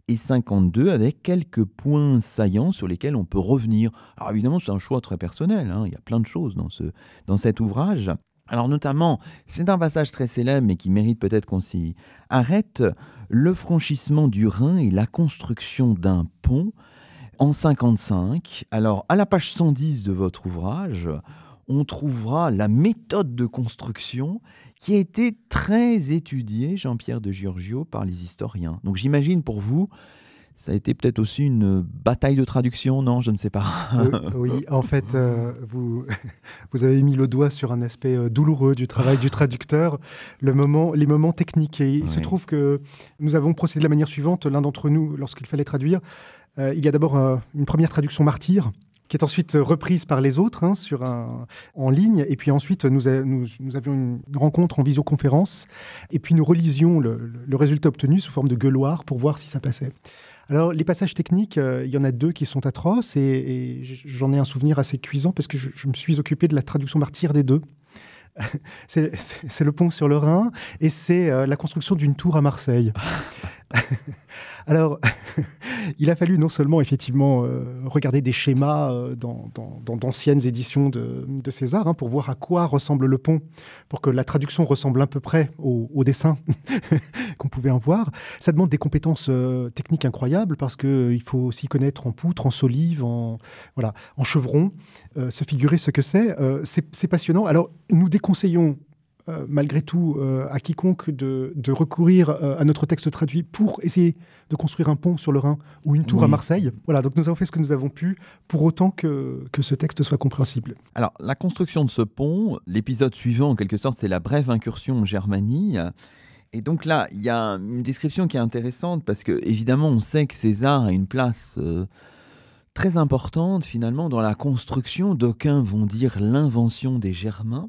et 0.08 0.16
52, 0.16 0.90
avec 0.90 1.22
quelques 1.22 1.66
points 1.66 2.18
saillants 2.20 2.72
sur 2.72 2.88
lesquels 2.88 3.14
on 3.14 3.26
peut 3.26 3.38
revenir. 3.38 3.90
Alors, 4.16 4.30
évidemment, 4.30 4.58
c'est 4.58 4.72
un 4.72 4.78
choix 4.78 5.02
très 5.02 5.18
personnel, 5.18 5.70
hein. 5.70 5.82
il 5.84 5.92
y 5.92 5.96
a 5.96 6.00
plein 6.00 6.20
de 6.20 6.26
choses 6.26 6.54
dans, 6.54 6.70
ce, 6.70 6.84
dans 7.26 7.36
cet 7.36 7.60
ouvrage. 7.60 8.10
Alors 8.50 8.68
notamment, 8.68 9.20
c'est 9.46 9.68
un 9.68 9.78
passage 9.78 10.10
très 10.10 10.26
célèbre 10.26 10.66
mais 10.66 10.74
qui 10.74 10.90
mérite 10.90 11.20
peut-être 11.20 11.46
qu'on 11.46 11.60
s'y 11.60 11.94
arrête, 12.28 12.82
le 13.28 13.54
franchissement 13.54 14.26
du 14.26 14.48
Rhin 14.48 14.76
et 14.76 14.90
la 14.90 15.06
construction 15.06 15.94
d'un 15.94 16.26
pont 16.42 16.72
en 17.38 17.52
55. 17.52 18.64
Alors 18.72 19.06
à 19.08 19.14
la 19.14 19.24
page 19.24 19.52
110 19.52 20.02
de 20.02 20.12
votre 20.12 20.46
ouvrage, 20.46 21.08
on 21.68 21.84
trouvera 21.84 22.50
la 22.50 22.66
méthode 22.66 23.36
de 23.36 23.46
construction 23.46 24.40
qui 24.80 24.94
a 24.94 24.98
été 24.98 25.38
très 25.48 26.10
étudiée, 26.10 26.76
Jean-Pierre 26.76 27.20
de 27.20 27.30
Giorgio, 27.30 27.84
par 27.84 28.04
les 28.04 28.24
historiens. 28.24 28.80
Donc 28.82 28.96
j'imagine 28.96 29.44
pour 29.44 29.60
vous, 29.60 29.88
ça 30.54 30.72
a 30.72 30.74
été 30.74 30.92
peut-être 30.92 31.18
aussi 31.18 31.46
une 31.46 31.80
bataille 31.80 32.36
de 32.36 32.44
traduction, 32.44 33.00
non? 33.00 33.22
Je 33.22 33.30
ne 33.30 33.38
sais 33.38 33.48
pas. 33.48 33.64
oui, 34.34 34.50
en 34.70 34.82
fait, 34.82 35.14
euh, 35.14 35.52
vous, 35.66 36.04
vous 36.72 36.84
avez 36.84 37.02
mis 37.02 37.14
le 37.14 37.28
doigt 37.28 37.48
sur 37.48 37.72
un 37.72 37.80
aspect 37.80 38.14
euh, 38.14 38.28
douloureux 38.28 38.74
du 38.74 38.86
travail 38.86 39.16
du 39.16 39.30
traducteur, 39.30 39.98
le 40.40 40.52
moment, 40.52 40.92
les 40.92 41.06
moments 41.06 41.32
techniques. 41.32 41.80
Et 41.80 41.94
il 41.94 42.08
se 42.08 42.20
trouve 42.20 42.44
que 42.44 42.80
nous 43.20 43.36
avons 43.36 43.54
procédé 43.54 43.80
de 43.80 43.84
la 43.84 43.88
manière 43.88 44.08
suivante, 44.08 44.44
l'un 44.44 44.60
d'entre 44.60 44.90
nous, 44.90 45.16
lorsqu'il 45.16 45.46
fallait 45.46 45.64
traduire. 45.64 46.00
Euh, 46.58 46.74
il 46.76 46.84
y 46.84 46.88
a 46.88 46.92
d'abord 46.92 47.16
une 47.54 47.64
première 47.64 47.88
traduction 47.88 48.24
martyre, 48.24 48.70
qui 49.08 49.16
est 49.16 49.24
ensuite 49.24 49.56
reprise 49.58 50.04
par 50.04 50.20
les 50.20 50.38
autres 50.38 50.62
hein, 50.62 50.74
sur 50.74 51.04
un, 51.04 51.46
en 51.74 51.90
ligne. 51.90 52.24
Et 52.28 52.36
puis 52.36 52.50
ensuite, 52.50 52.84
nous, 52.84 53.08
nous, 53.24 53.46
nous, 53.60 53.76
avions 53.76 53.92
une 53.92 54.36
rencontre 54.36 54.78
en 54.78 54.82
visioconférence. 54.82 55.68
Et 56.10 56.18
puis 56.18 56.34
nous 56.34 56.44
relisions 56.44 57.00
le, 57.00 57.32
le 57.46 57.56
résultat 57.56 57.88
obtenu 57.88 58.20
sous 58.20 58.30
forme 58.30 58.48
de 58.48 58.56
gueuloir 58.56 59.04
pour 59.04 59.18
voir 59.18 59.38
si 59.38 59.48
ça 59.48 59.58
passait. 59.58 59.92
Alors, 60.50 60.72
les 60.72 60.82
passages 60.82 61.14
techniques, 61.14 61.58
euh, 61.58 61.84
il 61.86 61.92
y 61.92 61.96
en 61.96 62.02
a 62.02 62.10
deux 62.10 62.32
qui 62.32 62.44
sont 62.44 62.66
atroces 62.66 63.16
et, 63.16 63.82
j'en 64.04 64.32
ai 64.32 64.38
un 64.38 64.44
souvenir 64.44 64.80
assez 64.80 64.98
cuisant 64.98 65.30
parce 65.30 65.46
que 65.46 65.56
je, 65.56 65.86
me 65.86 65.94
suis 65.94 66.18
occupé 66.18 66.48
de 66.48 66.56
la 66.56 66.62
traduction 66.62 66.98
martyre 66.98 67.32
des 67.32 67.44
deux. 67.44 67.62
c'est 68.88 69.60
le 69.60 69.72
pont 69.72 69.90
sur 69.90 70.08
le 70.08 70.16
Rhin 70.16 70.50
et 70.80 70.88
c'est 70.88 71.30
euh, 71.30 71.46
la 71.46 71.56
construction 71.56 71.94
d'une 71.94 72.16
tour 72.16 72.36
à 72.36 72.42
Marseille. 72.42 72.92
Alors, 74.66 74.98
il 75.98 76.10
a 76.10 76.16
fallu 76.16 76.38
non 76.38 76.48
seulement 76.48 76.80
effectivement 76.80 77.44
euh, 77.44 77.82
regarder 77.86 78.20
des 78.20 78.32
schémas 78.32 78.92
euh, 78.92 79.14
dans, 79.14 79.50
d'anciennes 79.84 80.46
éditions 80.46 80.90
de, 80.90 81.50
César 81.50 81.88
hein, 81.88 81.94
pour 81.94 82.08
voir 82.08 82.30
à 82.30 82.34
quoi 82.34 82.66
ressemble 82.66 83.06
le 83.06 83.18
pont, 83.18 83.40
pour 83.88 84.00
que 84.00 84.10
la 84.10 84.22
traduction 84.22 84.64
ressemble 84.64 85.02
à 85.02 85.06
peu 85.06 85.18
près 85.18 85.50
au, 85.58 86.04
dessin 86.04 86.36
qu'on 87.38 87.48
pouvait 87.48 87.70
en 87.70 87.78
voir. 87.78 88.10
Ça 88.38 88.52
demande 88.52 88.68
des 88.68 88.78
compétences 88.78 89.26
euh, 89.28 89.70
techniques 89.70 90.04
incroyables 90.04 90.56
parce 90.56 90.76
qu'il 90.76 91.22
faut 91.24 91.38
aussi 91.38 91.66
connaître 91.66 92.06
en 92.06 92.12
poutre, 92.12 92.46
en 92.46 92.50
solive, 92.50 93.04
en, 93.04 93.38
voilà, 93.74 93.94
en 94.16 94.24
chevron, 94.24 94.72
se 95.28 95.44
figurer 95.44 95.78
ce 95.78 95.90
que 95.90 96.02
c'est. 96.02 96.36
c'est 96.62 97.08
passionnant. 97.08 97.46
Alors, 97.46 97.70
nous 97.90 98.08
déconseillons 98.08 98.76
euh, 99.30 99.46
malgré 99.48 99.80
tout 99.82 100.16
euh, 100.18 100.46
à 100.50 100.60
quiconque 100.60 101.10
de, 101.10 101.52
recourir 101.68 102.30
euh, 102.30 102.58
à 102.58 102.64
notre 102.64 102.84
texte 102.84 103.10
traduit 103.10 103.42
pour 103.42 103.80
essayer 103.82 104.16
de 104.50 104.56
construire 104.56 104.88
un 104.88 104.96
pont 104.96 105.16
sur 105.16 105.30
le 105.30 105.38
Rhin 105.38 105.58
ou 105.86 105.94
une 105.94 106.04
tour 106.04 106.24
à 106.24 106.28
Marseille. 106.28 106.72
Voilà, 106.86 107.00
donc 107.00 107.16
nous 107.16 107.28
avons 107.28 107.36
fait 107.36 107.46
ce 107.46 107.52
que 107.52 107.60
nous 107.60 107.70
avons 107.70 107.88
pu 107.88 108.18
pour 108.48 108.62
autant 108.62 108.90
que, 108.90 109.44
que 109.52 109.62
ce 109.62 109.74
texte 109.74 110.02
soit 110.02 110.18
compréhensible. 110.18 110.74
Alors, 110.94 111.12
la 111.20 111.34
construction 111.34 111.84
de 111.84 111.90
ce 111.90 112.02
pont, 112.02 112.58
l'épisode 112.66 113.14
suivant, 113.14 113.50
en 113.50 113.54
quelque 113.54 113.76
sorte, 113.76 113.96
c'est 113.98 114.08
la 114.08 114.18
brève 114.18 114.50
incursion 114.50 114.98
en 114.98 115.04
Germanie. 115.04 115.78
Et 116.52 116.62
donc 116.62 116.84
là, 116.84 117.06
il 117.12 117.20
y 117.20 117.30
a 117.30 117.36
une 117.36 117.82
description 117.82 118.26
qui 118.26 118.36
est 118.36 118.40
intéressante 118.40 119.04
parce 119.04 119.22
que, 119.22 119.40
évidemment, 119.44 119.88
on 119.88 120.00
sait 120.00 120.26
que 120.26 120.34
César 120.34 120.84
a 120.84 120.92
une 120.92 121.06
place 121.06 121.58
très 122.74 122.96
importante 122.96 123.64
finalement 123.64 124.08
dans 124.08 124.20
la 124.20 124.34
construction. 124.34 125.14
D'aucuns 125.14 125.62
vont 125.62 125.86
dire 125.86 126.18
l'invention 126.18 126.98
des 126.98 127.12
Germains. 127.12 127.68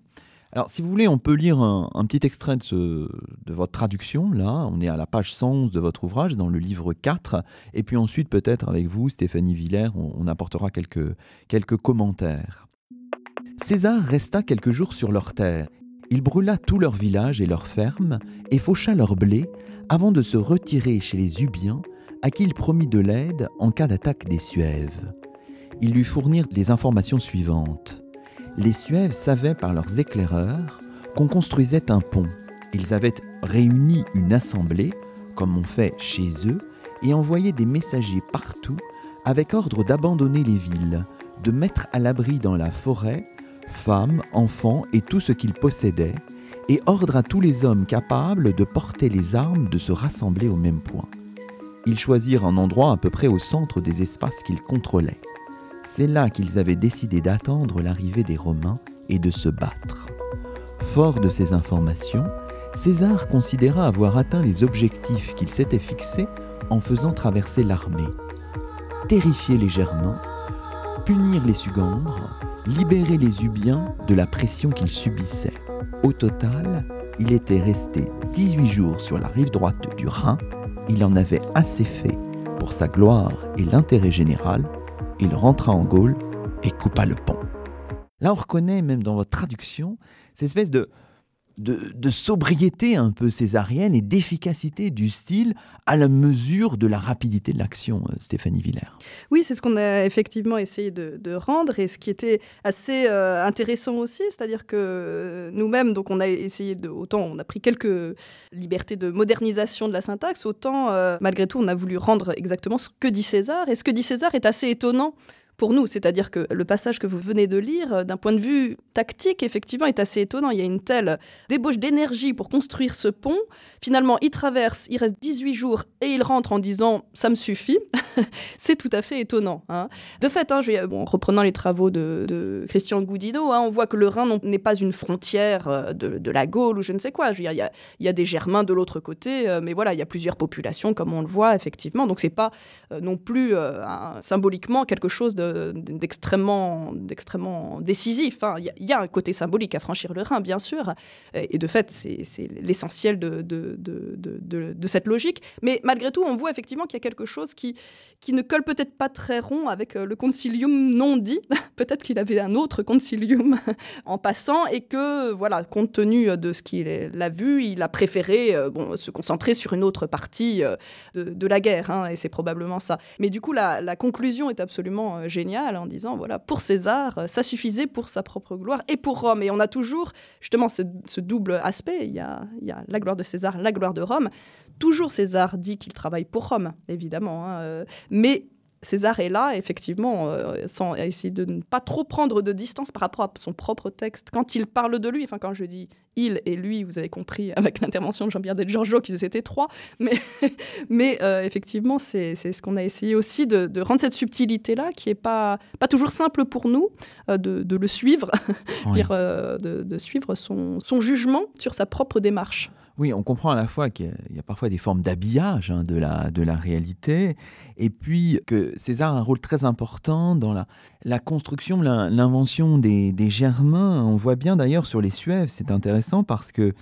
Alors, 0.54 0.70
si 0.70 0.82
vous 0.82 0.89
voulez, 0.89 1.08
on 1.08 1.18
peut 1.18 1.34
lire 1.34 1.60
un, 1.62 2.06
petit 2.06 2.26
extrait 2.28 2.58
de, 2.58 3.10
votre 3.47 3.72
traduction. 3.72 4.32
Là, 4.32 4.68
on 4.70 4.82
est 4.82 4.89
à 4.89 4.97
la 4.97 5.06
page 5.06 5.34
111 5.34 5.72
de 5.72 5.80
votre 5.80 6.04
ouvrage, 6.04 6.36
dans 6.36 6.49
le 6.49 6.60
livre 6.60 6.91
4. 6.93 7.43
Et 7.74 7.84
puis 7.84 7.95
ensuite, 7.95 8.28
peut-être 8.28 8.68
avec 8.68 8.88
vous, 8.88 9.08
Stéphanie 9.08 9.56
Villers, 9.56 9.91
on, 9.95 10.28
apportera 10.28 10.70
quelques, 10.70 11.16
quelques 11.47 11.78
commentaires. 11.78 12.68
César 13.56 14.04
resta 14.04 14.43
quelques 14.43 14.72
jours 14.72 14.93
sur 14.93 15.14
leur 15.14 15.34
terre. 15.34 15.70
Il 16.10 16.20
brûla 16.20 16.58
tout 16.58 16.80
leur 16.80 16.93
village 16.93 17.39
et 17.39 17.45
leurs 17.45 17.68
fermes, 17.68 18.20
et 18.49 18.60
faucha 18.60 18.93
leur 18.93 19.16
blé, 19.16 19.49
avant 19.88 20.12
de 20.12 20.22
se 20.22 20.36
retirer 20.36 20.99
chez 20.99 21.16
les 21.16 21.43
Ubiens, 21.43 21.82
à 22.24 22.30
qui 22.30 22.43
il 22.43 22.54
promit 22.54 22.88
de 22.88 22.99
l'aide 22.99 23.47
en 23.60 23.72
cas 23.72 23.88
d'attaque 23.88 24.28
des 24.28 24.39
Suèves. 24.39 25.14
Ils 25.80 25.93
lui 25.93 26.04
fournirent 26.04 26.47
les 26.52 26.72
informations 26.72 27.20
suivantes 27.20 28.04
les 28.58 28.74
Suèves 28.74 29.14
savaient 29.14 29.56
par 29.56 29.74
leurs 29.74 29.99
éclaireurs 29.99 30.80
qu'on 31.16 31.28
construisait 31.28 31.91
un 31.91 31.99
pont. 31.99 32.28
Ils 32.74 32.93
avaient 32.93 33.14
réuni 33.43 34.04
une 34.14 34.34
assemblée, 34.34 34.91
comme 35.36 35.58
on 35.58 35.64
fait 35.64 35.93
chez 35.97 36.30
eux, 36.45 36.60
et 37.04 37.14
envoyé 37.14 37.52
des 37.52 37.66
messagers 37.66 38.22
partout 38.32 38.78
avec 39.26 39.54
ordre 39.54 39.84
d'abandonner 39.84 40.43
les 40.43 40.58
villes, 40.58 41.06
de 41.43 41.52
mettre 41.52 41.88
à 41.91 41.99
l'abri 41.99 42.39
dans 42.39 42.56
la 42.56 42.72
forêt 42.72 43.28
femmes, 43.72 44.22
enfants 44.34 44.84
et 44.93 45.02
tout 45.02 45.20
ce 45.20 45.32
qu'ils 45.32 45.54
possédaient, 45.54 46.16
et 46.70 46.80
ordre 46.86 47.16
à 47.16 47.24
tous 47.24 47.41
les 47.41 47.66
hommes 47.66 47.86
capables 47.86 48.54
de 48.54 48.64
porter 48.64 49.10
les 49.10 49.36
armes 49.36 49.70
de 49.70 49.78
se 49.78 49.91
rassembler 49.91 50.47
au 50.47 50.56
même 50.56 50.82
point. 50.82 51.08
Ils 51.86 51.97
choisirent 51.97 52.45
un 52.45 52.58
endroit 52.58 52.91
à 52.91 52.97
peu 52.97 53.10
près 53.10 53.28
au 53.28 53.39
centre 53.39 53.82
des 53.82 54.02
espaces 54.04 54.43
qu'ils 54.45 54.62
contrôlaient. 54.62 55.20
C'est 55.94 56.08
là 56.08 56.30
qu'ils 56.30 56.58
avaient 56.58 56.78
décidé 56.78 57.20
d'attendre 57.20 57.82
l'arrivée 57.82 58.24
des 58.24 58.38
Romains 58.38 58.80
et 59.10 59.20
de 59.20 59.30
se 59.30 59.50
battre. 59.50 60.06
Fort 60.80 61.20
de 61.20 61.28
ces 61.28 61.52
informations, 61.52 62.24
César 62.74 63.28
considéra 63.28 63.88
avoir 63.88 64.16
atteint 64.16 64.42
les 64.42 64.64
objectifs 64.64 65.36
qu'il 65.36 65.50
s'était 65.50 65.80
fixés 65.80 66.28
en 66.70 66.80
faisant 66.80 67.12
traverser 67.12 67.66
l'armée. 67.66 68.08
Terrifier 69.10 69.58
les 69.58 69.68
Germains, 69.68 70.22
punir 71.06 71.46
les 71.46 71.54
Sugambres, 71.54 72.39
libérer 72.68 73.18
les 73.18 73.44
Ubiens 73.44 73.94
de 74.08 74.16
la 74.16 74.28
pression 74.28 74.70
qu'ils 74.70 74.89
subissaient. 74.89 75.54
Au 76.04 76.14
total, 76.14 76.86
il 77.20 77.34
était 77.34 77.60
resté 77.60 78.06
18 78.32 78.66
jours 78.66 79.02
sur 79.02 79.20
la 79.20 79.28
rive 79.28 79.52
droite 79.52 79.94
du 79.98 80.08
Rhin. 80.08 80.38
Il 80.88 81.04
en 81.04 81.18
avait 81.18 81.42
assez 81.54 81.84
fait 81.84 82.18
pour 82.60 82.72
sa 82.72 82.88
gloire 82.88 83.34
et 83.58 83.66
l'intérêt 83.66 84.14
général. 84.14 84.64
Il 85.24 85.36
rentra 85.36 85.72
en 85.72 85.84
Gaule 85.84 86.15
et 86.63 86.72
coupa 86.72 87.05
le 87.05 87.13
pont. 87.13 87.38
Là, 88.22 88.32
on 88.32 88.36
reconnaît 88.36 88.82
même 88.82 89.03
dans 89.03 89.13
votre 89.13 89.30
traduction 89.30 89.99
cette 90.34 90.47
espèce 90.47 90.72
de, 90.72 90.89
de, 91.62 92.09
sobriété 92.09 92.95
un 92.95 93.12
peu 93.12 93.30
césarienne 93.30 93.95
et 93.95 94.01
d'efficacité 94.01 94.89
du 94.89 95.09
style 95.09 95.53
à 95.86 95.95
la 95.97 96.07
mesure 96.07 96.78
de 96.78 96.88
la 96.88 96.99
rapidité 96.99 97.53
de 97.53 97.59
l'action, 97.59 98.03
euh, 98.09 98.16
Stéphanie 98.20 98.62
Villers. 98.62 98.91
Oui, 99.32 99.43
c'est 99.43 99.55
ce 99.55 99.62
qu'on 99.62 99.78
a 99.78 100.05
effectivement 100.05 100.57
essayé 100.57 100.91
de, 100.91 101.36
rendre 101.36 101.80
et 101.80 101.88
ce 101.88 101.97
qui 101.97 102.09
était 102.09 102.41
assez 102.64 103.07
euh, 103.07 103.45
intéressant 103.45 103.95
aussi, 103.95 104.24
c'est-à-dire 104.30 104.66
que 104.66 104.76
euh, 104.76 105.51
nous-mêmes, 105.53 105.93
donc 105.93 106.09
on 106.09 106.20
a 106.20 106.28
essayé 106.28 106.76
de, 106.76 106.89
autant 106.89 107.20
on 107.20 107.39
a 107.39 107.43
pris 107.43 107.62
quelques 107.62 108.16
libertés 108.51 108.97
de 108.97 109.09
modernisation 109.09 109.88
de 109.88 109.93
la 109.93 110.01
syntaxe, 110.01 110.45
autant 110.45 110.89
malgré 111.22 111.47
tout 111.47 111.59
on 111.59 111.68
a 111.68 111.76
voulu 111.76 111.97
rendre 111.97 112.34
exactement 112.38 112.78
ce 112.78 112.89
que 112.99 113.07
dit 113.07 113.24
César 113.24 113.70
et 113.70 113.76
ce 113.76 113.84
que 113.84 113.91
dit 113.91 114.03
César 114.03 114.36
est 114.36 114.45
assez 114.45 114.68
étonnant 114.70 115.14
pour 115.62 115.74
nous. 115.74 115.86
C'est-à-dire 115.86 116.32
que 116.32 116.47
le 116.49 116.66
passage 116.66 116.97
que 116.97 117.05
vous 117.05 117.20
venez 117.20 117.45
de 117.45 117.57
lire, 117.57 117.93
euh, 117.93 118.03
d'un 118.03 118.18
point 118.18 118.34
de 118.34 118.39
vue 118.39 118.78
tactique, 118.95 119.43
effectivement, 119.43 119.86
est 119.86 119.99
assez 119.99 120.22
étonnant. 120.22 120.49
Il 120.49 120.57
y 120.57 120.62
a 120.62 120.66
une 120.66 120.82
telle 120.82 121.20
débauche 121.49 121.78
d'énergie 121.78 122.34
pour 122.34 122.49
construire 122.49 122.95
ce 122.95 123.09
pont. 123.09 123.38
Finalement, 123.80 124.18
il 124.24 124.32
traverse, 124.32 124.88
il 124.89 124.97
reste 124.97 125.18
18 125.22 125.53
jours 125.53 125.84
et 126.01 126.07
il 126.07 126.24
rentre 126.24 126.51
en 126.51 126.57
disant 126.57 127.03
ça 127.14 127.30
me 127.30 127.36
suffit. 127.36 127.78
c'est 128.57 128.76
tout 128.76 128.89
à 128.91 129.03
fait 129.03 129.20
étonnant. 129.20 129.64
Hein. 129.70 129.88
De 130.20 130.30
fait, 130.30 130.51
hein, 130.51 130.62
bon, 130.89 131.05
reprenant 131.05 131.43
les 131.43 131.51
travaux 131.51 131.91
de, 131.91 132.66
Christian 132.68 133.03
Goudino, 133.03 133.51
hein, 133.51 133.62
on 133.62 133.70
voit 133.70 133.86
que 133.86 133.97
le 133.97 134.07
Rhin 134.07 134.39
n'est 134.41 134.57
pas 134.57 134.74
une 134.74 134.91
frontière 134.91 135.68
euh, 135.68 135.93
de, 135.93 136.32
la 136.32 136.47
Gaule 136.47 136.80
ou 136.80 136.82
je 136.82 136.91
ne 136.91 136.97
sais 136.97 137.12
quoi. 137.12 137.30
il, 137.38 137.43
y 137.99 138.07
a, 138.07 138.14
des 138.14 138.26
Germains 138.26 138.64
de 138.64 138.74
l'autre 138.74 138.99
côté, 138.99 139.47
euh, 139.47 139.62
mais 139.62 139.74
voilà, 139.74 139.93
il 139.93 139.99
y 139.99 140.01
a 140.01 140.07
plusieurs 140.07 140.38
populations, 140.38 140.95
comme 140.95 141.14
on 141.14 141.22
le 141.22 141.28
voit 141.28 141.53
effectivement. 141.53 142.07
Donc, 142.07 142.20
c'est 142.20 142.30
pas 142.30 142.49
non 142.99 143.16
plus 143.16 143.53
symboliquement 144.22 144.86
quelque 144.86 145.07
chose 145.07 145.36
de 145.36 145.51
d'extrêmement, 145.76 146.91
d'extrêmement 146.93 147.80
décisif. 147.82 148.43
Hein. 148.43 148.56
Il 148.60 148.86
y, 148.86 148.93
a 148.93 148.99
un 148.99 149.08
côté 149.08 149.34
symbolique 149.34 149.76
à 149.76 149.80
franchir 149.80 150.14
le 150.14 150.22
Rhin, 150.22 150.41
bien 150.41 150.60
sûr, 150.60 150.93
et 151.34 151.58
de 151.58 151.68
fait, 151.68 151.91
c'est 151.91 152.47
l'essentiel 152.62 153.20
de 153.20 154.88
cette 154.88 155.08
logique. 155.08 155.41
Mais 155.62 155.80
malgré 155.84 156.12
tout, 156.12 156.24
on 156.26 156.36
voit 156.36 156.52
effectivement 156.52 156.86
qu'il 156.86 156.95
y 156.95 157.02
a 157.02 157.04
quelque 157.04 157.26
chose 157.26 157.54
qui, 157.54 157.76
qui 158.22 158.34
ne 158.34 158.43
colle 158.43 158.64
peut-être 158.64 158.95
pas 158.95 159.10
très 159.10 159.39
rond 159.39 159.68
avec 159.68 159.95
euh, 159.95 160.06
le 160.06 160.16
concilium 160.16 160.72
non 160.93 161.18
dit. 161.18 161.41
peut-être 161.76 162.04
qu'il 162.04 162.20
avait 162.20 162.39
un 162.39 162.56
autre 162.56 162.84
concilium 162.84 163.60
en 164.06 164.18
passant, 164.18 164.68
et 164.68 164.82
que, 164.82 165.32
voilà, 165.32 165.64
compte 165.64 165.91
tenu 165.91 166.38
de 166.38 166.54
ce 166.54 166.62
qu'il 166.62 166.88
a 166.88 167.30
vu, 167.30 167.64
il 167.66 167.82
a 167.82 167.89
préféré 167.89 168.56
euh, 168.56 168.95
se 168.95 169.10
concentrer 169.12 169.56
sur 169.56 169.74
une 169.74 169.84
autre 169.84 170.06
partie 170.06 170.64
euh, 170.64 170.76
de, 171.16 171.47
la 171.47 171.60
guerre, 171.60 171.89
hein, 171.89 172.10
et 172.10 172.16
c'est 172.16 172.30
probablement 172.30 172.80
ça. 172.80 172.99
Mais 173.20 173.30
du 173.30 173.41
coup, 173.41 173.54
la, 173.54 173.95
conclusion 173.95 174.49
est 174.49 174.60
absolument 174.60 175.28
génial 175.32 175.76
en 175.78 175.88
disant 175.88 176.16
voilà, 176.16 176.38
pour 176.38 176.60
César, 176.60 177.18
euh, 177.18 177.28
ça 177.28 177.42
suffisait 177.42 177.88
pour 177.88 178.10
sa 178.10 178.22
propre 178.22 178.56
gloire 178.56 178.84
et 178.88 178.98
pour 178.98 179.22
Rome. 179.22 179.42
Et 179.42 179.50
on 179.50 179.60
a 179.60 179.68
toujours 179.68 180.12
justement 180.40 180.70
ce, 180.70 180.82
double 181.20 181.54
aspect 181.64 182.06
il 182.08 182.14
y, 182.14 182.20
a, 182.20 182.44
il 182.62 182.68
y, 182.68 182.72
a, 182.72 182.84
la 182.88 183.00
gloire 183.00 183.16
de 183.16 183.24
César, 183.24 183.58
la 183.58 183.72
gloire 183.72 183.94
de 183.94 184.02
Rome. 184.02 184.30
Toujours 184.80 185.12
César 185.12 185.58
dit 185.58 185.78
qu'il 185.78 185.94
travaille 185.94 186.26
pour 186.26 186.50
Rome, 186.50 186.74
évidemment, 186.88 187.48
hein, 187.48 187.62
euh, 187.62 187.86
mais 188.10 188.46
César 188.84 189.20
est 189.20 189.30
là, 189.30 189.56
effectivement, 189.56 190.30
euh, 190.30 190.66
sans 190.68 190.96
essayer 190.96 191.30
de 191.30 191.46
ne 191.46 191.62
pas 191.62 191.80
trop 191.80 192.04
prendre 192.04 192.42
de 192.42 192.52
distance 192.52 192.92
par 192.92 193.02
rapport 193.02 193.26
à 193.26 193.34
son 193.40 193.54
propre 193.54 193.92
texte. 193.92 194.30
Quand 194.34 194.56
il 194.56 194.66
parle 194.66 194.98
de 194.98 195.10
lui, 195.10 195.24
enfin 195.24 195.38
quand 195.38 195.54
je 195.54 195.66
dis 195.66 195.88
il 196.16 196.42
et 196.46 196.56
lui, 196.56 196.84
vous 196.84 196.98
avez 196.98 197.08
compris 197.08 197.52
avec 197.56 197.80
l'intervention 197.80 198.26
de 198.26 198.32
Jean-Pierre 198.32 198.56
Del 198.56 198.68
Giorgio 198.68 199.00
qu'ils 199.00 199.24
étaient 199.24 199.44
trois, 199.44 199.68
mais, 200.00 200.20
mais 200.90 201.20
euh, 201.22 201.44
effectivement, 201.44 202.00
c'est 202.00 202.36
ce 202.36 202.62
qu'on 202.62 202.76
a 202.76 202.84
essayé 202.84 203.16
aussi 203.16 203.46
de, 203.46 203.82
rendre 203.82 204.02
cette 204.02 204.16
subtilité-là, 204.16 204.92
qui 204.96 205.10
n'est 205.10 205.16
pas, 205.16 205.60
pas 205.80 205.88
toujours 205.88 206.10
simple 206.10 206.46
pour 206.46 206.68
nous, 206.68 206.90
euh, 207.30 207.38
de, 207.38 207.76
le 207.76 207.88
suivre, 207.88 208.32
de, 208.88 209.84
de, 209.84 209.98
suivre 210.00 210.34
son, 210.36 210.80
son 210.80 211.02
jugement 211.02 211.44
sur 211.60 211.74
sa 211.74 211.86
propre 211.86 212.20
démarche. 212.20 212.72
Oui, 213.02 213.14
on 213.14 213.24
comprend 213.24 213.49
à 213.49 213.56
la 213.56 213.66
fois 213.66 213.89
qu'il 213.89 214.14
y 214.30 214.38
a 214.38 214.43
parfois 214.43 214.70
des 214.70 214.78
formes 214.78 215.02
d'habillage 215.02 215.72
hein, 215.72 215.84
de, 215.84 215.95
la, 215.95 216.30
de 216.30 216.43
la 216.43 216.54
réalité, 216.56 217.36
et 217.76 217.89
puis 217.89 218.39
que 218.45 218.74
César 218.78 219.16
a 219.16 219.18
un 219.18 219.24
rôle 219.24 219.39
très 219.39 219.66
important 219.66 220.36
dans 220.36 220.54
la, 220.54 221.18
construction, 221.18 221.82
l'invention 221.82 222.78
des, 222.78 223.12
des, 223.12 223.32
Germains. 223.32 224.04
On 224.04 224.18
voit 224.18 224.36
bien 224.36 224.56
d'ailleurs 224.56 224.86
sur 224.86 225.02
les 225.02 225.10
Suèves, 225.10 225.49
c'est 225.49 225.72
intéressant 225.72 226.24
parce 226.24 226.52
que 226.52 226.74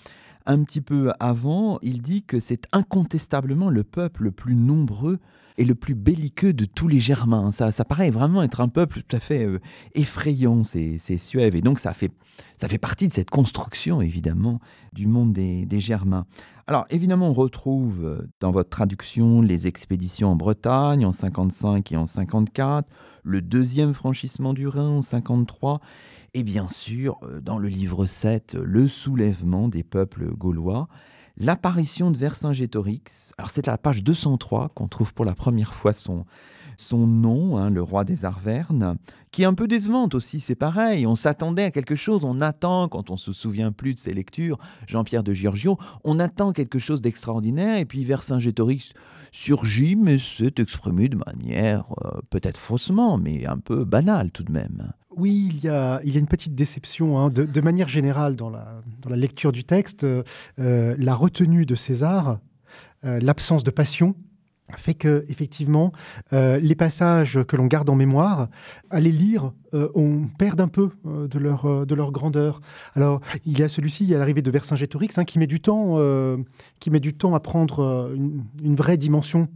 un 0.46 0.62
petit 0.66 0.82
peu 0.82 1.14
avant, 1.22 1.80
il 1.82 2.02
dit 2.02 2.24
que 2.24 2.42
c'est 2.42 2.64
incontestablement 2.74 3.70
le 3.70 3.86
peuple 3.86 4.24
le 4.24 4.32
plus 4.32 4.56
nombreux 4.56 5.20
et 5.60 5.66
le 5.66 5.76
plus 5.76 5.94
belliqueux 5.94 6.54
de 6.54 6.64
tous 6.64 6.88
les 6.88 7.02
Germains. 7.02 7.52
Ça, 7.52 7.74
ça 7.74 7.84
paraît 7.84 8.12
vraiment 8.12 8.42
être 8.42 8.62
un 8.62 8.70
peuple 8.70 9.02
tout 9.02 9.16
à 9.16 9.20
fait 9.20 9.46
euh, 9.46 9.60
effrayant, 9.94 10.64
ces, 10.64 10.98
ces 11.00 11.18
Suèves. 11.18 11.56
Et 11.58 11.62
donc 11.62 11.80
ça 11.80 11.94
fait, 11.94 12.12
ça 12.56 12.70
fait 12.70 12.78
partie 12.78 13.10
de 13.10 13.14
cette 13.14 13.30
construction, 13.30 14.02
évidemment, 14.02 14.62
du 14.94 15.06
monde 15.06 15.34
des, 15.34 15.66
des 15.66 15.82
Germains. 15.82 16.26
Alors 16.66 16.86
évidemment, 16.90 17.28
on 17.28 17.34
retrouve 17.34 18.06
euh, 18.06 18.32
dans 18.40 18.52
votre 18.52 18.70
traduction 18.70 19.42
les 19.42 19.68
expéditions 19.68 20.30
en 20.30 20.36
Bretagne 20.38 21.06
en 21.06 21.12
55 21.12 21.92
et 21.92 21.98
en 21.98 22.08
54, 22.08 22.88
le 23.24 23.42
deuxième 23.42 23.94
franchissement 23.94 24.54
du 24.54 24.66
Rhin 24.66 24.88
en 24.88 25.02
53, 25.02 25.82
et 26.36 26.44
bien 26.44 26.70
sûr, 26.70 27.18
euh, 27.24 27.42
dans 27.42 27.58
le 27.58 27.68
livre 27.68 28.06
7, 28.06 28.56
le 28.64 28.88
soulèvement 28.88 29.68
des 29.68 29.84
peuples 29.84 30.30
gaulois 30.36 30.88
l'apparition 31.40 32.12
de 32.12 32.18
Vercingétorix. 32.18 33.34
Alors 33.38 33.50
c'est 33.50 33.68
la 33.68 33.78
page 33.78 34.04
203 34.04 34.70
qu'on 34.76 34.88
trouve 34.88 35.14
pour 35.14 35.26
la 35.26 35.36
première 35.36 35.74
fois 35.74 35.94
son, 35.94 36.26
son 36.78 37.08
nom, 37.08 37.58
hein, 37.58 37.70
le 37.70 37.82
roi 37.82 38.04
des 38.04 38.26
Arvernes, 38.26 38.98
qui 39.32 39.44
est 39.44 39.46
un 39.46 39.54
peu 39.54 39.68
décevante 39.68 40.16
aussi, 40.16 40.40
c'est 40.40 40.56
pareil. 40.56 41.06
On 41.06 41.16
s'attendait 41.16 41.66
à 41.66 41.72
quelque 41.72 41.96
chose, 41.96 42.22
on 42.24 42.42
attend, 42.42 42.88
quand 42.88 43.10
on 43.10 43.18
se 43.18 43.34
souvient 43.34 43.72
plus 43.72 43.94
de 43.94 44.00
ses 44.00 44.14
lectures, 44.14 44.58
Jean-Pierre 44.88 45.24
de 45.24 45.34
Giorgio, 45.34 45.78
on 46.04 46.20
attend 46.20 46.54
quelque 46.54 46.80
chose 46.80 47.02
d'extraordinaire, 47.02 47.78
et 47.78 47.86
puis 47.86 48.06
Vercingétorix 48.06 48.94
surgit, 49.32 49.96
mais 49.96 50.18
c'est 50.20 50.60
exprimé 50.60 51.10
de 51.10 51.18
manière 51.18 51.86
euh, 52.04 52.20
peut-être 52.30 52.60
faussement, 52.60 53.18
mais 53.18 53.46
un 53.46 53.58
peu 53.58 53.86
banale 53.86 54.32
tout 54.32 54.44
de 54.44 54.52
même. 54.52 54.92
Oui, 55.16 55.50
il 55.52 55.64
y 55.64 55.70
a, 55.70 56.00
il 56.04 56.14
y 56.14 56.18
a 56.18 56.20
une 56.20 56.28
petite 56.28 56.56
déception. 56.56 57.20
Hein. 57.20 57.30
De, 57.30 57.62
manière 57.62 57.90
générale, 57.90 58.36
dans 58.36 58.50
la, 58.50 58.82
dans 59.02 59.10
la 59.10 59.18
lecture 59.18 59.52
du 59.52 59.64
texte, 59.64 60.04
euh, 60.06 60.96
la 60.98 61.16
retenue 61.16 61.66
de 61.66 61.76
César, 61.76 62.40
euh, 63.06 63.20
l'absence 63.22 63.64
de 63.64 63.72
passion, 63.72 64.16
fait 64.78 64.94
que 64.94 65.26
effectivement 65.28 65.92
euh, 66.34 66.60
les 66.60 66.76
passages 66.76 67.40
que 67.48 67.56
l'on 67.56 67.66
garde 67.66 67.90
en 67.90 67.96
mémoire 67.96 68.48
à 68.90 69.00
les 69.00 69.12
lire 69.12 69.52
on 69.72 70.28
perd 70.38 70.60
un 70.62 70.68
peu 70.68 70.90
de 71.06 71.40
leur 71.40 71.86
de 71.86 71.96
leur 71.96 72.12
grandeur 72.12 72.62
alors 72.96 73.22
il 73.46 73.60
y 73.60 73.64
a 73.64 73.68
celui-ci 73.68 74.04
il 74.04 74.10
y 74.10 74.16
a 74.16 74.18
l'arrivée 74.18 74.42
de 74.42 74.52
Vercingétorix 74.52 75.18
hein, 75.18 75.26
qui 75.26 75.38
met 75.40 75.48
du 75.48 75.60
temps 75.60 75.98
qui 76.80 76.90
met 76.90 77.00
du 77.00 77.14
temps 77.14 77.36
à 77.36 77.40
prendre 77.40 78.12
une, 78.16 78.44
une 78.64 78.76
vraie 78.76 78.98
dimension 78.98 79.48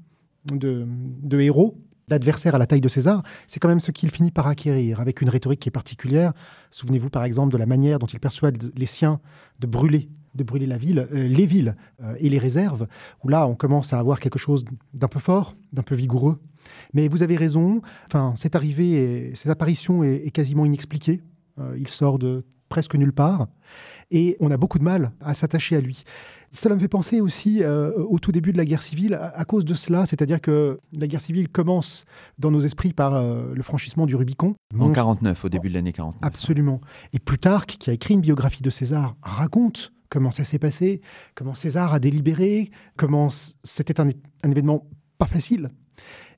de, 0.45 0.85
de 0.87 1.39
héros 1.39 1.77
d'adversaire 2.07 2.55
à 2.55 2.57
la 2.57 2.67
taille 2.67 2.81
de 2.81 2.89
César, 2.89 3.23
c'est 3.47 3.59
quand 3.59 3.69
même 3.69 3.79
ce 3.79 3.91
qu'il 3.91 4.11
finit 4.11 4.31
par 4.31 4.47
acquérir, 4.47 4.99
avec 4.99 5.21
une 5.21 5.29
rhétorique 5.29 5.59
qui 5.61 5.69
est 5.69 5.71
particulière. 5.71 6.33
Souvenez-vous 6.71 7.09
par 7.09 7.23
exemple 7.23 7.53
de 7.53 7.57
la 7.57 7.65
manière 7.65 7.99
dont 7.99 8.07
il 8.07 8.19
persuade 8.19 8.71
les 8.75 8.85
siens 8.85 9.19
de 9.59 9.67
brûler 9.67 10.09
de 10.35 10.43
brûler 10.43 10.65
la 10.65 10.77
ville, 10.77 11.07
euh, 11.13 11.27
les 11.27 11.45
villes 11.45 11.75
euh, 12.01 12.15
et 12.19 12.29
les 12.29 12.39
réserves, 12.39 12.87
où 13.23 13.29
là 13.29 13.47
on 13.47 13.55
commence 13.55 13.93
à 13.93 13.99
avoir 13.99 14.19
quelque 14.19 14.39
chose 14.39 14.65
d'un 14.93 15.07
peu 15.07 15.19
fort, 15.19 15.55
d'un 15.71 15.83
peu 15.83 15.95
vigoureux. 15.95 16.39
Mais 16.93 17.07
vous 17.07 17.23
avez 17.23 17.35
raison, 17.35 17.81
enfin, 18.07 18.33
cette 18.35 18.55
arrivée, 18.55 19.31
cette 19.35 19.51
apparition 19.51 20.03
est, 20.03 20.31
quasiment 20.31 20.65
inexpliquée. 20.65 21.21
Euh, 21.59 21.75
il 21.77 21.87
sort 21.87 22.19
de 22.19 22.45
presque 22.69 22.95
nulle 22.95 23.13
part 23.13 23.47
et 24.09 24.35
on 24.39 24.49
a 24.49 24.57
beaucoup 24.57 24.79
de 24.79 24.83
mal 24.83 25.11
à 25.21 25.35
s'attacher 25.35 25.75
à 25.75 25.81
lui. 25.81 26.03
Cela 26.49 26.75
me 26.75 26.79
fait 26.79 26.87
penser 26.87 27.19
aussi 27.19 27.63
euh, 27.63 27.91
au 27.97 28.19
tout 28.19 28.31
début 28.31 28.51
de 28.51 28.57
la 28.57 28.65
guerre 28.65 28.81
civile, 28.81 29.15
à, 29.15 29.43
cause 29.45 29.65
de 29.65 29.73
cela, 29.73 30.05
c'est-à-dire 30.05 30.39
que 30.39 30.79
la 30.91 31.07
guerre 31.07 31.21
civile 31.21 31.49
commence 31.49 32.05
dans 32.37 32.51
nos 32.51 32.59
esprits 32.61 32.93
par 32.93 33.15
euh, 33.15 33.53
le 33.55 33.61
franchissement 33.63 34.05
du 34.05 34.15
Rubicon. 34.15 34.55
En 34.79 34.91
49, 34.91 35.45
au 35.45 35.49
début 35.49 35.69
de 35.69 35.73
l'année 35.73 35.93
49. 35.93 36.19
Absolument. 36.21 36.79
Et 37.11 37.19
Plutarque, 37.19 37.77
qui 37.79 37.89
a 37.89 37.93
écrit 37.93 38.13
une 38.13 38.21
biographie 38.21 38.61
de 38.61 38.69
César, 38.69 39.15
raconte 39.23 39.93
comment 40.13 40.29
ça 40.29 40.43
s'est 40.43 40.59
passé, 40.59 41.01
comment 41.33 41.55
César 41.55 41.91
a 41.91 41.99
délibéré, 41.99 42.69
comment 42.97 43.29
c'était 43.63 43.99
un, 43.99 44.09
événement 44.47 44.87
pas 45.17 45.25
facile. 45.25 45.71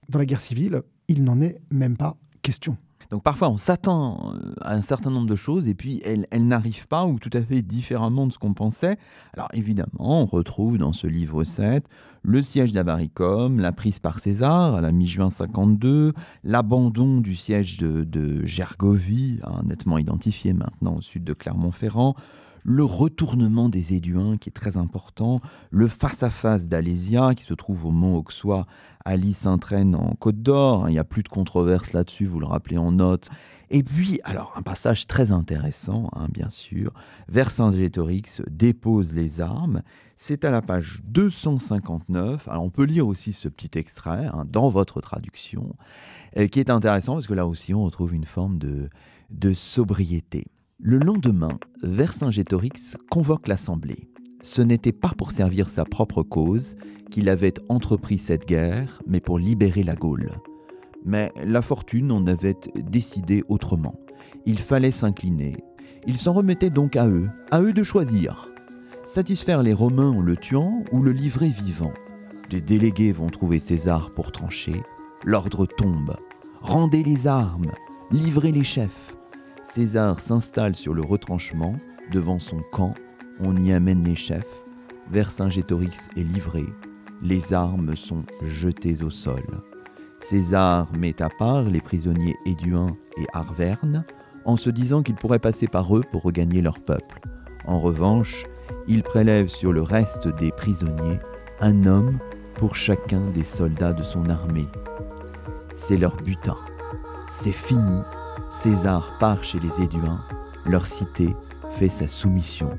Dans 0.08 0.18
la 0.18 0.26
guerre 0.26 0.40
civile, 0.40 0.82
il 1.10 1.26
n'en 1.26 1.42
est 1.42 1.60
même 1.72 1.98
pas 1.98 2.16
question. 2.42 2.78
Donc 3.12 3.22
parfois 3.22 3.50
on 3.50 3.58
s'attend 3.58 4.34
euh, 4.34 4.54
à 4.62 4.74
un 4.74 4.82
certain 4.82 5.12
nombre 5.12 5.28
de 5.28 5.36
choses 5.36 5.68
et 5.68 5.76
puis 5.76 6.02
elles, 6.06 6.26
n'arrivent 6.48 6.88
pas 6.88 7.06
ou 7.06 7.20
tout 7.20 7.30
à 7.34 7.42
fait 7.42 7.62
différemment 7.62 8.28
de 8.28 8.32
ce 8.32 8.38
qu'on 8.38 8.54
pensait. 8.54 8.98
Alors 9.34 9.50
évidemment, 9.52 10.22
on 10.22 10.26
retrouve 10.26 10.78
dans 10.78 10.94
ce 10.94 11.06
livre 11.06 11.44
7 11.44 11.86
le 12.24 12.42
siège 12.42 12.72
d'Avaricum, 12.72 13.60
la 13.60 13.74
prise 13.74 14.00
par 14.00 14.20
César 14.20 14.76
à 14.76 14.82
la 14.82 14.94
mi-juin 14.94 15.30
52, 15.30 16.14
l'abandon 16.46 17.20
du 17.20 17.36
siège 17.36 17.78
de, 17.78 18.46
Gergovie, 18.46 19.42
hein, 19.44 19.62
nettement 19.66 19.98
identifié 19.98 20.54
maintenant 20.54 20.96
au 20.96 21.02
sud 21.02 21.26
de 21.26 21.34
Clermont-Ferrand, 21.34 22.16
le 22.66 22.84
retournement 22.84 23.70
des 23.70 23.94
Éduins 23.94 24.38
qui 24.38 24.50
est 24.50 24.52
très 24.52 24.76
important, 24.76 25.40
le 25.70 25.88
face-à-face 25.88 26.68
d'Alésia 26.68 27.36
qui 27.36 27.44
se 27.44 27.54
trouve 27.54 27.86
au 27.86 27.92
Mont 27.92 28.18
Auxois 28.18 28.66
Alice 29.06 29.38
s'entraîne 29.38 29.94
en 29.94 30.16
Côte 30.16 30.42
d'Or. 30.42 30.86
Hein, 30.86 30.90
il 30.90 30.94
n'y 30.94 31.00
a 31.00 31.04
plus 31.04 31.22
de 31.22 31.30
controverse 31.30 31.94
là-dessus, 31.94 32.26
vous 32.26 32.40
le 32.40 32.48
rappelez 32.48 32.80
en 32.80 32.92
note. 32.92 33.30
Et 33.70 33.84
puis, 33.84 34.20
alors, 34.24 34.54
un 34.56 34.64
passage 34.64 35.06
très 35.06 35.32
intéressant, 35.32 36.10
hein, 36.14 36.28
bien 36.32 36.50
sûr. 36.50 36.92
Vercingétorix 37.28 38.42
dépose 38.50 39.14
les 39.14 39.42
armes. 39.42 39.84
C'est 40.16 40.44
à 40.44 40.50
la 40.50 40.64
page 40.64 41.02
259. 41.06 42.48
Alors, 42.48 42.64
on 42.64 42.72
peut 42.72 42.84
lire 42.84 43.08
aussi 43.08 43.32
ce 43.32 43.48
petit 43.48 43.78
extrait 43.78 44.26
hein, 44.34 44.46
dans 44.48 44.70
votre 44.70 45.02
traduction, 45.02 45.76
euh, 46.38 46.48
qui 46.48 46.60
est 46.60 46.72
intéressant 46.72 47.14
parce 47.14 47.28
que 47.28 47.34
là 47.36 47.46
aussi, 47.46 47.76
on 47.76 47.84
retrouve 47.86 48.16
une 48.16 48.26
forme 48.26 48.58
de, 48.58 48.90
de 49.30 49.54
sobriété. 49.54 50.48
Le 50.80 51.00
lendemain, 51.00 51.58
Vercingétorix 51.84 52.98
convoque 53.10 53.48
l'Assemblée. 53.48 54.10
Ce 54.42 54.62
n'était 54.62 54.92
pas 54.92 55.14
pour 55.18 55.32
servir 55.32 55.70
sa 55.70 55.86
propre 55.86 56.22
cause 56.22 56.76
qu'il 57.10 57.30
avait 57.30 57.54
entrepris 57.70 58.20
cette 58.20 58.46
guerre, 58.46 59.02
mais 59.08 59.22
pour 59.22 59.40
libérer 59.40 59.84
la 59.84 59.96
Gaule. 59.96 60.30
Mais 61.06 61.32
la 61.46 61.62
fortune 61.62 62.12
en 62.12 62.28
avait 62.28 62.58
décidé 62.76 63.44
autrement. 63.48 63.96
Il 64.46 64.60
fallait 64.60 64.92
s'incliner. 64.92 65.64
Il 66.08 66.18
s'en 66.18 66.34
remettait 66.34 66.70
donc 66.70 66.98
à 66.98 67.08
eux, 67.08 67.30
à 67.52 67.62
eux 67.62 67.74
de 67.74 67.84
choisir. 67.84 68.50
Satisfaire 69.06 69.64
les 69.64 69.74
Romains 69.74 70.12
en 70.12 70.22
le 70.22 70.36
tuant 70.36 70.84
ou 70.92 71.02
le 71.02 71.14
livrer 71.14 71.50
vivant. 71.50 71.94
Des 72.50 72.62
délégués 72.62 73.14
vont 73.14 73.30
trouver 73.30 73.60
César 73.60 74.14
pour 74.14 74.34
trancher. 74.34 74.84
L'ordre 75.24 75.66
tombe. 75.66 76.18
Rendez 76.60 77.02
les 77.02 77.28
armes, 77.28 77.72
livrez 78.12 78.52
les 78.52 78.66
chefs. 78.66 79.15
César 79.66 80.22
s'installe 80.22 80.76
sur 80.76 80.94
le 80.94 81.02
retranchement, 81.02 81.76
devant 82.12 82.38
son 82.38 82.62
camp. 82.72 82.94
On 83.44 83.58
y 83.58 83.74
amène 83.74 84.04
les 84.04 84.16
chefs. 84.16 84.62
Vercingétorix 85.12 86.08
est 86.16 86.24
livré. 86.24 86.64
Les 87.24 87.52
armes 87.52 87.96
sont 87.96 88.24
jetées 88.44 89.02
au 89.02 89.10
sol. 89.10 89.44
César 90.20 90.88
met 90.96 91.20
à 91.22 91.30
part 91.30 91.64
les 91.64 91.82
prisonniers 91.82 92.38
Éduin 92.46 92.96
et 93.18 93.26
Arverne 93.34 94.06
en 94.46 94.56
se 94.56 94.70
disant 94.70 95.02
qu'il 95.02 95.16
pourrait 95.16 95.40
passer 95.40 95.68
par 95.68 95.98
eux 95.98 96.04
pour 96.12 96.22
regagner 96.22 96.62
leur 96.62 96.80
peuple. 96.80 97.20
En 97.66 97.82
revanche, 97.82 98.44
il 98.88 99.02
prélève 99.02 99.48
sur 99.48 99.74
le 99.74 99.82
reste 99.82 100.28
des 100.28 100.52
prisonniers 100.52 101.20
un 101.60 101.86
homme 101.86 102.20
pour 102.54 102.76
chacun 102.76 103.32
des 103.32 103.44
soldats 103.44 103.94
de 103.94 104.04
son 104.04 104.30
armée. 104.30 104.68
C'est 105.74 105.98
leur 105.98 106.16
butin. 106.18 106.58
C'est 107.30 107.52
fini. 107.52 108.02
César 108.52 109.18
part 109.20 109.44
chez 109.44 109.60
les 109.60 109.84
Éduins. 109.84 110.24
Leur 110.66 110.88
cité 110.88 111.36
fait 111.72 111.90
sa 111.90 112.08
soumission. 112.08 112.78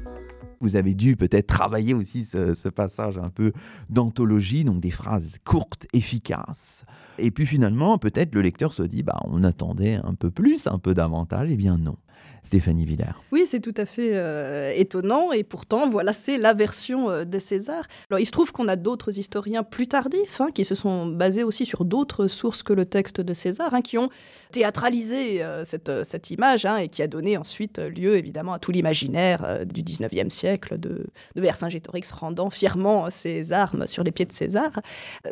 Vous 0.61 0.77
avez 0.77 0.95
dû 0.95 1.17
peut-être 1.17 1.47
travailler 1.47 1.95
aussi 1.95 2.25
ce, 2.25 2.69
passage 2.69 3.19
un 3.19 3.31
peu 3.31 3.53
d'anthologie, 3.91 4.65
donc 4.65 4.81
des 4.81 4.91
phrases 4.91 5.35
courtes, 5.45 5.87
efficaces. 5.93 6.85
Et 7.19 7.31
puis 7.31 7.47
finalement, 7.47 7.99
peut-être 7.99 8.35
le 8.35 8.43
lecteur 8.43 8.73
se 8.73 8.83
dit, 8.83 9.03
bah, 9.03 9.19
on 9.25 9.45
attendait 9.45 10.01
un 10.03 10.15
peu 10.15 10.31
plus, 10.31 10.67
un 10.67 10.79
peu 10.79 10.95
davantage. 10.95 11.49
Eh 11.51 11.57
bien 11.57 11.79
non. 11.79 11.97
Stéphanie 12.47 12.85
Villers. 12.85 13.17
Oui, 13.33 13.43
c'est 13.45 13.59
tout 13.59 13.75
à 13.77 13.85
fait 13.85 14.15
euh, 14.15 14.73
étonnant 14.73 15.33
et 15.33 15.43
pourtant, 15.43 15.89
voilà, 15.89 16.13
c'est 16.13 16.39
la 16.39 16.55
version 16.55 17.11
euh, 17.11 17.25
des 17.25 17.41
Césars. 17.41 17.87
Alors, 18.09 18.21
il 18.21 18.27
se 18.27 18.31
trouve 18.31 18.53
qu'on 18.53 18.69
a 18.69 18.77
d'autres 18.77 19.19
historiens 19.19 19.65
plus 19.65 19.89
tardifs 19.89 20.41
hein, 20.41 20.51
qui 20.55 20.65
se 20.65 20.77
sont 20.77 21.07
basés 21.07 21.43
aussi 21.43 21.67
sur 21.67 21.85
d'autres 21.85 22.29
sources 22.29 22.63
que 22.63 22.73
le 22.73 22.85
texte 22.87 23.21
de 23.21 23.33
César, 23.35 23.75
hein, 23.75 23.83
qui 23.83 23.99
ont 23.99 24.11
théâtralisé 24.53 25.43
euh, 25.43 25.65
cette, 25.65 25.91
cette, 26.05 26.31
image 26.31 26.67
hein, 26.67 26.77
et 26.77 26.89
qui 26.89 27.03
a 27.03 27.09
donné 27.09 27.37
ensuite 27.37 27.81
lieu 27.81 28.17
évidemment 28.17 28.53
à 28.53 28.61
tout 28.61 28.71
l'imaginaire 28.71 29.67
du 29.67 29.83
19e 29.83 30.31
siècle 30.31 30.79
de, 30.79 31.05
de 31.35 31.41
Vercingétorix 31.41 32.13
rendant 32.13 32.51
fièrement 32.51 33.11
ses 33.11 33.51
armes 33.51 33.89
sur 33.89 34.05
les 34.05 34.13
pieds 34.13 34.25
de 34.25 34.33
César. 34.33 34.71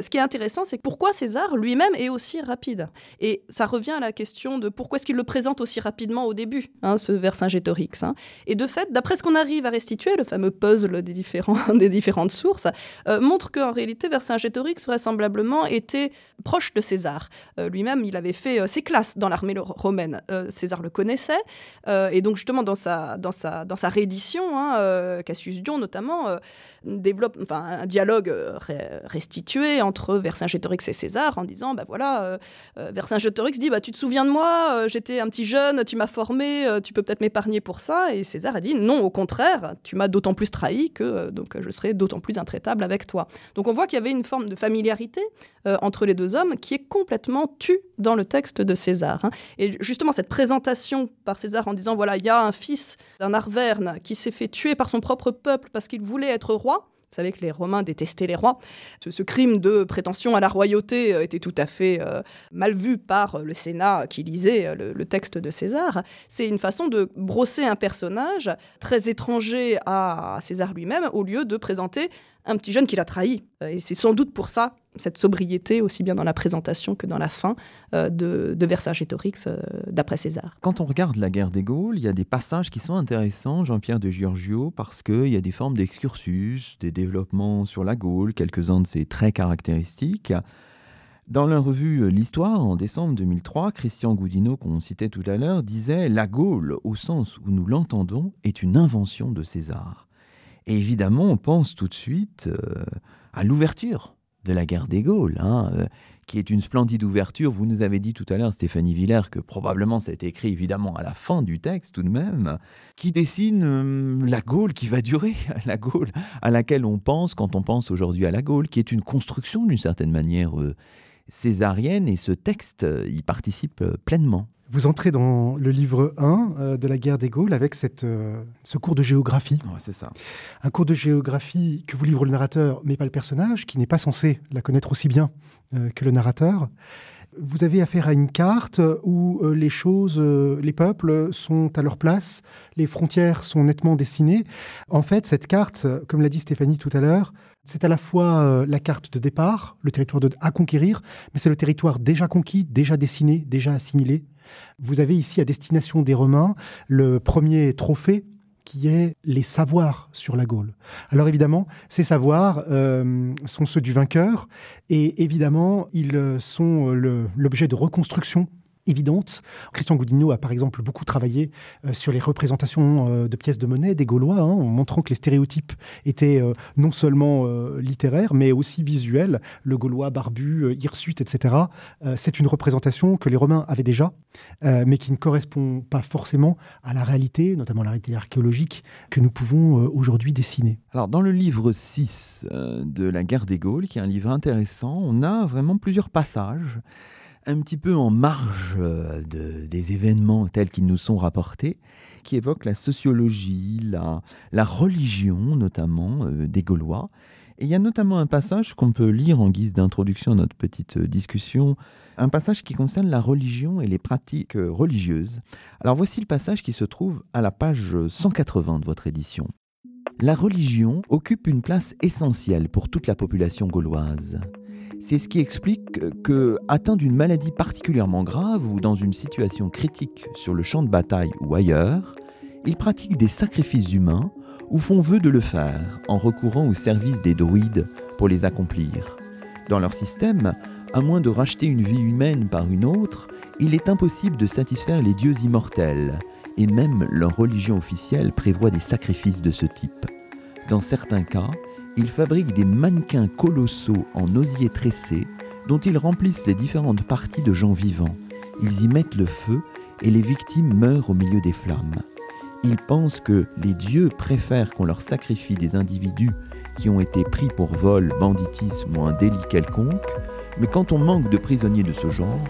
Ce 0.01 0.11
qui 0.11 0.17
est 0.17 0.21
intéressant, 0.21 0.65
c'est 0.65 0.83
pourquoi 0.83 1.13
César 1.13 1.57
lui-même 1.57 1.95
est 1.95 2.09
aussi 2.09 2.41
rapide? 2.41 2.89
Et 3.21 3.45
ça 3.49 3.67
revient 3.67 3.93
à 3.93 4.01
la 4.01 4.11
question 4.11 4.59
de 4.59 4.69
pourquoi 4.69 4.97
est-ce 4.97 5.07
qu'il 5.07 5.17
le 5.17 5.23
présente 5.23 5.61
aussi 5.61 5.79
rapidement 5.79 6.25
au 6.25 6.35
début 6.35 6.73
ce 7.05 7.13
Vercingétorix. 7.13 8.03
Hein. 8.03 8.15
Et 8.47 8.55
de 8.55 8.67
fait, 8.67 8.93
d'après 8.93 9.17
ce 9.17 9.23
qu'on 9.23 9.35
arrive 9.35 9.67
à 9.67 9.71
restituer, 9.71 10.17
le 10.17 10.25
fameux 10.25 10.51
puzzle 10.51 11.03
des, 11.03 11.13
différents, 11.13 11.59
des 11.75 11.89
différentes 11.89 12.33
sources, 12.33 12.69
euh, 13.09 13.21
montre 13.21 13.51
qu'en 13.51 13.73
réalité, 13.73 14.09
Vercingétorix 14.09 14.87
vraisemblablement 14.87 15.67
était 15.67 16.11
proche 16.45 16.73
de 16.75 16.81
César. 16.81 17.29
Euh, 17.59 17.69
lui-même, 17.69 18.05
il 18.05 18.17
avait 18.17 18.33
fait 18.33 18.61
euh, 18.61 18.67
ses 18.67 18.83
classes 18.83 19.17
dans 19.19 19.29
l'armée 19.29 19.55
romaine. 19.59 20.23
César 20.49 20.83
le 20.83 20.91
connaissait, 20.91 21.41
et 21.87 22.23
donc 22.23 22.37
justement 22.37 22.63
dans 22.63 22.75
sa, 22.75 23.17
dans 23.19 23.31
sa, 23.31 23.65
dans 23.65 23.77
sa 23.77 23.89
réédition, 23.89 24.43
hein, 24.59 25.23
Cassius 25.23 25.63
Dion 25.63 25.79
notamment, 25.79 26.39
développe 26.85 27.39
un 27.51 27.87
dialogue 27.87 28.33
restitué 29.05 29.83
entre 29.83 30.17
Vercingétorix 30.17 30.89
et 30.89 30.93
César 30.93 31.39
en 31.39 31.45
disant, 31.45 31.75
bah 31.75 31.85
voilà, 31.87 32.39
Vercingétorix 32.77 33.59
dit, 33.59 33.71
bah 33.71 33.81
tu 33.81 33.93
te 33.93 33.97
souviens 33.97 34.25
de 34.25 34.31
moi, 34.31 34.89
j'étais 34.89 35.21
un 35.21 35.29
petit 35.29 35.47
jeune, 35.47 35.85
tu 35.85 35.97
m'as 35.97 36.07
formé, 36.07 36.67
tu 36.83 36.93
peut-être 36.95 37.21
m'épargner 37.21 37.61
pour 37.61 37.81
ça. 37.81 38.15
Et 38.15 38.25
César 38.25 38.57
a 38.57 38.61
dit 38.61 38.75
non, 38.75 39.01
au 39.01 39.11
contraire, 39.11 39.75
tu 39.83 39.97
m'as 39.97 40.09
d'autant 40.09 40.33
plus 40.33 40.51
trahi 40.51 40.91
que 40.91 41.05
euh, 41.05 41.31
donc 41.31 41.61
je 41.61 41.71
serai 41.71 41.93
d'autant 41.93 42.21
plus 42.21 42.39
intraitable 42.39 42.83
avec 42.83 43.07
toi. 43.07 43.29
Donc 43.55 43.69
on 43.69 43.73
voit 43.73 43.87
qu'il 43.87 43.99
y 43.99 44.01
avait 44.01 44.11
une 44.11 44.25
forme 44.25 44.49
de 44.49 44.57
familiarité 44.57 45.21
euh, 45.67 45.77
entre 45.83 46.07
les 46.07 46.15
deux 46.15 46.37
hommes 46.37 46.57
qui 46.57 46.75
est 46.75 46.89
complètement 46.89 47.55
tue 47.59 47.81
dans 47.99 48.15
le 48.15 48.25
texte 48.25 48.63
de 48.63 48.75
César. 48.75 49.25
Hein. 49.25 49.31
Et 49.59 49.77
justement 49.81 50.13
cette 50.13 50.29
présentation 50.29 51.11
par 51.25 51.37
César 51.37 51.69
en 51.69 51.75
disant 51.75 51.97
voilà 51.97 52.17
il 52.17 52.25
y 52.25 52.31
a 52.31 52.41
un 52.41 52.53
fils 52.53 52.97
d'un 53.21 53.35
Arverne 53.35 53.99
qui 54.03 54.15
s'est 54.15 54.31
fait 54.31 54.49
tuer 54.49 54.75
par 54.75 54.89
son 54.89 55.01
propre 55.01 55.31
peuple 55.31 55.69
parce 55.73 55.89
qu'il 55.89 56.01
voulait 56.01 56.31
être 56.31 56.55
roi. 56.55 56.89
Vous 57.15 57.19
savez 57.19 57.31
que 57.31 57.43
les 57.43 57.53
Romains 57.53 57.85
détestaient 57.85 58.27
les 58.27 58.35
rois. 58.35 58.59
Ce, 59.09 59.23
crime 59.23 59.61
de 59.61 59.85
prétention 59.85 60.35
à 60.35 60.41
la 60.41 60.49
royauté 60.49 61.15
euh, 61.15 61.23
était 61.23 61.39
tout 61.39 61.55
à 61.57 61.67
fait 61.67 62.01
euh, 62.01 62.23
mal 62.51 62.75
vu 62.75 62.99
par 62.99 63.39
le 63.39 63.55
Sénat 63.55 64.09
qui 64.09 64.25
lisait 64.25 64.67
euh, 64.67 64.93
le, 64.93 65.05
texte 65.05 65.39
de 65.39 65.49
César. 65.49 66.03
C'est 66.27 66.49
une 66.49 66.59
façon 66.59 66.89
de 66.89 67.09
brosser 67.15 67.65
un 67.65 67.77
personnage 67.77 68.51
très 68.81 69.09
étranger 69.09 69.79
à 69.87 70.39
César 70.41 70.75
lui-même 70.75 71.09
au 71.13 71.23
lieu 71.23 71.45
de 71.45 71.57
présenter 71.57 72.11
un 72.45 72.57
petit 72.57 72.73
jeune 72.73 72.87
qui 72.87 72.97
l'a 72.97 73.05
trahi. 73.05 73.45
Et 73.63 73.81
c'est 73.81 73.95
sans 73.95 74.15
doute 74.15 74.33
pour 74.35 74.49
ça 74.49 74.75
cette 74.97 75.19
sobriété, 75.19 75.81
aussi 75.81 76.03
bien 76.03 76.15
dans 76.15 76.25
la 76.25 76.35
présentation 76.35 76.95
que 76.95 77.07
dans 77.07 77.19
la 77.19 77.29
fin 77.29 77.57
euh, 77.95 78.09
de, 78.09 78.55
de 78.57 78.67
Vercingétorix 78.67 79.47
euh, 79.47 79.57
d'après 79.89 80.17
César. 80.17 80.57
Quand 80.61 80.81
on 80.81 80.85
regarde 80.85 81.17
la 81.17 81.31
guerre 81.31 81.51
des 81.51 81.63
Gaules, 81.63 81.99
il 81.99 82.05
y 82.05 82.09
a 82.09 82.13
des 82.13 82.25
passages 82.25 82.71
qui 82.71 82.81
sont 82.81 82.95
intéressants, 82.95 83.65
Jean-Pierre 83.65 83.99
de 83.99 84.11
Giorgio, 84.11 84.71
parce 84.71 85.03
qu'il 85.03 85.29
y 85.29 85.37
a 85.37 85.41
des 85.41 85.53
formes 85.53 85.77
d'excursus, 85.77 86.77
des 86.81 86.93
développements 86.93 87.65
sur 87.65 87.85
la 87.85 87.97
Gaule, 87.97 88.35
quelques-uns 88.35 88.81
de 88.81 88.87
ces 88.87 89.05
traits 89.05 89.35
caractéristiques. 89.35 90.33
Dans 91.27 91.47
la 91.47 91.59
revue 91.59 92.03
euh, 92.03 92.09
L'Histoire, 92.09 92.61
en 92.61 92.77
décembre 92.77 93.15
2003, 93.15 93.73
Christian 93.73 94.15
Goudineau, 94.15 94.57
qu'on 94.57 94.79
citait 94.79 95.09
tout 95.09 95.23
à 95.27 95.37
l'heure, 95.37 95.63
disait 95.63 96.09
La 96.09 96.27
Gaule, 96.27 96.77
au 96.85 96.95
sens 96.95 97.39
où 97.39 97.51
nous 97.51 97.67
l'entendons, 97.67 98.33
est 98.45 98.63
une 98.63 98.77
invention 98.77 99.33
de 99.33 99.43
César. 99.43 100.07
Et 100.67 100.77
évidemment, 100.77 101.25
on 101.25 101.37
pense 101.37 101.75
tout 101.75 101.89
de 101.89 101.95
suite 101.95 102.49
à 103.33 103.45
l'ouverture 103.45 104.15
de 104.45 104.53
la 104.53 104.67
guerre 104.67 104.87
des 104.87 105.03
Gaules, 105.03 105.37
hein, 105.41 105.71
euh, 105.75 105.87
qui 106.27 106.39
est 106.39 106.51
une 106.51 106.61
splendide 106.61 107.03
ouverture. 107.03 107.51
Vous 107.51 107.67
nous 107.67 107.83
avez 107.83 107.99
dit 107.99 108.13
tout 108.13 108.27
à 108.29 108.37
l'heure, 108.37 108.53
Stéphanie 108.53 108.95
Villers, 108.95 109.31
que 109.31 109.41
probablement 109.41 110.01
ça 110.01 110.11
a 110.11 110.15
été 110.15 110.27
écrit 110.27 110.49
évidemment 110.49 110.95
à 110.97 111.03
la 111.03 111.15
fin 111.15 111.43
du 111.43 111.61
texte 111.61 111.95
tout 111.95 112.03
de 112.03 112.09
même, 112.09 112.59
qui 112.97 113.13
dessine 113.13 113.63
euh, 113.65 114.27
la 114.27 114.41
Gaule 114.41 114.75
qui 114.75 114.89
va 114.89 115.01
durer, 115.01 115.35
la 115.67 115.77
Gaule 115.77 116.11
à 116.43 116.51
laquelle 116.51 116.85
on 116.85 116.99
pense 116.99 117.35
quand 117.35 117.57
on 117.57 117.63
pense 117.63 117.91
aujourd'hui 117.91 118.27
à 118.27 118.31
la 118.31 118.43
Gaule, 118.43 118.69
qui 118.69 118.79
est 118.79 118.93
une 118.93 119.03
construction 119.03 119.67
d'une 119.67 119.79
certaine 119.79 120.11
manière 120.11 120.59
euh, 120.61 120.75
césarienne, 121.29 122.07
et 122.07 122.17
ce 122.17 122.33
texte 122.33 122.87
y 123.07 123.23
participe 123.23 123.83
pleinement. 124.05 124.47
Vous 124.71 124.87
entrez 124.87 125.11
dans 125.11 125.57
le 125.57 125.71
livre 125.71 126.15
1 126.17 126.55
euh, 126.59 126.77
de 126.79 126.89
la 126.89 126.97
guerre 126.97 127.19
des 127.19 127.29
Gaules 127.29 127.53
avec 127.53 127.75
cette, 127.75 128.03
euh, 128.03 128.43
ce 128.63 128.79
cours 128.79 128.95
de 128.95 129.03
géographie. 129.03 129.59
c'est 129.79 129.93
ça. 129.93 130.11
Un 130.63 130.71
cours 130.71 130.87
de 130.87 130.95
géographie 130.95 131.85
que 131.87 131.99
vous 131.99 132.05
livre 132.07 132.25
le 132.25 132.31
narrateur, 132.31 132.81
mais 132.83 132.97
pas 132.97 133.05
le 133.05 133.11
personnage, 133.11 133.67
qui 133.67 133.79
n'est 133.79 133.87
pas 133.87 133.99
censé 133.99 134.41
la 134.53 134.63
connaître 134.63 134.91
aussi 134.91 135.07
bien 135.07 135.31
euh, 135.75 135.91
que 135.91 136.07
le 136.07 136.13
narrateur. 136.13 136.71
vous 137.39 137.63
avez 137.63 137.83
affaire 137.83 138.09
à 138.09 138.15
une 138.15 138.31
carte 138.31 138.81
où 139.03 139.43
les 139.45 139.69
choses, 139.69 140.19
les 140.21 140.73
peuples 140.73 141.29
sont 141.33 141.77
à 141.77 141.83
leur 141.83 141.99
place, 141.99 142.41
les 142.77 142.87
frontières 142.87 143.45
sont 143.45 143.65
nettement 143.65 143.97
dessinées. 143.97 144.45
En 144.89 145.03
fait, 145.03 145.27
cette 145.27 145.47
carte, 145.47 145.87
comme 146.09 146.23
l'a 146.23 146.29
dit 146.29 146.41
Stéphanie 146.41 146.79
tout 146.79 146.91
à 146.93 147.01
l'heure, 147.01 147.35
c'est 147.65 147.85
à 147.85 147.89
la 147.89 147.97
fois 147.97 148.65
la 148.67 148.79
carte 148.79 149.13
de 149.13 149.19
départ, 149.19 149.77
le 149.83 149.91
territoire 149.91 150.23
à 150.41 150.53
conquérir, 150.53 151.03
mais 151.33 151.41
c'est 151.41 151.51
le 151.51 151.57
territoire 151.57 151.99
déjà 151.99 152.29
conquis, 152.29 152.65
déjà 152.65 152.97
dessiné, 152.97 153.45
déjà 153.49 153.73
assimilé. 153.73 154.25
Vous 154.79 155.01
avez 155.01 155.17
ici 155.17 155.41
à 155.41 155.45
destination 155.45 156.03
des 156.03 156.15
Romains 156.15 156.55
le 156.89 157.21
premier 157.21 157.75
trophée 157.75 158.25
qui 158.65 158.89
est 158.89 159.15
les 159.25 159.43
savoirs 159.43 160.09
sur 160.13 160.37
la 160.37 160.47
Gaule. 160.47 160.75
Alors 161.11 161.29
évidemment, 161.29 161.67
ces 161.91 162.03
savoirs 162.03 162.65
euh, 162.71 163.35
sont 163.45 163.67
ceux 163.67 163.81
du 163.83 163.93
vainqueur 163.93 164.49
et 164.89 165.23
évidemment, 165.23 165.89
ils 165.93 166.37
sont 166.39 166.91
l'objet 167.37 167.69
de 167.69 167.75
reconstruction 167.75 168.49
évidente. 168.87 169.43
Christian 169.73 169.97
Goudinot 169.97 170.31
a 170.31 170.39
par 170.39 170.53
exemple 170.53 170.83
beaucoup 170.83 171.05
travaillé 171.05 171.51
euh, 171.85 171.93
sur 171.93 172.13
les 172.13 172.21
représentations 172.21 173.09
euh, 173.09 173.29
de 173.29 173.37
pièces 173.37 173.59
de 173.59 173.67
monnaie 173.67 173.95
des 173.95 174.07
Gaulois, 174.07 174.37
hein, 174.37 174.45
en 174.45 174.65
montrant 174.65 175.03
que 175.03 175.11
les 175.11 175.15
stéréotypes 175.15 175.73
étaient 176.05 176.41
euh, 176.41 176.53
non 176.77 176.93
seulement 176.93 177.45
littéraires, 177.79 178.35
mais 178.35 178.53
aussi 178.53 178.83
visuels. 178.83 179.41
Le 179.63 179.79
Gaulois 179.79 180.11
barbu, 180.11 180.77
hirsute, 180.81 181.21
etc. 181.21 181.55
C'est 182.17 182.39
une 182.39 182.47
représentation 182.47 183.17
que 183.17 183.29
les 183.29 183.37
Romains 183.37 183.65
avaient 183.69 183.83
déjà, 183.83 184.13
mais 184.63 184.99
qui 184.99 185.13
ne 185.13 185.17
correspond 185.17 185.83
pas 185.83 186.03
forcément 186.03 186.57
à 186.83 186.95
la 186.95 187.05
réalité, 187.05 187.57
notamment 187.57 187.83
la 187.83 187.91
réalité 187.91 188.15
archéologique, 188.15 188.85
que 189.11 189.21
nous 189.21 189.31
pouvons 189.31 189.87
aujourd'hui 189.89 190.33
dessiner. 190.33 190.79
Alors 190.93 191.09
dans 191.09 191.21
le 191.21 191.33
livre 191.33 191.73
6 191.73 192.47
de 192.51 193.05
la 193.05 193.25
guerre 193.25 193.47
des 193.47 193.59
Gaules, 193.59 193.89
qui 193.89 193.99
est 193.99 194.03
un 194.03 194.07
livre 194.07 194.31
intéressant, 194.31 194.99
on 195.03 195.23
a 195.23 195.47
vraiment 195.47 195.79
plusieurs 195.79 196.11
passages 196.11 196.81
un 197.47 197.61
petit 197.61 197.77
peu 197.77 197.95
en 197.95 198.11
marge 198.11 198.75
euh, 198.79 199.23
des 199.23 199.93
événements 199.93 200.47
tels 200.49 200.71
qu'ils 200.71 200.87
nous 200.87 200.97
sont 200.97 201.17
rapportés, 201.17 201.79
qui 202.23 202.37
évoquent 202.37 202.65
la 202.65 202.75
sociologie, 202.75 203.81
la, 203.83 204.65
religion 204.65 205.57
notamment 205.57 206.25
euh, 206.25 206.47
des 206.47 206.63
Gaulois. 206.63 207.11
Et 207.59 207.65
il 207.65 207.69
y 207.69 207.75
a 207.75 207.79
notamment 207.79 208.19
un 208.19 208.27
passage 208.27 208.75
qu'on 208.75 208.93
peut 208.93 209.09
lire 209.09 209.41
en 209.41 209.51
guise 209.51 209.75
d'introduction 209.75 210.33
à 210.33 210.35
notre 210.35 210.57
petite 210.57 210.97
euh, 210.97 211.07
discussion, 211.07 211.77
un 212.17 212.29
passage 212.29 212.63
qui 212.63 212.75
concerne 212.75 213.09
la 213.09 213.21
religion 213.21 213.81
et 213.81 213.87
les 213.87 213.99
pratiques 213.99 214.55
religieuses. 214.55 215.41
Alors 215.81 215.97
voici 215.97 216.21
le 216.21 216.27
passage 216.27 216.63
qui 216.63 216.73
se 216.73 216.85
trouve 216.85 217.25
à 217.33 217.43
la 217.43 217.51
page 217.51 217.97
180 218.09 218.81
de 218.81 218.85
votre 218.85 219.09
édition. 219.09 219.49
La 220.21 220.37
religion 220.37 221.03
occupe 221.09 221.49
une 221.49 221.61
place 221.61 221.97
essentielle 222.01 222.69
pour 222.69 222.89
toute 222.89 223.09
la 223.09 223.17
population 223.17 223.67
gauloise. 223.67 224.39
C'est 225.07 225.19
ce 225.19 225.29
qui 225.29 225.39
explique 225.39 226.23
que, 226.23 226.57
atteint 226.67 226.97
d'une 226.97 227.15
maladie 227.15 227.51
particulièrement 227.51 228.25
grave 228.25 228.67
ou 228.67 228.81
dans 228.81 228.95
une 228.95 229.13
situation 229.13 229.69
critique 229.69 230.25
sur 230.35 230.55
le 230.55 230.63
champ 230.63 230.83
de 230.83 230.89
bataille 230.89 231.31
ou 231.43 231.55
ailleurs, 231.55 232.17
ils 232.65 232.75
pratiquent 232.75 233.19
des 233.19 233.29
sacrifices 233.29 233.93
humains 233.93 234.31
ou 234.71 234.79
font 234.79 235.03
vœu 235.03 235.21
de 235.21 235.29
le 235.29 235.41
faire 235.41 236.01
en 236.09 236.17
recourant 236.17 236.67
au 236.67 236.73
service 236.73 237.21
des 237.21 237.35
druides 237.35 237.87
pour 238.17 238.29
les 238.29 238.47
accomplir. 238.47 239.19
Dans 239.69 239.79
leur 239.79 239.93
système, 239.93 240.55
à 240.95 241.03
moins 241.03 241.21
de 241.21 241.29
racheter 241.29 241.67
une 241.67 241.83
vie 241.83 242.01
humaine 242.01 242.49
par 242.49 242.67
une 242.73 242.87
autre, 242.87 243.29
il 243.61 243.75
est 243.75 243.91
impossible 243.91 244.39
de 244.39 244.47
satisfaire 244.47 245.03
les 245.03 245.13
dieux 245.13 245.35
immortels, 245.45 246.19
et 246.57 246.67
même 246.67 247.07
leur 247.11 247.37
religion 247.37 247.77
officielle 247.77 248.33
prévoit 248.33 248.71
des 248.71 248.81
sacrifices 248.81 249.43
de 249.43 249.51
ce 249.51 249.67
type. 249.67 250.07
Dans 250.71 250.81
certains 250.81 251.25
cas, 251.25 251.51
ils 251.97 252.09
fabriquent 252.09 252.55
des 252.55 252.65
mannequins 252.65 253.29
colossaux 253.29 254.07
en 254.15 254.35
osier 254.37 254.69
tressé 254.69 255.27
dont 255.69 255.79
ils 255.79 255.99
remplissent 255.99 256.47
les 256.47 256.55
différentes 256.55 257.03
parties 257.03 257.43
de 257.43 257.55
gens 257.55 257.73
vivants. 257.73 258.17
Ils 258.63 258.83
y 258.83 258.89
mettent 258.89 259.15
le 259.15 259.27
feu 259.27 259.63
et 260.03 260.11
les 260.11 260.23
victimes 260.23 260.75
meurent 260.75 261.11
au 261.11 261.15
milieu 261.15 261.41
des 261.41 261.53
flammes. 261.53 261.95
Ils 262.63 262.77
pensent 262.77 263.21
que 263.21 263.47
les 263.63 263.75
dieux 263.75 264.09
préfèrent 264.09 264.75
qu'on 264.75 264.85
leur 264.85 265.01
sacrifie 265.01 265.55
des 265.55 265.77
individus 265.77 266.33
qui 266.77 266.89
ont 266.89 267.01
été 267.01 267.23
pris 267.23 267.49
pour 267.49 267.73
vol, 267.73 268.13
banditisme 268.19 268.97
ou 268.97 269.03
un 269.03 269.13
délit 269.13 269.37
quelconque, 269.49 270.11
mais 270.59 270.67
quand 270.67 270.93
on 270.93 270.99
manque 270.99 271.31
de 271.31 271.37
prisonniers 271.37 271.83
de 271.83 271.93
ce 271.93 272.11
genre, 272.11 272.41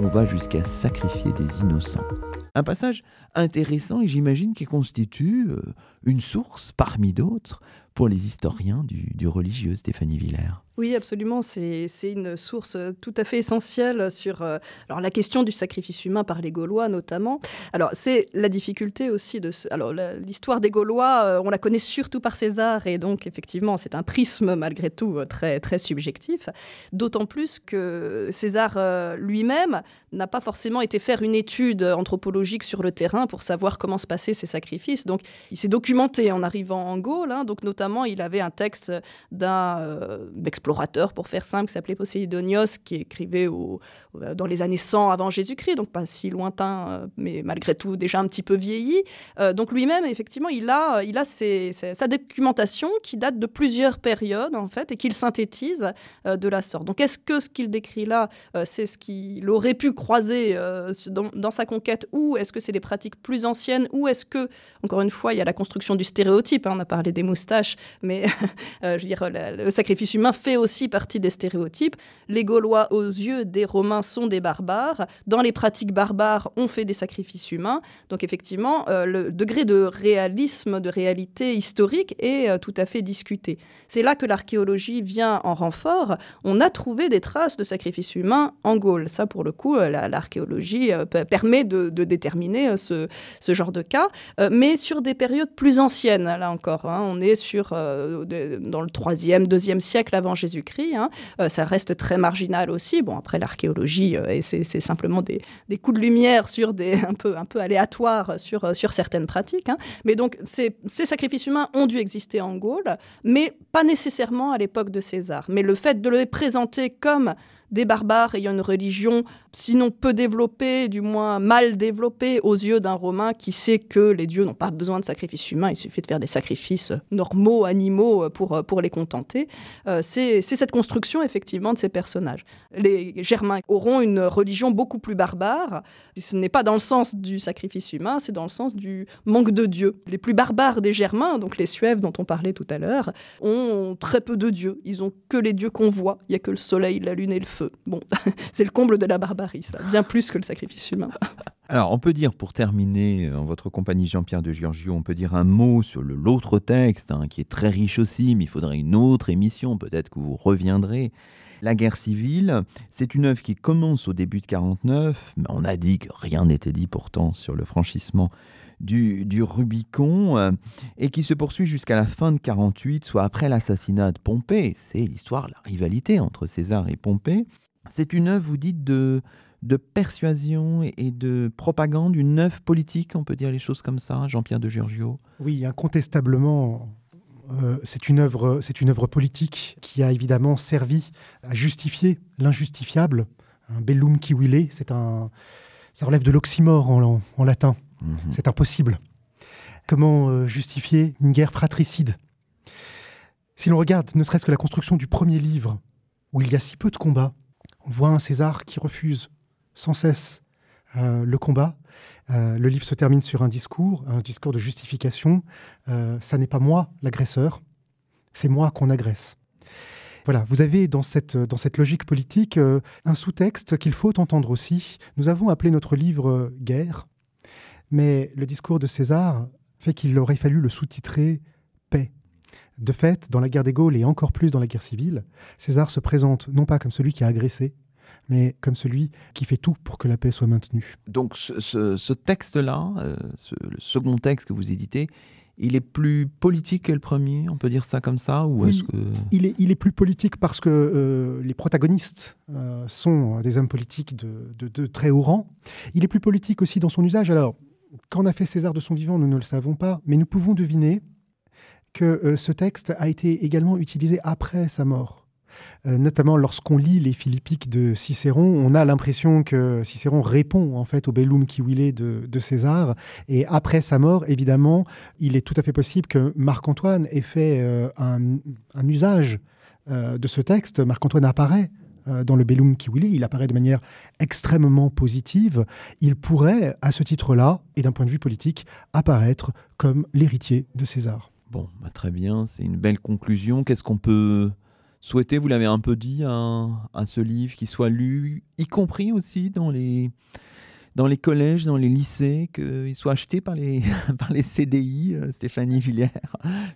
on 0.00 0.06
va 0.06 0.26
jusqu'à 0.26 0.64
sacrifier 0.64 1.32
des 1.32 1.60
innocents. 1.60 2.06
Un 2.54 2.62
passage 2.62 3.02
intéressant 3.34 4.00
et 4.00 4.06
j'imagine 4.06 4.54
qui 4.54 4.64
constitue 4.64 5.48
euh, 5.50 5.60
une 6.04 6.20
source 6.20 6.72
parmi 6.76 7.12
d'autres 7.12 7.60
pour 7.94 8.08
les 8.08 8.26
historiens 8.26 8.84
du, 8.84 9.28
religieux, 9.28 9.76
Stéphanie 9.76 10.18
Villers. 10.18 10.60
Oui, 10.76 10.96
absolument. 10.96 11.40
C'est 11.40 11.86
une 12.02 12.36
source 12.36 12.74
euh, 12.74 12.90
tout 13.00 13.14
à 13.16 13.22
fait 13.22 13.38
essentielle 13.38 14.10
sur 14.10 14.42
euh, 14.42 14.58
alors, 14.88 15.00
la 15.00 15.12
question 15.12 15.44
du 15.44 15.52
sacrifice 15.52 16.04
humain 16.04 16.24
par 16.24 16.40
les 16.40 16.50
Gaulois, 16.50 16.88
notamment. 16.88 17.40
Alors, 17.72 17.90
c'est 17.92 18.28
la 18.34 18.48
difficulté 18.48 19.08
aussi 19.08 19.40
de. 19.40 19.52
Alors, 19.70 19.92
l'histoire 19.92 20.60
des 20.60 20.72
Gaulois, 20.72 21.22
euh, 21.24 21.42
on 21.44 21.50
la 21.50 21.58
connaît 21.58 21.78
surtout 21.78 22.18
par 22.18 22.34
César, 22.34 22.88
et 22.88 22.98
donc, 22.98 23.28
effectivement, 23.28 23.76
c'est 23.76 23.94
un 23.94 24.02
prisme, 24.02 24.56
malgré 24.56 24.90
tout, 24.90 25.24
très, 25.26 25.60
très 25.60 25.78
subjectif. 25.78 26.48
D'autant 26.92 27.26
plus 27.26 27.60
que 27.60 28.28
César 28.32 28.76
lui-même 29.16 29.82
n'a 30.10 30.26
pas 30.26 30.40
forcément 30.40 30.80
été 30.80 30.98
faire 30.98 31.22
une 31.22 31.36
étude 31.36 31.84
anthropologique 31.84 32.64
sur 32.64 32.82
le 32.82 32.90
terrain 32.90 33.28
pour 33.28 33.42
savoir 33.42 33.78
comment 33.78 33.98
se 33.98 34.08
passaient 34.08 34.34
ces 34.34 34.46
sacrifices. 34.46 35.06
Donc, 35.06 35.20
il 35.52 35.56
s'est 35.56 35.68
documenté 35.68 36.32
en 36.32 36.42
arrivant 36.42 36.84
en 36.84 36.98
Gaule. 36.98 37.30
Hein. 37.30 37.44
donc, 37.44 37.62
notamment, 37.62 37.83
il 38.06 38.20
avait 38.20 38.40
un 38.40 38.50
texte 38.50 38.92
d'un 39.32 39.98
explorateur, 40.44 41.12
pour 41.12 41.28
faire 41.28 41.44
simple, 41.44 41.66
qui 41.66 41.72
s'appelait 41.72 41.94
Poséidonios, 41.94 42.78
qui 42.84 42.96
écrivait 42.96 43.46
au, 43.46 43.80
dans 44.34 44.46
les 44.46 44.62
années 44.62 44.76
100 44.76 45.10
avant 45.10 45.30
Jésus-Christ, 45.30 45.76
donc 45.76 45.90
pas 45.90 46.06
si 46.06 46.30
lointain, 46.30 46.88
euh, 46.88 47.06
mais 47.16 47.42
malgré 47.44 47.74
tout 47.74 47.96
déjà 47.96 48.20
un 48.20 48.26
petit 48.26 48.42
peu 48.42 48.54
vieilli. 48.54 49.02
Euh, 49.40 49.52
donc 49.52 49.72
lui-même, 49.72 50.04
effectivement, 50.04 50.48
il 50.48 50.70
a, 50.70 51.02
il 51.02 51.16
a 51.18 51.24
sa 51.24 52.06
documentation 52.06 52.90
qui 53.02 53.16
date 53.16 53.38
de 53.38 53.46
plusieurs 53.46 53.98
périodes, 53.98 54.54
en 54.54 54.68
fait, 54.68 54.92
et 54.92 54.96
qu'il 54.96 55.12
synthétise 55.12 55.92
euh, 56.26 56.36
de 56.36 56.48
la 56.48 56.62
sorte. 56.62 56.84
Donc 56.84 57.00
est-ce 57.00 57.18
que 57.18 57.40
ce 57.40 57.48
qu'il 57.48 57.70
décrit 57.70 58.04
là, 58.04 58.28
c'est 58.64 58.86
ce 58.86 58.98
qu'il 58.98 59.48
aurait 59.50 59.74
pu 59.74 59.92
croiser 59.92 60.56
dans, 61.06 61.50
sa 61.50 61.66
conquête, 61.66 62.06
ou 62.12 62.36
est-ce 62.36 62.52
que 62.52 62.60
c'est 62.60 62.72
des 62.72 62.80
pratiques 62.80 63.20
plus 63.22 63.44
anciennes, 63.44 63.88
ou 63.92 64.08
est-ce 64.08 64.24
que, 64.24 64.48
encore 64.82 65.00
une 65.00 65.10
fois, 65.10 65.34
il 65.34 65.38
y 65.38 65.40
a 65.40 65.44
la 65.44 65.52
construction 65.52 65.94
du 65.94 66.04
stéréotype, 66.04 66.66
hein, 66.66 66.72
on 66.74 66.80
a 66.80 66.84
parlé 66.84 67.12
des 67.12 67.22
moustaches, 67.22 67.73
mais 68.02 68.24
je 68.82 68.92
veux 68.92 68.98
dire, 68.98 69.28
le 69.30 69.70
sacrifice 69.70 70.14
humain 70.14 70.32
fait 70.32 70.56
aussi 70.56 70.88
partie 70.88 71.20
des 71.20 71.30
stéréotypes. 71.30 71.96
Les 72.28 72.44
Gaulois, 72.44 72.92
aux 72.92 73.06
yeux 73.06 73.44
des 73.44 73.64
Romains, 73.64 74.02
sont 74.02 74.26
des 74.26 74.40
barbares. 74.40 75.06
Dans 75.26 75.40
les 75.40 75.52
pratiques 75.52 75.92
barbares, 75.92 76.50
on 76.56 76.68
fait 76.68 76.84
des 76.84 76.92
sacrifices 76.92 77.52
humains. 77.52 77.80
Donc 78.08 78.22
effectivement, 78.24 78.88
euh, 78.88 79.06
le 79.06 79.32
degré 79.32 79.64
de 79.64 79.82
réalisme, 79.84 80.80
de 80.80 80.88
réalité 80.88 81.54
historique 81.54 82.14
est 82.18 82.48
euh, 82.48 82.58
tout 82.58 82.74
à 82.76 82.86
fait 82.86 83.02
discuté. 83.02 83.58
C'est 83.88 84.02
là 84.02 84.14
que 84.14 84.26
l'archéologie 84.26 85.02
vient 85.02 85.40
en 85.44 85.54
renfort. 85.54 86.16
On 86.44 86.60
a 86.60 86.70
trouvé 86.70 87.08
des 87.08 87.20
traces 87.20 87.56
de 87.56 87.64
sacrifices 87.64 88.14
humains 88.14 88.52
en 88.64 88.76
Gaule. 88.76 89.08
Ça, 89.08 89.26
pour 89.26 89.44
le 89.44 89.52
coup, 89.52 89.76
euh, 89.76 89.88
l'archéologie 90.08 90.90
permet 91.30 91.64
de, 91.64 91.88
déterminer 91.90 92.76
ce, 92.76 93.08
ce, 93.40 93.54
genre 93.54 93.72
de 93.72 93.82
cas, 93.82 94.08
mais 94.50 94.76
sur 94.76 95.00
des 95.00 95.14
périodes 95.14 95.54
plus 95.54 95.78
anciennes, 95.78 96.24
là 96.24 96.50
encore. 96.50 96.84
Hein. 96.86 97.00
On 97.02 97.20
est 97.20 97.34
sur, 97.34 97.63
dans 97.70 98.80
le 98.80 98.88
3e, 98.88 99.46
2e 99.46 99.80
siècle 99.80 100.14
avant 100.14 100.34
Jésus-Christ. 100.34 100.94
Hein. 100.94 101.10
ça 101.48 101.64
reste 101.64 101.96
très 101.96 102.18
marginal 102.18 102.70
aussi. 102.70 103.02
Bon, 103.02 103.16
après, 103.16 103.38
l'archéologie, 103.38 104.16
euh, 104.16 104.26
et 104.28 104.42
c'est 104.42 104.80
simplement 104.80 105.22
des, 105.22 105.40
coups 105.78 105.98
de 105.98 106.02
lumière 106.02 106.48
sur 106.48 106.74
des, 106.74 106.94
un, 107.08 107.14
peu, 107.14 107.36
un 107.36 107.44
peu 107.44 107.60
aléatoires 107.60 108.38
sur, 108.38 108.64
euh, 108.64 108.74
sur 108.74 108.92
certaines 108.92 109.26
pratiques. 109.26 109.68
Hein. 109.68 109.78
Mais 110.04 110.14
donc, 110.16 110.38
ces, 110.44 110.76
ces 110.86 111.06
sacrifices 111.06 111.46
humains 111.46 111.68
ont 111.74 111.86
dû 111.86 111.98
exister 111.98 112.40
en 112.40 112.56
Gaule, 112.56 112.96
mais 113.22 113.52
pas 113.72 113.84
nécessairement 113.84 114.52
à 114.52 114.58
l'époque 114.58 114.90
de 114.90 115.00
César. 115.00 115.44
Mais 115.48 115.62
le 115.62 115.74
fait 115.74 116.00
de 116.00 116.10
les 116.10 116.26
présenter 116.26 116.90
comme 116.90 117.34
des 117.74 117.84
barbares 117.84 118.34
ayant 118.34 118.52
une 118.52 118.60
religion 118.60 119.24
sinon 119.52 119.90
peu 119.90 120.14
développée, 120.14 120.88
du 120.88 121.00
moins 121.00 121.38
mal 121.38 121.76
développée 121.76 122.40
aux 122.40 122.54
yeux 122.54 122.80
d'un 122.80 122.94
Romain 122.94 123.32
qui 123.34 123.52
sait 123.52 123.78
que 123.78 124.10
les 124.10 124.26
dieux 124.26 124.44
n'ont 124.44 124.54
pas 124.54 124.70
besoin 124.70 124.98
de 124.98 125.04
sacrifices 125.04 125.50
humains, 125.52 125.70
il 125.70 125.76
suffit 125.76 126.00
de 126.00 126.06
faire 126.06 126.18
des 126.18 126.26
sacrifices 126.26 126.92
normaux, 127.10 127.64
animaux, 127.64 128.30
pour, 128.30 128.64
pour 128.64 128.80
les 128.80 128.90
contenter. 128.90 129.48
Euh, 129.86 130.00
c'est 130.02 130.42
cette 130.42 130.70
construction 130.70 131.22
effectivement 131.22 131.72
de 131.72 131.78
ces 131.78 131.88
personnages. 131.88 132.44
Les 132.76 133.14
Germains 133.22 133.60
auront 133.68 134.00
une 134.00 134.20
religion 134.20 134.70
beaucoup 134.70 134.98
plus 134.98 135.14
barbare. 135.14 135.82
Ce 136.16 136.36
n'est 136.36 136.48
pas 136.48 136.62
dans 136.62 136.72
le 136.72 136.78
sens 136.78 137.14
du 137.14 137.38
sacrifice 137.38 137.92
humain, 137.92 138.18
c'est 138.18 138.32
dans 138.32 138.44
le 138.44 138.48
sens 138.48 138.74
du 138.74 139.06
manque 139.24 139.50
de 139.50 139.66
dieux. 139.66 140.02
Les 140.06 140.18
plus 140.18 140.34
barbares 140.34 140.80
des 140.80 140.92
Germains, 140.92 141.38
donc 141.38 141.58
les 141.58 141.66
Suèves 141.66 142.00
dont 142.00 142.12
on 142.18 142.24
parlait 142.24 142.52
tout 142.52 142.66
à 142.70 142.78
l'heure, 142.78 143.12
ont 143.40 143.96
très 143.98 144.20
peu 144.20 144.36
de 144.36 144.50
dieux. 144.50 144.80
Ils 144.84 145.02
ont 145.02 145.12
que 145.28 145.36
les 145.36 145.52
dieux 145.52 145.70
qu'on 145.70 145.90
voit. 145.90 146.18
Il 146.28 146.32
n'y 146.32 146.36
a 146.36 146.40
que 146.40 146.50
le 146.50 146.56
soleil, 146.56 147.00
la 147.00 147.14
lune 147.14 147.32
et 147.32 147.40
le 147.40 147.46
feu. 147.46 147.63
Bon, 147.86 148.00
c'est 148.52 148.64
le 148.64 148.70
comble 148.70 148.98
de 148.98 149.06
la 149.06 149.18
barbarie, 149.18 149.62
ça. 149.62 149.82
Bien 149.90 150.02
plus 150.02 150.30
que 150.30 150.38
le 150.38 150.44
sacrifice 150.44 150.90
humain. 150.90 151.10
Alors, 151.68 151.92
on 151.92 151.98
peut 151.98 152.12
dire, 152.12 152.34
pour 152.34 152.52
terminer, 152.52 153.32
en 153.32 153.44
votre 153.44 153.70
compagnie 153.70 154.06
Jean-Pierre 154.06 154.42
de 154.42 154.52
Giorgio, 154.52 154.92
on 154.92 155.02
peut 155.02 155.14
dire 155.14 155.34
un 155.34 155.44
mot 155.44 155.82
sur 155.82 156.02
l'autre 156.02 156.58
texte, 156.58 157.10
hein, 157.10 157.26
qui 157.28 157.40
est 157.40 157.48
très 157.48 157.70
riche 157.70 157.98
aussi, 157.98 158.34
mais 158.34 158.44
il 158.44 158.48
faudrait 158.48 158.76
une 158.76 158.94
autre 158.94 159.30
émission, 159.30 159.78
peut-être 159.78 160.10
que 160.10 160.18
vous 160.18 160.36
reviendrez. 160.36 161.10
La 161.62 161.74
guerre 161.74 161.96
civile, 161.96 162.62
c'est 162.90 163.14
une 163.14 163.24
œuvre 163.24 163.40
qui 163.40 163.54
commence 163.54 164.08
au 164.08 164.12
début 164.12 164.40
de 164.40 164.46
49, 164.46 165.32
mais 165.38 165.46
on 165.48 165.64
a 165.64 165.78
dit 165.78 165.98
que 165.98 166.08
rien 166.14 166.44
n'était 166.44 166.72
dit 166.72 166.86
pourtant 166.86 167.32
sur 167.32 167.54
le 167.54 167.64
franchissement 167.64 168.30
du, 168.84 169.42
Rubicon, 169.42 170.36
euh, 170.36 170.52
et 170.96 171.10
qui 171.10 171.22
se 171.22 171.34
poursuit 171.34 171.66
jusqu'à 171.66 171.96
la 171.96 172.06
fin 172.06 172.32
de 172.32 172.38
48, 172.38 173.04
soit 173.04 173.24
après 173.24 173.48
l'assassinat 173.48 174.12
de 174.12 174.18
Pompée. 174.18 174.76
C'est 174.78 175.00
l'histoire, 175.00 175.48
la 175.48 175.60
rivalité 175.64 176.20
entre 176.20 176.46
César 176.46 176.88
et 176.88 176.96
Pompée. 176.96 177.46
C'est 177.92 178.12
une 178.12 178.28
œuvre, 178.28 178.44
vous 178.44 178.56
dites, 178.56 178.84
de, 178.84 179.20
de 179.62 179.76
persuasion 179.76 180.82
et 180.82 181.10
de 181.10 181.50
propagande, 181.56 182.16
une 182.16 182.38
œuvre 182.38 182.60
politique, 182.60 183.12
on 183.14 183.24
peut 183.24 183.36
dire 183.36 183.50
les 183.50 183.58
choses 183.58 183.82
comme 183.82 183.98
ça, 183.98 184.26
Jean-Pierre 184.28 184.60
de 184.60 184.68
Giorgio? 184.68 185.18
Oui, 185.40 185.64
incontestablement, 185.64 186.88
euh, 187.50 187.78
c'est 187.82 188.08
une 188.08 188.20
œuvre, 188.20 188.60
c'est 188.60 188.80
une 188.80 188.94
politique 188.94 189.76
qui 189.80 190.02
a 190.02 190.12
évidemment 190.12 190.56
servi 190.56 191.10
à 191.42 191.54
justifier 191.54 192.18
l'injustifiable. 192.38 193.26
Un 193.74 193.80
bellum 193.80 194.18
qui 194.18 194.34
c'est 194.70 194.90
un, 194.90 195.30
ça 195.94 196.06
relève 196.06 196.22
de 196.22 196.30
l'oxymore 196.30 196.90
en, 196.90 197.44
latin. 197.44 197.76
Mhm. 198.04 198.18
C'est 198.30 198.48
impossible. 198.48 198.98
Comment 199.86 200.28
euh, 200.28 200.46
justifier 200.46 201.14
une 201.20 201.32
guerre 201.32 201.52
fratricide? 201.52 202.16
Si 203.56 203.68
l'on 203.68 203.78
regarde 203.78 204.10
ne 204.14 204.24
serait-ce 204.24 204.44
que 204.44 204.50
la 204.50 204.56
construction 204.56 204.96
du 204.96 205.06
premier 205.06 205.38
livre, 205.38 205.78
où 206.32 206.40
il 206.40 206.50
y 206.50 206.56
a 206.56 206.58
si 206.58 206.76
peu 206.76 206.90
de 206.90 206.96
combats, 206.96 207.34
on 207.86 207.90
voit 207.90 208.08
un 208.08 208.18
César 208.18 208.64
qui 208.64 208.80
refuse 208.80 209.30
sans 209.74 209.94
cesse 209.94 210.42
euh, 210.96 211.24
le 211.24 211.38
combat. 211.38 211.76
Euh, 212.30 212.58
le 212.58 212.68
livre 212.68 212.84
se 212.84 212.94
termine 212.94 213.20
sur 213.20 213.42
un 213.42 213.48
discours, 213.48 214.04
un 214.06 214.20
discours 214.20 214.52
de 214.52 214.58
justification. 214.58 215.42
Ça 216.20 216.38
n'est 216.38 216.46
pas 216.46 216.58
moi 216.58 216.90
l'agresseur, 217.02 217.62
c'est 218.32 218.48
moi 218.48 218.70
qu'on 218.70 218.90
agresse. 218.90 219.36
Voilà, 220.24 220.44
vous 220.48 220.62
avez 220.62 220.88
dans 220.88 221.02
cette, 221.02 221.36
dans 221.36 221.58
cette 221.58 221.76
logique 221.76 222.06
politique 222.06 222.58
un 223.04 223.14
sous-texte 223.14 223.76
qu'il 223.76 223.92
faut 223.92 224.18
entendre 224.18 224.50
aussi. 224.50 224.96
Nous 225.18 225.28
avons 225.28 225.50
appelé 225.50 225.70
notre 225.70 225.94
livre 225.94 226.50
Guerre, 226.58 227.06
mais 227.94 228.32
le 228.34 228.44
discours 228.44 228.80
de 228.80 228.88
César 228.88 229.46
fait 229.78 229.94
qu'il 229.94 230.18
aurait 230.18 230.34
fallu 230.34 230.60
le 230.60 230.68
sous-titrer 230.68 231.40
Paix. 231.90 232.10
De 232.76 232.92
fait, 232.92 233.30
dans 233.30 233.38
la 233.38 233.48
guerre 233.48 233.62
des 233.62 233.72
Gaules 233.72 233.94
et 233.94 234.04
encore 234.04 234.32
plus 234.32 234.50
dans 234.50 234.58
la 234.58 234.66
guerre 234.66 234.82
civile, 234.82 235.24
César 235.58 235.90
se 235.90 236.00
présente 236.00 236.48
non 236.48 236.66
pas 236.66 236.80
comme 236.80 236.90
celui 236.90 237.12
qui 237.12 237.22
a 237.22 237.28
agressé, 237.28 237.72
mais 238.28 238.56
comme 238.60 238.74
celui 238.74 239.12
qui 239.32 239.44
fait 239.44 239.58
tout 239.58 239.76
pour 239.84 239.96
que 239.96 240.08
la 240.08 240.16
paix 240.16 240.32
soit 240.32 240.48
maintenue. 240.48 240.96
Donc 241.06 241.36
ce, 241.36 242.12
texte-là, 242.12 242.94
euh, 242.98 243.16
le 243.60 243.78
second 243.78 244.18
texte 244.18 244.48
que 244.48 244.52
vous 244.52 244.72
éditez, 244.72 245.06
il 245.56 245.76
est 245.76 245.80
plus 245.80 246.26
politique 246.26 246.84
que 246.84 246.92
le 246.92 246.98
premier, 246.98 247.48
on 247.48 247.56
peut 247.56 247.68
dire 247.68 247.84
ça 247.84 248.00
comme 248.00 248.18
ça 248.18 248.46
ou 248.46 248.64
que... 248.64 248.72
il, 249.30 249.46
est, 249.46 249.54
il 249.58 249.70
est 249.70 249.76
plus 249.76 249.92
politique 249.92 250.36
parce 250.36 250.60
que 250.60 250.68
euh, 250.68 251.42
les 251.44 251.54
protagonistes 251.54 252.36
euh, 252.50 252.84
sont 252.88 253.40
des 253.40 253.56
hommes 253.56 253.68
politiques 253.68 254.16
de, 254.16 254.52
de, 254.58 254.86
très 254.86 255.10
haut 255.10 255.22
rang. 255.22 255.46
Il 255.94 256.02
est 256.02 256.08
plus 256.08 256.20
politique 256.20 256.60
aussi 256.60 256.80
dans 256.80 256.88
son 256.88 257.04
usage. 257.04 257.30
Alors, 257.30 257.54
qu'en 258.10 258.26
a 258.26 258.32
fait 258.32 258.46
César 258.46 258.72
de 258.72 258.80
son 258.80 258.94
vivant, 258.94 259.18
nous 259.18 259.28
ne 259.28 259.36
le 259.36 259.42
savons 259.42 259.74
pas, 259.74 260.00
mais 260.06 260.16
nous 260.16 260.26
pouvons 260.26 260.54
deviner 260.54 261.00
que 261.92 262.34
ce 262.36 262.52
texte 262.52 262.92
a 262.98 263.08
été 263.08 263.44
également 263.44 263.78
utilisé 263.78 264.18
après 264.24 264.68
sa 264.68 264.84
mort. 264.84 265.24
Euh, 265.86 265.98
notamment 265.98 266.36
lorsqu'on 266.36 266.76
lit 266.76 267.00
les 267.00 267.12
philippiques 267.12 267.68
de 267.68 267.94
Cicéron, 267.94 268.42
on 268.42 268.74
a 268.74 268.84
l'impression 268.84 269.42
que 269.42 269.82
Cicéron 269.84 270.22
répond 270.22 270.76
en 270.76 270.84
fait 270.84 271.08
au 271.08 271.12
bellum 271.12 271.46
qui 271.46 271.62
de, 271.62 272.26
de 272.26 272.38
César. 272.38 272.94
Et 273.28 273.46
après 273.46 273.80
sa 273.80 273.98
mort, 273.98 274.24
évidemment, 274.28 274.84
il 275.18 275.36
est 275.36 275.42
tout 275.42 275.54
à 275.56 275.62
fait 275.62 275.72
possible 275.72 276.06
que 276.06 276.32
Marc-Antoine 276.36 277.06
ait 277.10 277.20
fait 277.20 277.58
euh, 277.60 277.88
un, 277.96 278.88
usage 278.88 279.38
euh, 279.90 280.18
de 280.18 280.28
ce 280.28 280.40
texte. 280.40 280.80
Marc-Antoine 280.80 281.24
apparaît 281.24 281.70
dans 282.06 282.36
le 282.36 282.44
Bellum 282.44 282.76
qui 282.76 282.90
il 282.94 283.24
apparaît 283.24 283.46
de 283.46 283.54
manière 283.54 283.80
extrêmement 284.20 284.90
positive. 284.90 285.64
Il 286.00 286.16
pourrait, 286.16 286.76
à 286.82 286.92
ce 286.92 287.02
titre-là, 287.02 287.62
et 287.76 287.82
d'un 287.82 287.92
point 287.92 288.06
de 288.06 288.10
vue 288.10 288.18
politique, 288.18 288.66
apparaître 288.92 289.52
comme 289.76 290.06
l'héritier 290.12 290.66
de 290.74 290.84
César. 290.84 291.30
Bon, 291.50 291.68
bah, 291.82 291.90
très 291.90 292.10
bien, 292.10 292.46
c'est 292.46 292.62
une 292.62 292.76
belle 292.76 292.98
conclusion. 292.98 293.64
Qu'est-ce 293.64 293.82
qu'on 293.82 293.98
peut 293.98 294.50
souhaitez, 295.04 295.36
vous 295.36 295.48
l'avez 295.48 295.66
un 295.66 295.78
peu 295.78 295.96
dit, 295.96 296.24
à, 296.24 297.06
ce 297.06 297.20
livre 297.20 297.54
qui 297.54 297.66
soit 297.66 297.90
lu, 297.90 298.42
y 298.56 298.66
compris 298.66 299.12
aussi 299.12 299.50
dans 299.50 299.70
les, 299.70 300.10
dans 300.94 301.06
les 301.06 301.16
collèges, 301.16 301.64
dans 301.64 301.76
les 301.76 301.88
lycées, 301.88 302.48
qu'il 302.52 302.94
soit 302.94 303.12
acheté 303.12 303.40
par 303.40 303.54
les, 303.54 303.82
par 304.18 304.32
les 304.32 304.42
CDI, 304.42 305.14
euh, 305.14 305.32
Stéphanie 305.32 305.80
Villers. 305.80 306.10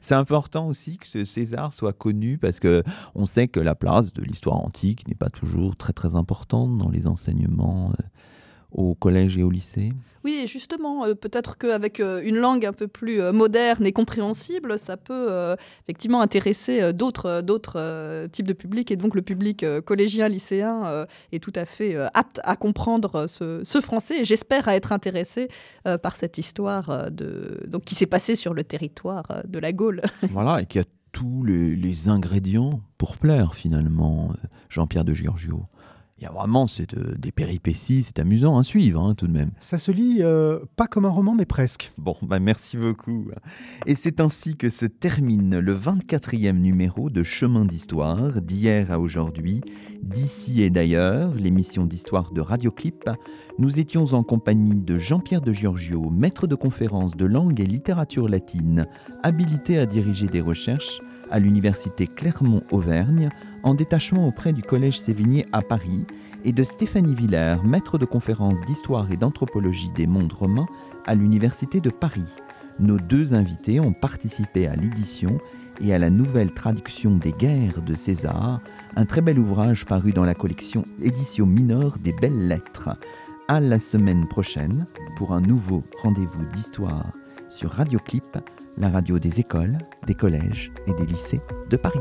C'est 0.00 0.14
important 0.14 0.66
aussi 0.66 0.96
que 0.96 1.06
ce 1.06 1.24
César 1.24 1.72
soit 1.72 1.92
connu 1.92 2.38
parce 2.38 2.60
que 2.60 2.82
on 3.14 3.26
sait 3.26 3.48
que 3.48 3.60
la 3.60 3.74
place 3.74 4.12
de 4.12 4.22
l'histoire 4.22 4.56
antique 4.56 5.06
n'est 5.08 5.14
pas 5.14 5.30
toujours 5.30 5.76
très 5.76 5.92
très 5.92 6.14
importante 6.14 6.78
dans 6.78 6.88
les 6.88 7.06
enseignements 7.06 7.92
euh, 7.98 8.02
au 8.72 8.94
collège 8.94 9.38
et 9.38 9.42
au 9.42 9.50
lycée 9.50 9.92
Oui, 10.24 10.44
justement, 10.46 11.06
euh, 11.06 11.14
peut-être 11.14 11.56
qu'avec 11.56 12.00
euh, 12.00 12.20
une 12.22 12.36
langue 12.36 12.66
un 12.66 12.72
peu 12.72 12.86
plus 12.86 13.20
euh, 13.20 13.32
moderne 13.32 13.86
et 13.86 13.92
compréhensible, 13.92 14.78
ça 14.78 14.96
peut 14.96 15.56
effectivement 15.84 16.20
intéresser 16.20 16.92
d'autres, 16.92 17.40
d'autres 17.40 18.26
types 18.32 18.46
de 18.46 18.52
publics. 18.52 18.90
Et 18.90 18.96
donc 18.96 19.14
le 19.14 19.22
public 19.22 19.64
collégien, 19.84 20.28
lycéen 20.28 21.06
est 21.32 21.42
tout 21.42 21.52
à 21.54 21.64
fait 21.64 21.96
apte 22.14 22.40
à 22.44 22.56
comprendre 22.56 23.26
ce, 23.26 23.80
français 23.80 24.20
et 24.20 24.24
j'espère 24.24 24.68
à 24.68 24.74
être 24.74 24.92
intéressé 24.92 25.48
par 26.02 26.16
cette 26.16 26.38
histoire 26.38 27.10
de, 27.10 27.62
donc, 27.66 27.84
qui 27.84 27.94
s'est 27.94 28.06
passée 28.06 28.34
sur 28.34 28.54
le 28.54 28.64
territoire 28.64 29.42
de 29.46 29.58
la 29.58 29.72
Gaule. 29.72 30.02
Voilà, 30.30 30.62
et 30.62 30.66
qui 30.66 30.78
a 30.78 30.84
tous 31.12 31.42
les, 31.44 31.74
les 31.74 32.08
ingrédients 32.08 32.80
pour 32.98 33.16
plaire 33.16 33.54
finalement, 33.54 34.32
Jean-Pierre 34.68 35.04
de 35.04 35.14
Giorgio 35.14 35.66
il 36.20 36.24
y 36.24 36.26
a 36.26 36.32
vraiment 36.32 36.66
euh, 36.80 37.14
des 37.16 37.30
péripéties, 37.30 38.02
c'est 38.02 38.18
amusant 38.18 38.58
à 38.58 38.64
suivre 38.64 39.00
hein, 39.00 39.14
tout 39.14 39.28
de 39.28 39.32
même. 39.32 39.50
Ça 39.60 39.78
se 39.78 39.92
lit 39.92 40.18
euh, 40.20 40.58
pas 40.76 40.86
comme 40.86 41.04
un 41.04 41.10
roman, 41.10 41.34
mais 41.34 41.46
presque. 41.46 41.92
Bon, 41.96 42.16
bah 42.22 42.40
merci 42.40 42.76
beaucoup. 42.76 43.28
Et 43.86 43.94
c'est 43.94 44.20
ainsi 44.20 44.56
que 44.56 44.68
se 44.68 44.86
termine 44.86 45.58
le 45.58 45.74
24e 45.74 46.58
numéro 46.58 47.08
de 47.08 47.22
Chemin 47.22 47.64
d'Histoire, 47.64 48.42
d'hier 48.42 48.90
à 48.90 48.98
aujourd'hui, 48.98 49.60
d'ici 50.02 50.62
et 50.62 50.70
d'ailleurs, 50.70 51.34
l'émission 51.34 51.86
d'histoire 51.86 52.32
de 52.32 52.40
Radioclip. 52.40 53.08
Nous 53.58 53.78
étions 53.78 54.14
en 54.14 54.22
compagnie 54.24 54.74
de 54.74 54.98
Jean-Pierre 54.98 55.40
de 55.40 55.52
Giorgio, 55.52 56.10
maître 56.10 56.46
de 56.46 56.54
conférence 56.54 57.16
de 57.16 57.26
langue 57.26 57.60
et 57.60 57.66
littérature 57.66 58.28
latine, 58.28 58.86
habilité 59.22 59.78
à 59.78 59.86
diriger 59.86 60.26
des 60.26 60.40
recherches 60.40 61.00
à 61.30 61.38
l'université 61.38 62.06
Clermont-Auvergne, 62.06 63.30
en 63.62 63.74
détachement 63.74 64.26
auprès 64.26 64.52
du 64.52 64.62
Collège 64.62 65.00
Sévigné 65.00 65.46
à 65.52 65.62
Paris, 65.62 66.06
et 66.44 66.52
de 66.52 66.64
Stéphanie 66.64 67.14
Villers, 67.14 67.56
maître 67.64 67.98
de 67.98 68.04
conférences 68.04 68.60
d'histoire 68.62 69.10
et 69.10 69.16
d'anthropologie 69.16 69.90
des 69.94 70.06
mondes 70.06 70.32
romains 70.32 70.68
à 71.06 71.14
l'université 71.14 71.80
de 71.80 71.90
Paris. 71.90 72.36
Nos 72.78 72.98
deux 72.98 73.34
invités 73.34 73.80
ont 73.80 73.92
participé 73.92 74.66
à 74.68 74.76
l'édition 74.76 75.38
et 75.80 75.94
à 75.94 75.98
la 75.98 76.10
nouvelle 76.10 76.52
traduction 76.52 77.16
des 77.16 77.32
guerres 77.32 77.82
de 77.82 77.94
César, 77.94 78.60
un 78.96 79.04
très 79.04 79.20
bel 79.20 79.38
ouvrage 79.38 79.84
paru 79.84 80.12
dans 80.12 80.24
la 80.24 80.34
collection 80.34 80.84
Édition 81.02 81.46
mineure 81.46 81.98
des 81.98 82.12
belles 82.12 82.48
lettres. 82.48 82.90
À 83.48 83.60
la 83.60 83.78
semaine 83.78 84.28
prochaine 84.28 84.86
pour 85.16 85.32
un 85.32 85.40
nouveau 85.40 85.82
rendez-vous 86.02 86.44
d'histoire 86.52 87.12
sur 87.48 87.70
Radioclip, 87.70 88.38
la 88.78 88.90
radio 88.90 89.18
des 89.18 89.40
écoles, 89.40 89.76
des 90.06 90.14
collèges 90.14 90.70
et 90.86 90.94
des 90.94 91.06
lycées 91.06 91.40
de 91.68 91.76
Paris. 91.76 91.98